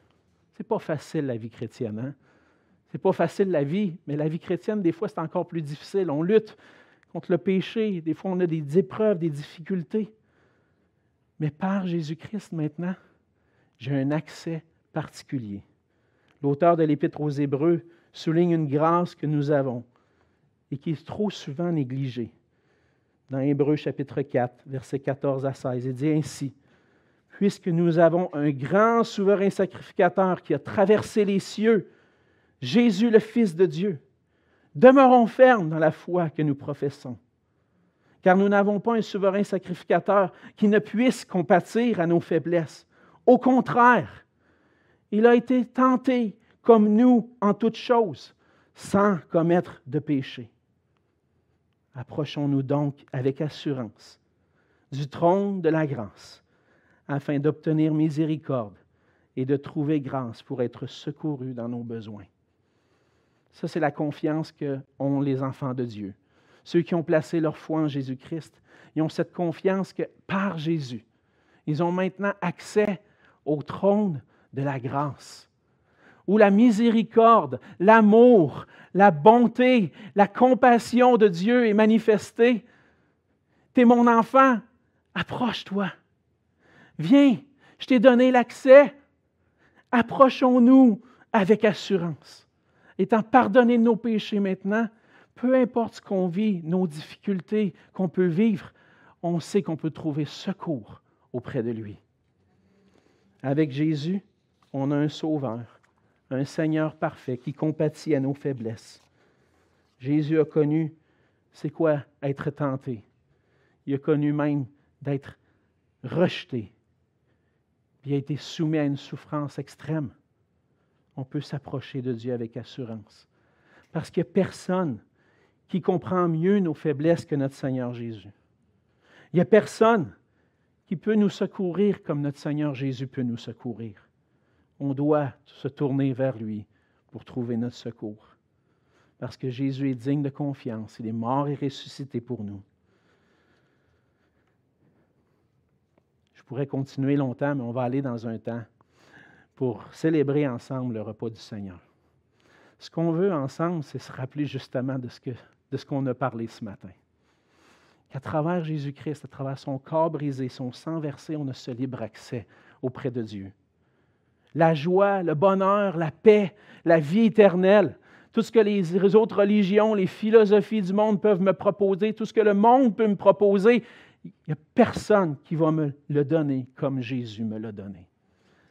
Ce 0.55 0.63
n'est 0.63 0.67
pas 0.67 0.79
facile 0.79 1.27
la 1.27 1.37
vie 1.37 1.51
chrétienne. 1.51 1.99
Hein? 1.99 2.15
C'est 2.87 2.97
pas 2.97 3.11
facile 3.11 3.51
la 3.51 3.63
vie, 3.63 3.95
mais 4.07 4.15
la 4.15 4.27
vie 4.27 4.39
chrétienne, 4.39 4.81
des 4.81 4.91
fois, 4.91 5.07
c'est 5.07 5.19
encore 5.19 5.47
plus 5.47 5.61
difficile. 5.61 6.09
On 6.09 6.23
lutte 6.23 6.57
contre 7.13 7.31
le 7.31 7.37
péché, 7.37 8.01
des 8.01 8.15
fois, 8.15 8.31
on 8.31 8.39
a 8.39 8.47
des 8.47 8.79
épreuves, 8.79 9.19
des 9.19 9.29
difficultés. 9.29 10.11
Mais 11.39 11.51
par 11.51 11.85
Jésus-Christ, 11.85 12.53
maintenant, 12.53 12.95
j'ai 13.77 13.93
un 13.93 14.09
accès 14.09 14.63
particulier. 14.93 15.61
L'auteur 16.41 16.75
de 16.75 16.83
l'Épître 16.83 17.21
aux 17.21 17.29
Hébreux 17.29 17.83
souligne 18.11 18.51
une 18.51 18.67
grâce 18.67 19.15
que 19.15 19.25
nous 19.25 19.51
avons 19.51 19.83
et 20.71 20.77
qui 20.77 20.91
est 20.91 21.05
trop 21.05 21.29
souvent 21.29 21.71
négligée. 21.71 22.31
Dans 23.29 23.39
Hébreux 23.39 23.75
chapitre 23.75 24.21
4, 24.21 24.63
versets 24.65 24.99
14 24.99 25.45
à 25.45 25.53
16, 25.53 25.85
il 25.85 25.93
dit 25.93 26.09
ainsi, 26.09 26.53
Puisque 27.29 27.67
nous 27.67 27.99
avons 27.99 28.29
un 28.33 28.49
grand 28.49 29.03
souverain 29.03 29.49
sacrificateur 29.49 30.41
qui 30.41 30.53
a 30.53 30.59
traversé 30.59 31.23
les 31.23 31.39
cieux, 31.39 31.89
Jésus 32.61 33.09
le 33.09 33.19
Fils 33.19 33.55
de 33.55 33.65
Dieu, 33.65 33.99
demeurons 34.75 35.27
fermes 35.27 35.69
dans 35.69 35.79
la 35.79 35.91
foi 35.91 36.29
que 36.29 36.41
nous 36.41 36.55
professons. 36.55 37.17
Car 38.21 38.35
nous 38.35 38.49
n'avons 38.49 38.81
pas 38.81 38.95
un 38.95 39.01
souverain 39.01 39.43
sacrificateur 39.43 40.33
qui 40.57 40.67
ne 40.67 40.79
puisse 40.79 41.23
compatir 41.23 42.01
à 42.01 42.07
nos 42.07 42.19
faiblesses. 42.19 42.85
Au 43.25 43.37
contraire, 43.37 44.25
il 45.11 45.25
a 45.25 45.35
été 45.35 45.65
tenté 45.65 46.35
comme 46.69 46.95
nous 46.95 47.27
en 47.41 47.55
toutes 47.55 47.77
choses, 47.77 48.35
sans 48.75 49.17
commettre 49.31 49.81
de 49.87 49.97
péché. 49.97 50.51
Approchons-nous 51.95 52.61
donc 52.61 53.03
avec 53.11 53.41
assurance 53.41 54.19
du 54.91 55.07
trône 55.07 55.61
de 55.61 55.69
la 55.69 55.87
grâce, 55.87 56.43
afin 57.07 57.39
d'obtenir 57.39 57.91
miséricorde 57.95 58.77
et 59.35 59.47
de 59.47 59.57
trouver 59.57 59.99
grâce 59.99 60.43
pour 60.43 60.61
être 60.61 60.85
secourus 60.85 61.55
dans 61.55 61.67
nos 61.67 61.81
besoins. 61.81 62.27
Ça, 63.51 63.67
c'est 63.67 63.79
la 63.79 63.89
confiance 63.89 64.51
qu'ont 64.51 65.21
les 65.21 65.41
enfants 65.41 65.73
de 65.73 65.85
Dieu. 65.85 66.13
Ceux 66.63 66.83
qui 66.83 66.93
ont 66.93 67.01
placé 67.01 67.39
leur 67.39 67.57
foi 67.57 67.81
en 67.81 67.87
Jésus-Christ, 67.87 68.61
ils 68.95 69.01
ont 69.01 69.09
cette 69.09 69.33
confiance 69.33 69.91
que 69.91 70.03
par 70.27 70.59
Jésus, 70.59 71.03
ils 71.65 71.81
ont 71.81 71.91
maintenant 71.91 72.33
accès 72.41 73.01
au 73.43 73.63
trône 73.63 74.21
de 74.53 74.61
la 74.61 74.79
grâce, 74.79 75.48
où 76.29 76.37
la 76.37 76.51
miséricorde, 76.51 77.59
l'amour, 77.79 78.67
la 78.93 79.09
bonté, 79.09 79.91
la 80.13 80.27
compassion 80.27 81.17
de 81.17 81.27
Dieu 81.27 81.65
est 81.65 81.73
manifestée. 81.73 82.63
Tu 83.73 83.81
es 83.81 83.85
mon 83.85 84.05
enfant, 84.05 84.59
approche-toi. 85.15 85.91
Viens, 86.99 87.37
je 87.79 87.87
t'ai 87.87 87.99
donné 87.99 88.29
l'accès. 88.29 88.93
Approchons-nous 89.91 91.01
avec 91.33 91.65
assurance. 91.65 92.47
Étant 92.99 93.23
pardonnés 93.23 93.79
de 93.79 93.83
nos 93.83 93.95
péchés 93.95 94.39
maintenant, 94.39 94.87
peu 95.33 95.55
importe 95.55 95.95
ce 95.95 96.01
qu'on 96.01 96.27
vit, 96.27 96.61
nos 96.63 96.85
difficultés 96.85 97.73
qu'on 97.91 98.07
peut 98.07 98.27
vivre, 98.27 98.71
on 99.23 99.39
sait 99.39 99.63
qu'on 99.63 99.77
peut 99.77 99.89
trouver 99.89 100.25
secours 100.25 101.01
auprès 101.33 101.63
de 101.63 101.71
lui. 101.71 101.97
Avec 103.41 103.71
Jésus, 103.71 104.21
on 104.73 104.91
a 104.91 104.95
un 104.95 105.09
sauveur, 105.09 105.78
un 106.31 106.45
Seigneur 106.45 106.95
parfait 106.95 107.37
qui 107.37 107.53
compatit 107.53 108.15
à 108.15 108.19
nos 108.19 108.33
faiblesses. 108.33 109.01
Jésus 109.99 110.39
a 110.39 110.45
connu, 110.45 110.93
c'est 111.51 111.69
quoi 111.69 112.03
être 112.21 112.51
tenté? 112.51 113.03
Il 113.85 113.95
a 113.95 113.97
connu 113.97 114.31
même 114.31 114.65
d'être 115.01 115.37
rejeté. 116.03 116.71
il 118.05 118.13
a 118.13 118.17
été 118.17 118.37
soumis 118.37 118.77
à 118.77 118.85
une 118.85 118.97
souffrance 118.97 119.59
extrême. 119.59 120.11
On 121.15 121.23
peut 121.23 121.41
s'approcher 121.41 122.01
de 122.01 122.13
Dieu 122.13 122.33
avec 122.33 122.55
assurance. 122.55 123.27
Parce 123.91 124.09
qu'il 124.09 124.23
n'y 124.23 124.29
a 124.29 124.33
personne 124.33 124.99
qui 125.67 125.81
comprend 125.81 126.27
mieux 126.27 126.59
nos 126.59 126.73
faiblesses 126.73 127.25
que 127.25 127.35
notre 127.35 127.55
Seigneur 127.55 127.93
Jésus. 127.93 128.29
Il 129.33 129.37
n'y 129.37 129.41
a 129.41 129.45
personne 129.45 130.15
qui 130.85 130.95
peut 130.95 131.15
nous 131.15 131.29
secourir 131.29 132.01
comme 132.03 132.21
notre 132.21 132.39
Seigneur 132.39 132.73
Jésus 132.73 133.07
peut 133.07 133.21
nous 133.21 133.37
secourir 133.37 134.08
on 134.79 134.93
doit 134.93 135.33
se 135.45 135.67
tourner 135.67 136.13
vers 136.13 136.37
lui 136.37 136.65
pour 137.11 137.25
trouver 137.25 137.57
notre 137.57 137.75
secours. 137.75 138.35
Parce 139.17 139.35
que 139.35 139.49
Jésus 139.49 139.91
est 139.91 139.95
digne 139.95 140.21
de 140.21 140.29
confiance. 140.29 140.97
Il 140.99 141.07
est 141.07 141.11
mort 141.11 141.47
et 141.47 141.55
ressuscité 141.55 142.21
pour 142.21 142.43
nous. 142.43 142.61
Je 146.35 146.43
pourrais 146.43 146.67
continuer 146.67 147.17
longtemps, 147.17 147.53
mais 147.53 147.63
on 147.63 147.71
va 147.71 147.83
aller 147.83 148.01
dans 148.01 148.27
un 148.27 148.37
temps 148.37 148.63
pour 149.55 149.83
célébrer 149.93 150.47
ensemble 150.47 150.93
le 150.93 151.01
repas 151.01 151.29
du 151.29 151.35
Seigneur. 151.35 151.79
Ce 152.79 152.89
qu'on 152.89 153.11
veut 153.11 153.33
ensemble, 153.33 153.83
c'est 153.83 153.99
se 153.99 154.11
rappeler 154.11 154.45
justement 154.45 154.97
de 154.97 155.09
ce, 155.09 155.19
de 155.29 155.77
qu'on 155.83 156.05
a 156.07 156.13
parlé 156.13 156.47
ce 156.47 156.63
matin. 156.63 156.89
Qu'à 158.09 158.21
travers 158.21 158.63
Jésus-Christ, 158.63 159.25
à 159.25 159.27
travers 159.27 159.59
son 159.59 159.77
corps 159.77 160.09
brisé, 160.09 160.47
son 160.47 160.71
sang 160.71 160.99
versé, 160.99 161.35
on 161.35 161.47
a 161.49 161.53
ce 161.53 161.71
libre 161.71 162.01
accès 162.01 162.47
auprès 162.81 163.11
de 163.11 163.21
Dieu 163.21 163.51
la 164.55 164.73
joie, 164.73 165.23
le 165.23 165.35
bonheur, 165.35 165.97
la 165.97 166.11
paix, 166.11 166.55
la 166.85 166.99
vie 166.99 167.25
éternelle. 167.25 167.97
Tout 168.31 168.41
ce 168.41 168.51
que 168.51 168.59
les 168.59 169.15
autres 169.15 169.37
religions, 169.37 169.93
les 169.93 170.07
philosophies 170.07 170.81
du 170.81 170.93
monde 170.93 171.21
peuvent 171.21 171.41
me 171.41 171.53
proposer, 171.53 172.13
tout 172.13 172.25
ce 172.25 172.33
que 172.33 172.41
le 172.41 172.53
monde 172.53 172.95
peut 172.95 173.07
me 173.07 173.15
proposer, 173.15 173.83
il 174.23 174.31
n'y 174.47 174.53
a 174.53 174.57
personne 174.75 175.37
qui 175.43 175.55
va 175.55 175.71
me 175.71 175.93
le 176.09 176.25
donner 176.25 176.67
comme 176.75 177.01
Jésus 177.01 177.43
me 177.43 177.57
l'a 177.57 177.71
donné. 177.71 178.07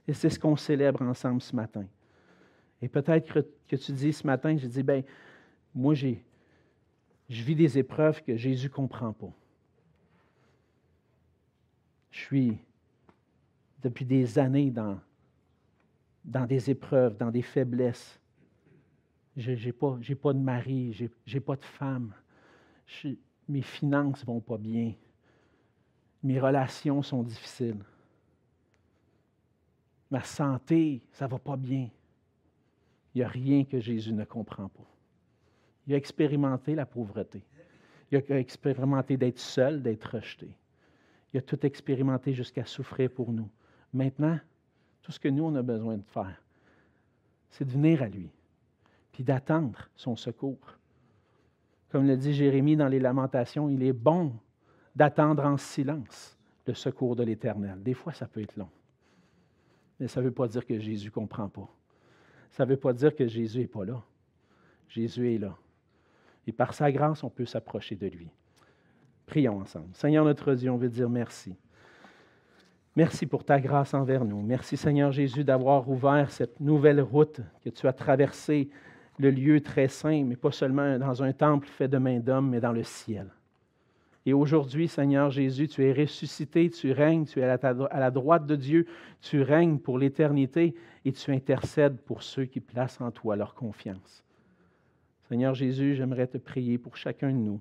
Et 0.07 0.13
c'est 0.13 0.31
ce 0.31 0.39
qu'on 0.39 0.57
célèbre 0.57 1.03
ensemble 1.03 1.43
ce 1.43 1.55
matin. 1.55 1.87
Et 2.81 2.89
peut-être 2.89 3.43
que, 3.67 3.77
tu 3.77 3.93
dis 3.93 4.13
ce 4.13 4.27
matin, 4.27 4.57
je 4.57 4.67
dis, 4.67 4.83
ben, 4.83 5.03
moi, 5.75 5.95
j'ai, 5.95 6.25
je 7.29 7.43
vis 7.43 7.55
des 7.55 7.79
épreuves 7.79 8.23
que 8.23 8.37
Jésus 8.37 8.69
ne 8.69 8.73
comprend 8.73 9.13
pas. 9.13 9.33
Je 12.11 12.21
suis 12.21 12.59
depuis 13.83 14.05
des 14.05 14.39
années 14.39 14.71
dans, 14.71 14.99
dans 16.29 16.47
des 16.47 16.71
épreuves, 16.71 17.17
dans 17.17 17.31
des 17.31 17.43
faiblesses. 17.43 18.21
Je 19.37 19.53
n'ai 19.53 19.73
pas, 19.73 20.33
de 20.33 20.39
mari, 20.39 20.93
je 20.93 21.07
n'ai 21.33 21.41
pas 21.41 21.57
de 21.57 21.65
femme. 21.65 22.13
mes 23.49 23.63
finances 23.63 24.21
ne 24.23 24.27
vont 24.27 24.41
pas 24.41 24.59
bien. 24.59 24.93
Mes 26.23 26.39
relations 26.39 27.03
sont 27.03 27.23
difficiles. 27.23 27.83
Ma 30.11 30.23
santé, 30.23 31.03
ça 31.13 31.27
ne 31.27 31.31
va 31.31 31.39
pas 31.39 31.57
bien. 31.57 31.89
Il 33.15 33.19
n'y 33.19 33.23
a 33.23 33.29
rien 33.29 33.65
que 33.65 33.81
Jésus 33.81 34.13
ne 34.13 34.25
comprend 34.25 34.69
pas. 34.69 34.91
Il 35.87 35.95
a 35.95 35.97
expérimenté 35.97 36.75
la 36.75 36.85
pauvreté. 36.85 37.43
Il 38.11 38.23
a 38.31 38.39
expérimenté 38.39 39.17
d'être 39.17 39.39
seul, 39.39 39.83
d'être 39.83 40.17
rejeté. 40.17 40.51
Il 41.33 41.39
a 41.39 41.43
tout 41.43 41.65
expérimenté 41.65 42.35
jusqu'à 42.35 42.65
souffrir 42.65 43.11
pour 43.11 43.33
nous. 43.33 43.49
Maintenant, 43.93 44.39
tout 45.03 45.13
ce 45.13 45.21
que 45.21 45.29
nous, 45.29 45.45
on 45.45 45.55
a 45.55 45.63
besoin 45.63 45.97
de 45.97 46.05
faire, 46.05 46.43
c'est 47.51 47.65
de 47.65 47.71
venir 47.71 48.03
à 48.03 48.09
lui, 48.09 48.31
puis 49.13 49.25
d'attendre 49.25 49.89
son 49.97 50.17
secours. 50.17 50.77
Comme 51.91 52.07
le 52.07 52.17
dit 52.17 52.35
Jérémie 52.35 52.77
dans 52.77 52.89
les 52.89 53.01
Lamentations, 53.01 53.69
il 53.69 53.83
est 53.83 53.93
bon 53.93 54.33
d'attendre 54.95 55.45
en 55.45 55.57
silence 55.57 56.37
le 56.67 56.75
secours 56.75 57.17
de 57.17 57.23
l'Éternel. 57.23 57.83
Des 57.83 57.95
fois, 57.95 58.13
ça 58.13 58.27
peut 58.27 58.43
être 58.43 58.57
long. 58.57 58.69
Mais 59.99 60.07
ça 60.07 60.21
ne 60.21 60.27
veut 60.27 60.33
pas 60.33 60.47
dire 60.49 60.67
que 60.67 60.79
Jésus 60.79 61.07
ne 61.07 61.13
comprend 61.13 61.49
pas. 61.49 61.69
Ça 62.51 62.65
ne 62.65 62.71
veut 62.71 62.77
pas 62.77 62.93
dire 62.93 63.15
que 63.15 63.27
Jésus 63.27 63.61
n'est 63.61 63.67
pas 63.67 63.85
là. 63.85 64.03
Jésus 64.89 65.35
est 65.35 65.39
là. 65.39 65.57
Et 66.47 66.53
par 66.53 66.75
sa 66.75 66.91
grâce, 66.93 67.25
on 67.25 67.31
peut 67.31 67.47
s'approcher 67.47 67.97
de 67.97 68.07
lui. 68.07 68.31
Prions 69.27 69.61
ensemble. 69.61 69.95
Seigneur 69.95 70.25
notre 70.25 70.55
Dieu, 70.55 70.71
on 70.71 70.77
veut 70.77 70.89
dire 70.89 71.11
merci. 71.11 71.55
Merci 72.97 73.27
pour 73.27 73.45
ta 73.45 73.61
grâce 73.61 73.95
envers 73.95 74.25
nous. 74.25 74.43
Merci 74.43 74.77
Seigneur 74.77 75.13
Jésus 75.13 75.45
d'avoir 75.45 75.89
ouvert 75.89 76.31
cette 76.31 76.59
nouvelle 76.61 77.01
route 77.01 77.41
que 77.65 77.71
tu 77.71 77.87
as 77.87 77.93
traversée, 77.93 78.71
le 79.19 79.31
lieu 79.31 79.61
très 79.61 79.89
saint, 79.89 80.25
mais 80.25 80.37
pas 80.37 80.53
seulement 80.53 80.99
dans 80.99 81.23
un 81.23 81.33
temple 81.33 81.69
fait 81.69 81.89
de 81.89 81.99
main 81.99 82.19
d'homme, 82.19 82.51
mais 82.51 82.61
dans 82.61 82.73
le 82.73 82.83
ciel. 82.83 83.29
Et 84.27 84.33
aujourd'hui, 84.33 84.89
Seigneur 84.89 85.31
Jésus, 85.31 85.69
tu 85.69 85.85
es 85.85 85.93
ressuscité, 85.93 86.69
tu 86.71 86.93
règnes, 86.93 87.25
tu 87.25 87.41
es 87.41 87.45
à 87.45 88.01
la 88.01 88.11
droite 88.11 88.47
de 88.47 88.57
Dieu, 88.57 88.87
tu 89.23 89.43
règnes 89.43 89.79
pour 89.79 89.99
l'éternité 89.99 90.75
et 91.05 91.13
tu 91.13 91.33
intercèdes 91.33 91.99
pour 92.03 92.23
ceux 92.23 92.45
qui 92.45 92.61
placent 92.61 93.01
en 93.01 93.11
toi 93.11 93.37
leur 93.37 93.55
confiance. 93.55 94.25
Seigneur 95.29 95.55
Jésus, 95.55 95.95
j'aimerais 95.95 96.27
te 96.27 96.39
prier 96.39 96.79
pour 96.79 96.97
chacun 96.97 97.31
de 97.31 97.37
nous. 97.37 97.61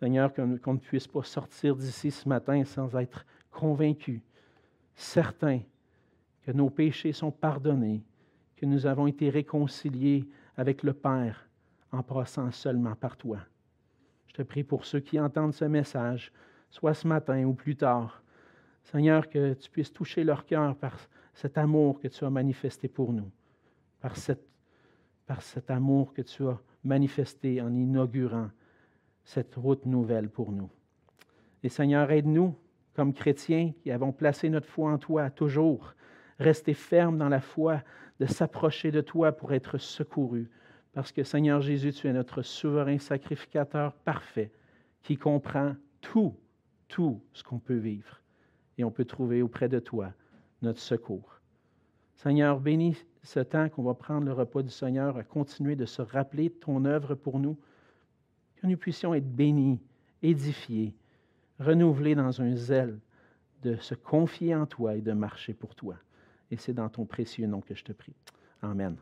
Seigneur, 0.00 0.32
qu'on 0.34 0.72
ne 0.74 0.78
puisse 0.78 1.06
pas 1.06 1.22
sortir 1.22 1.76
d'ici 1.76 2.10
ce 2.10 2.28
matin 2.28 2.64
sans 2.64 2.94
être 2.96 3.24
convaincu 3.50 4.22
certains 4.94 5.60
que 6.42 6.52
nos 6.52 6.70
péchés 6.70 7.12
sont 7.12 7.30
pardonnés, 7.30 8.02
que 8.56 8.66
nous 8.66 8.86
avons 8.86 9.06
été 9.06 9.30
réconciliés 9.30 10.28
avec 10.56 10.82
le 10.82 10.92
Père 10.92 11.48
en 11.92 12.02
passant 12.02 12.50
seulement 12.50 12.94
par 12.94 13.16
toi. 13.16 13.38
Je 14.28 14.34
te 14.34 14.42
prie 14.42 14.62
pour 14.62 14.84
ceux 14.84 15.00
qui 15.00 15.18
entendent 15.18 15.54
ce 15.54 15.64
message, 15.64 16.32
soit 16.70 16.94
ce 16.94 17.06
matin 17.08 17.44
ou 17.44 17.54
plus 17.54 17.76
tard. 17.76 18.22
Seigneur, 18.84 19.28
que 19.28 19.54
tu 19.54 19.70
puisses 19.70 19.92
toucher 19.92 20.24
leur 20.24 20.46
cœur 20.46 20.76
par 20.76 20.96
cet 21.34 21.58
amour 21.58 22.00
que 22.00 22.08
tu 22.08 22.24
as 22.24 22.30
manifesté 22.30 22.88
pour 22.88 23.12
nous, 23.12 23.30
par, 24.00 24.14
par 25.26 25.42
cet 25.42 25.70
amour 25.70 26.12
que 26.12 26.22
tu 26.22 26.46
as 26.46 26.58
manifesté 26.84 27.60
en 27.60 27.74
inaugurant 27.74 28.50
cette 29.24 29.54
route 29.54 29.86
nouvelle 29.86 30.28
pour 30.28 30.52
nous. 30.52 30.70
Et 31.62 31.68
Seigneur, 31.68 32.10
aide-nous 32.10 32.56
comme 32.94 33.12
chrétiens 33.12 33.72
qui 33.82 33.90
avons 33.90 34.12
placé 34.12 34.48
notre 34.48 34.68
foi 34.68 34.92
en 34.92 34.98
toi 34.98 35.30
toujours, 35.30 35.94
rester 36.38 36.74
ferme 36.74 37.18
dans 37.18 37.28
la 37.28 37.40
foi, 37.40 37.82
de 38.18 38.26
s'approcher 38.26 38.90
de 38.90 39.00
toi 39.00 39.32
pour 39.32 39.52
être 39.52 39.78
secouru. 39.78 40.50
Parce 40.92 41.12
que 41.12 41.22
Seigneur 41.22 41.60
Jésus, 41.60 41.92
tu 41.92 42.08
es 42.08 42.12
notre 42.12 42.42
souverain 42.42 42.98
sacrificateur 42.98 43.94
parfait 43.94 44.50
qui 45.02 45.16
comprend 45.16 45.74
tout, 46.00 46.34
tout 46.88 47.20
ce 47.32 47.42
qu'on 47.42 47.58
peut 47.58 47.76
vivre. 47.76 48.20
Et 48.76 48.84
on 48.84 48.90
peut 48.90 49.04
trouver 49.04 49.42
auprès 49.42 49.68
de 49.68 49.78
toi 49.78 50.12
notre 50.62 50.80
secours. 50.80 51.40
Seigneur, 52.14 52.60
bénis 52.60 53.02
ce 53.22 53.40
temps 53.40 53.68
qu'on 53.68 53.82
va 53.82 53.94
prendre 53.94 54.26
le 54.26 54.32
repas 54.32 54.62
du 54.62 54.70
Seigneur 54.70 55.16
à 55.16 55.22
continuer 55.22 55.76
de 55.76 55.86
se 55.86 56.02
rappeler 56.02 56.48
de 56.48 56.54
ton 56.54 56.84
œuvre 56.84 57.14
pour 57.14 57.38
nous, 57.38 57.58
que 58.56 58.66
nous 58.66 58.76
puissions 58.76 59.14
être 59.14 59.30
bénis, 59.30 59.80
édifiés, 60.22 60.94
renouvelés 61.60 62.14
dans 62.14 62.40
un 62.40 62.56
zèle 62.56 62.98
de 63.62 63.76
se 63.76 63.94
confier 63.94 64.54
en 64.54 64.66
toi 64.66 64.96
et 64.96 65.02
de 65.02 65.12
marcher 65.12 65.54
pour 65.54 65.74
toi. 65.74 65.96
Et 66.50 66.56
c'est 66.56 66.72
dans 66.72 66.88
ton 66.88 67.04
précieux 67.04 67.46
nom 67.46 67.60
que 67.60 67.74
je 67.74 67.84
te 67.84 67.92
prie. 67.92 68.14
Amen. 68.62 68.96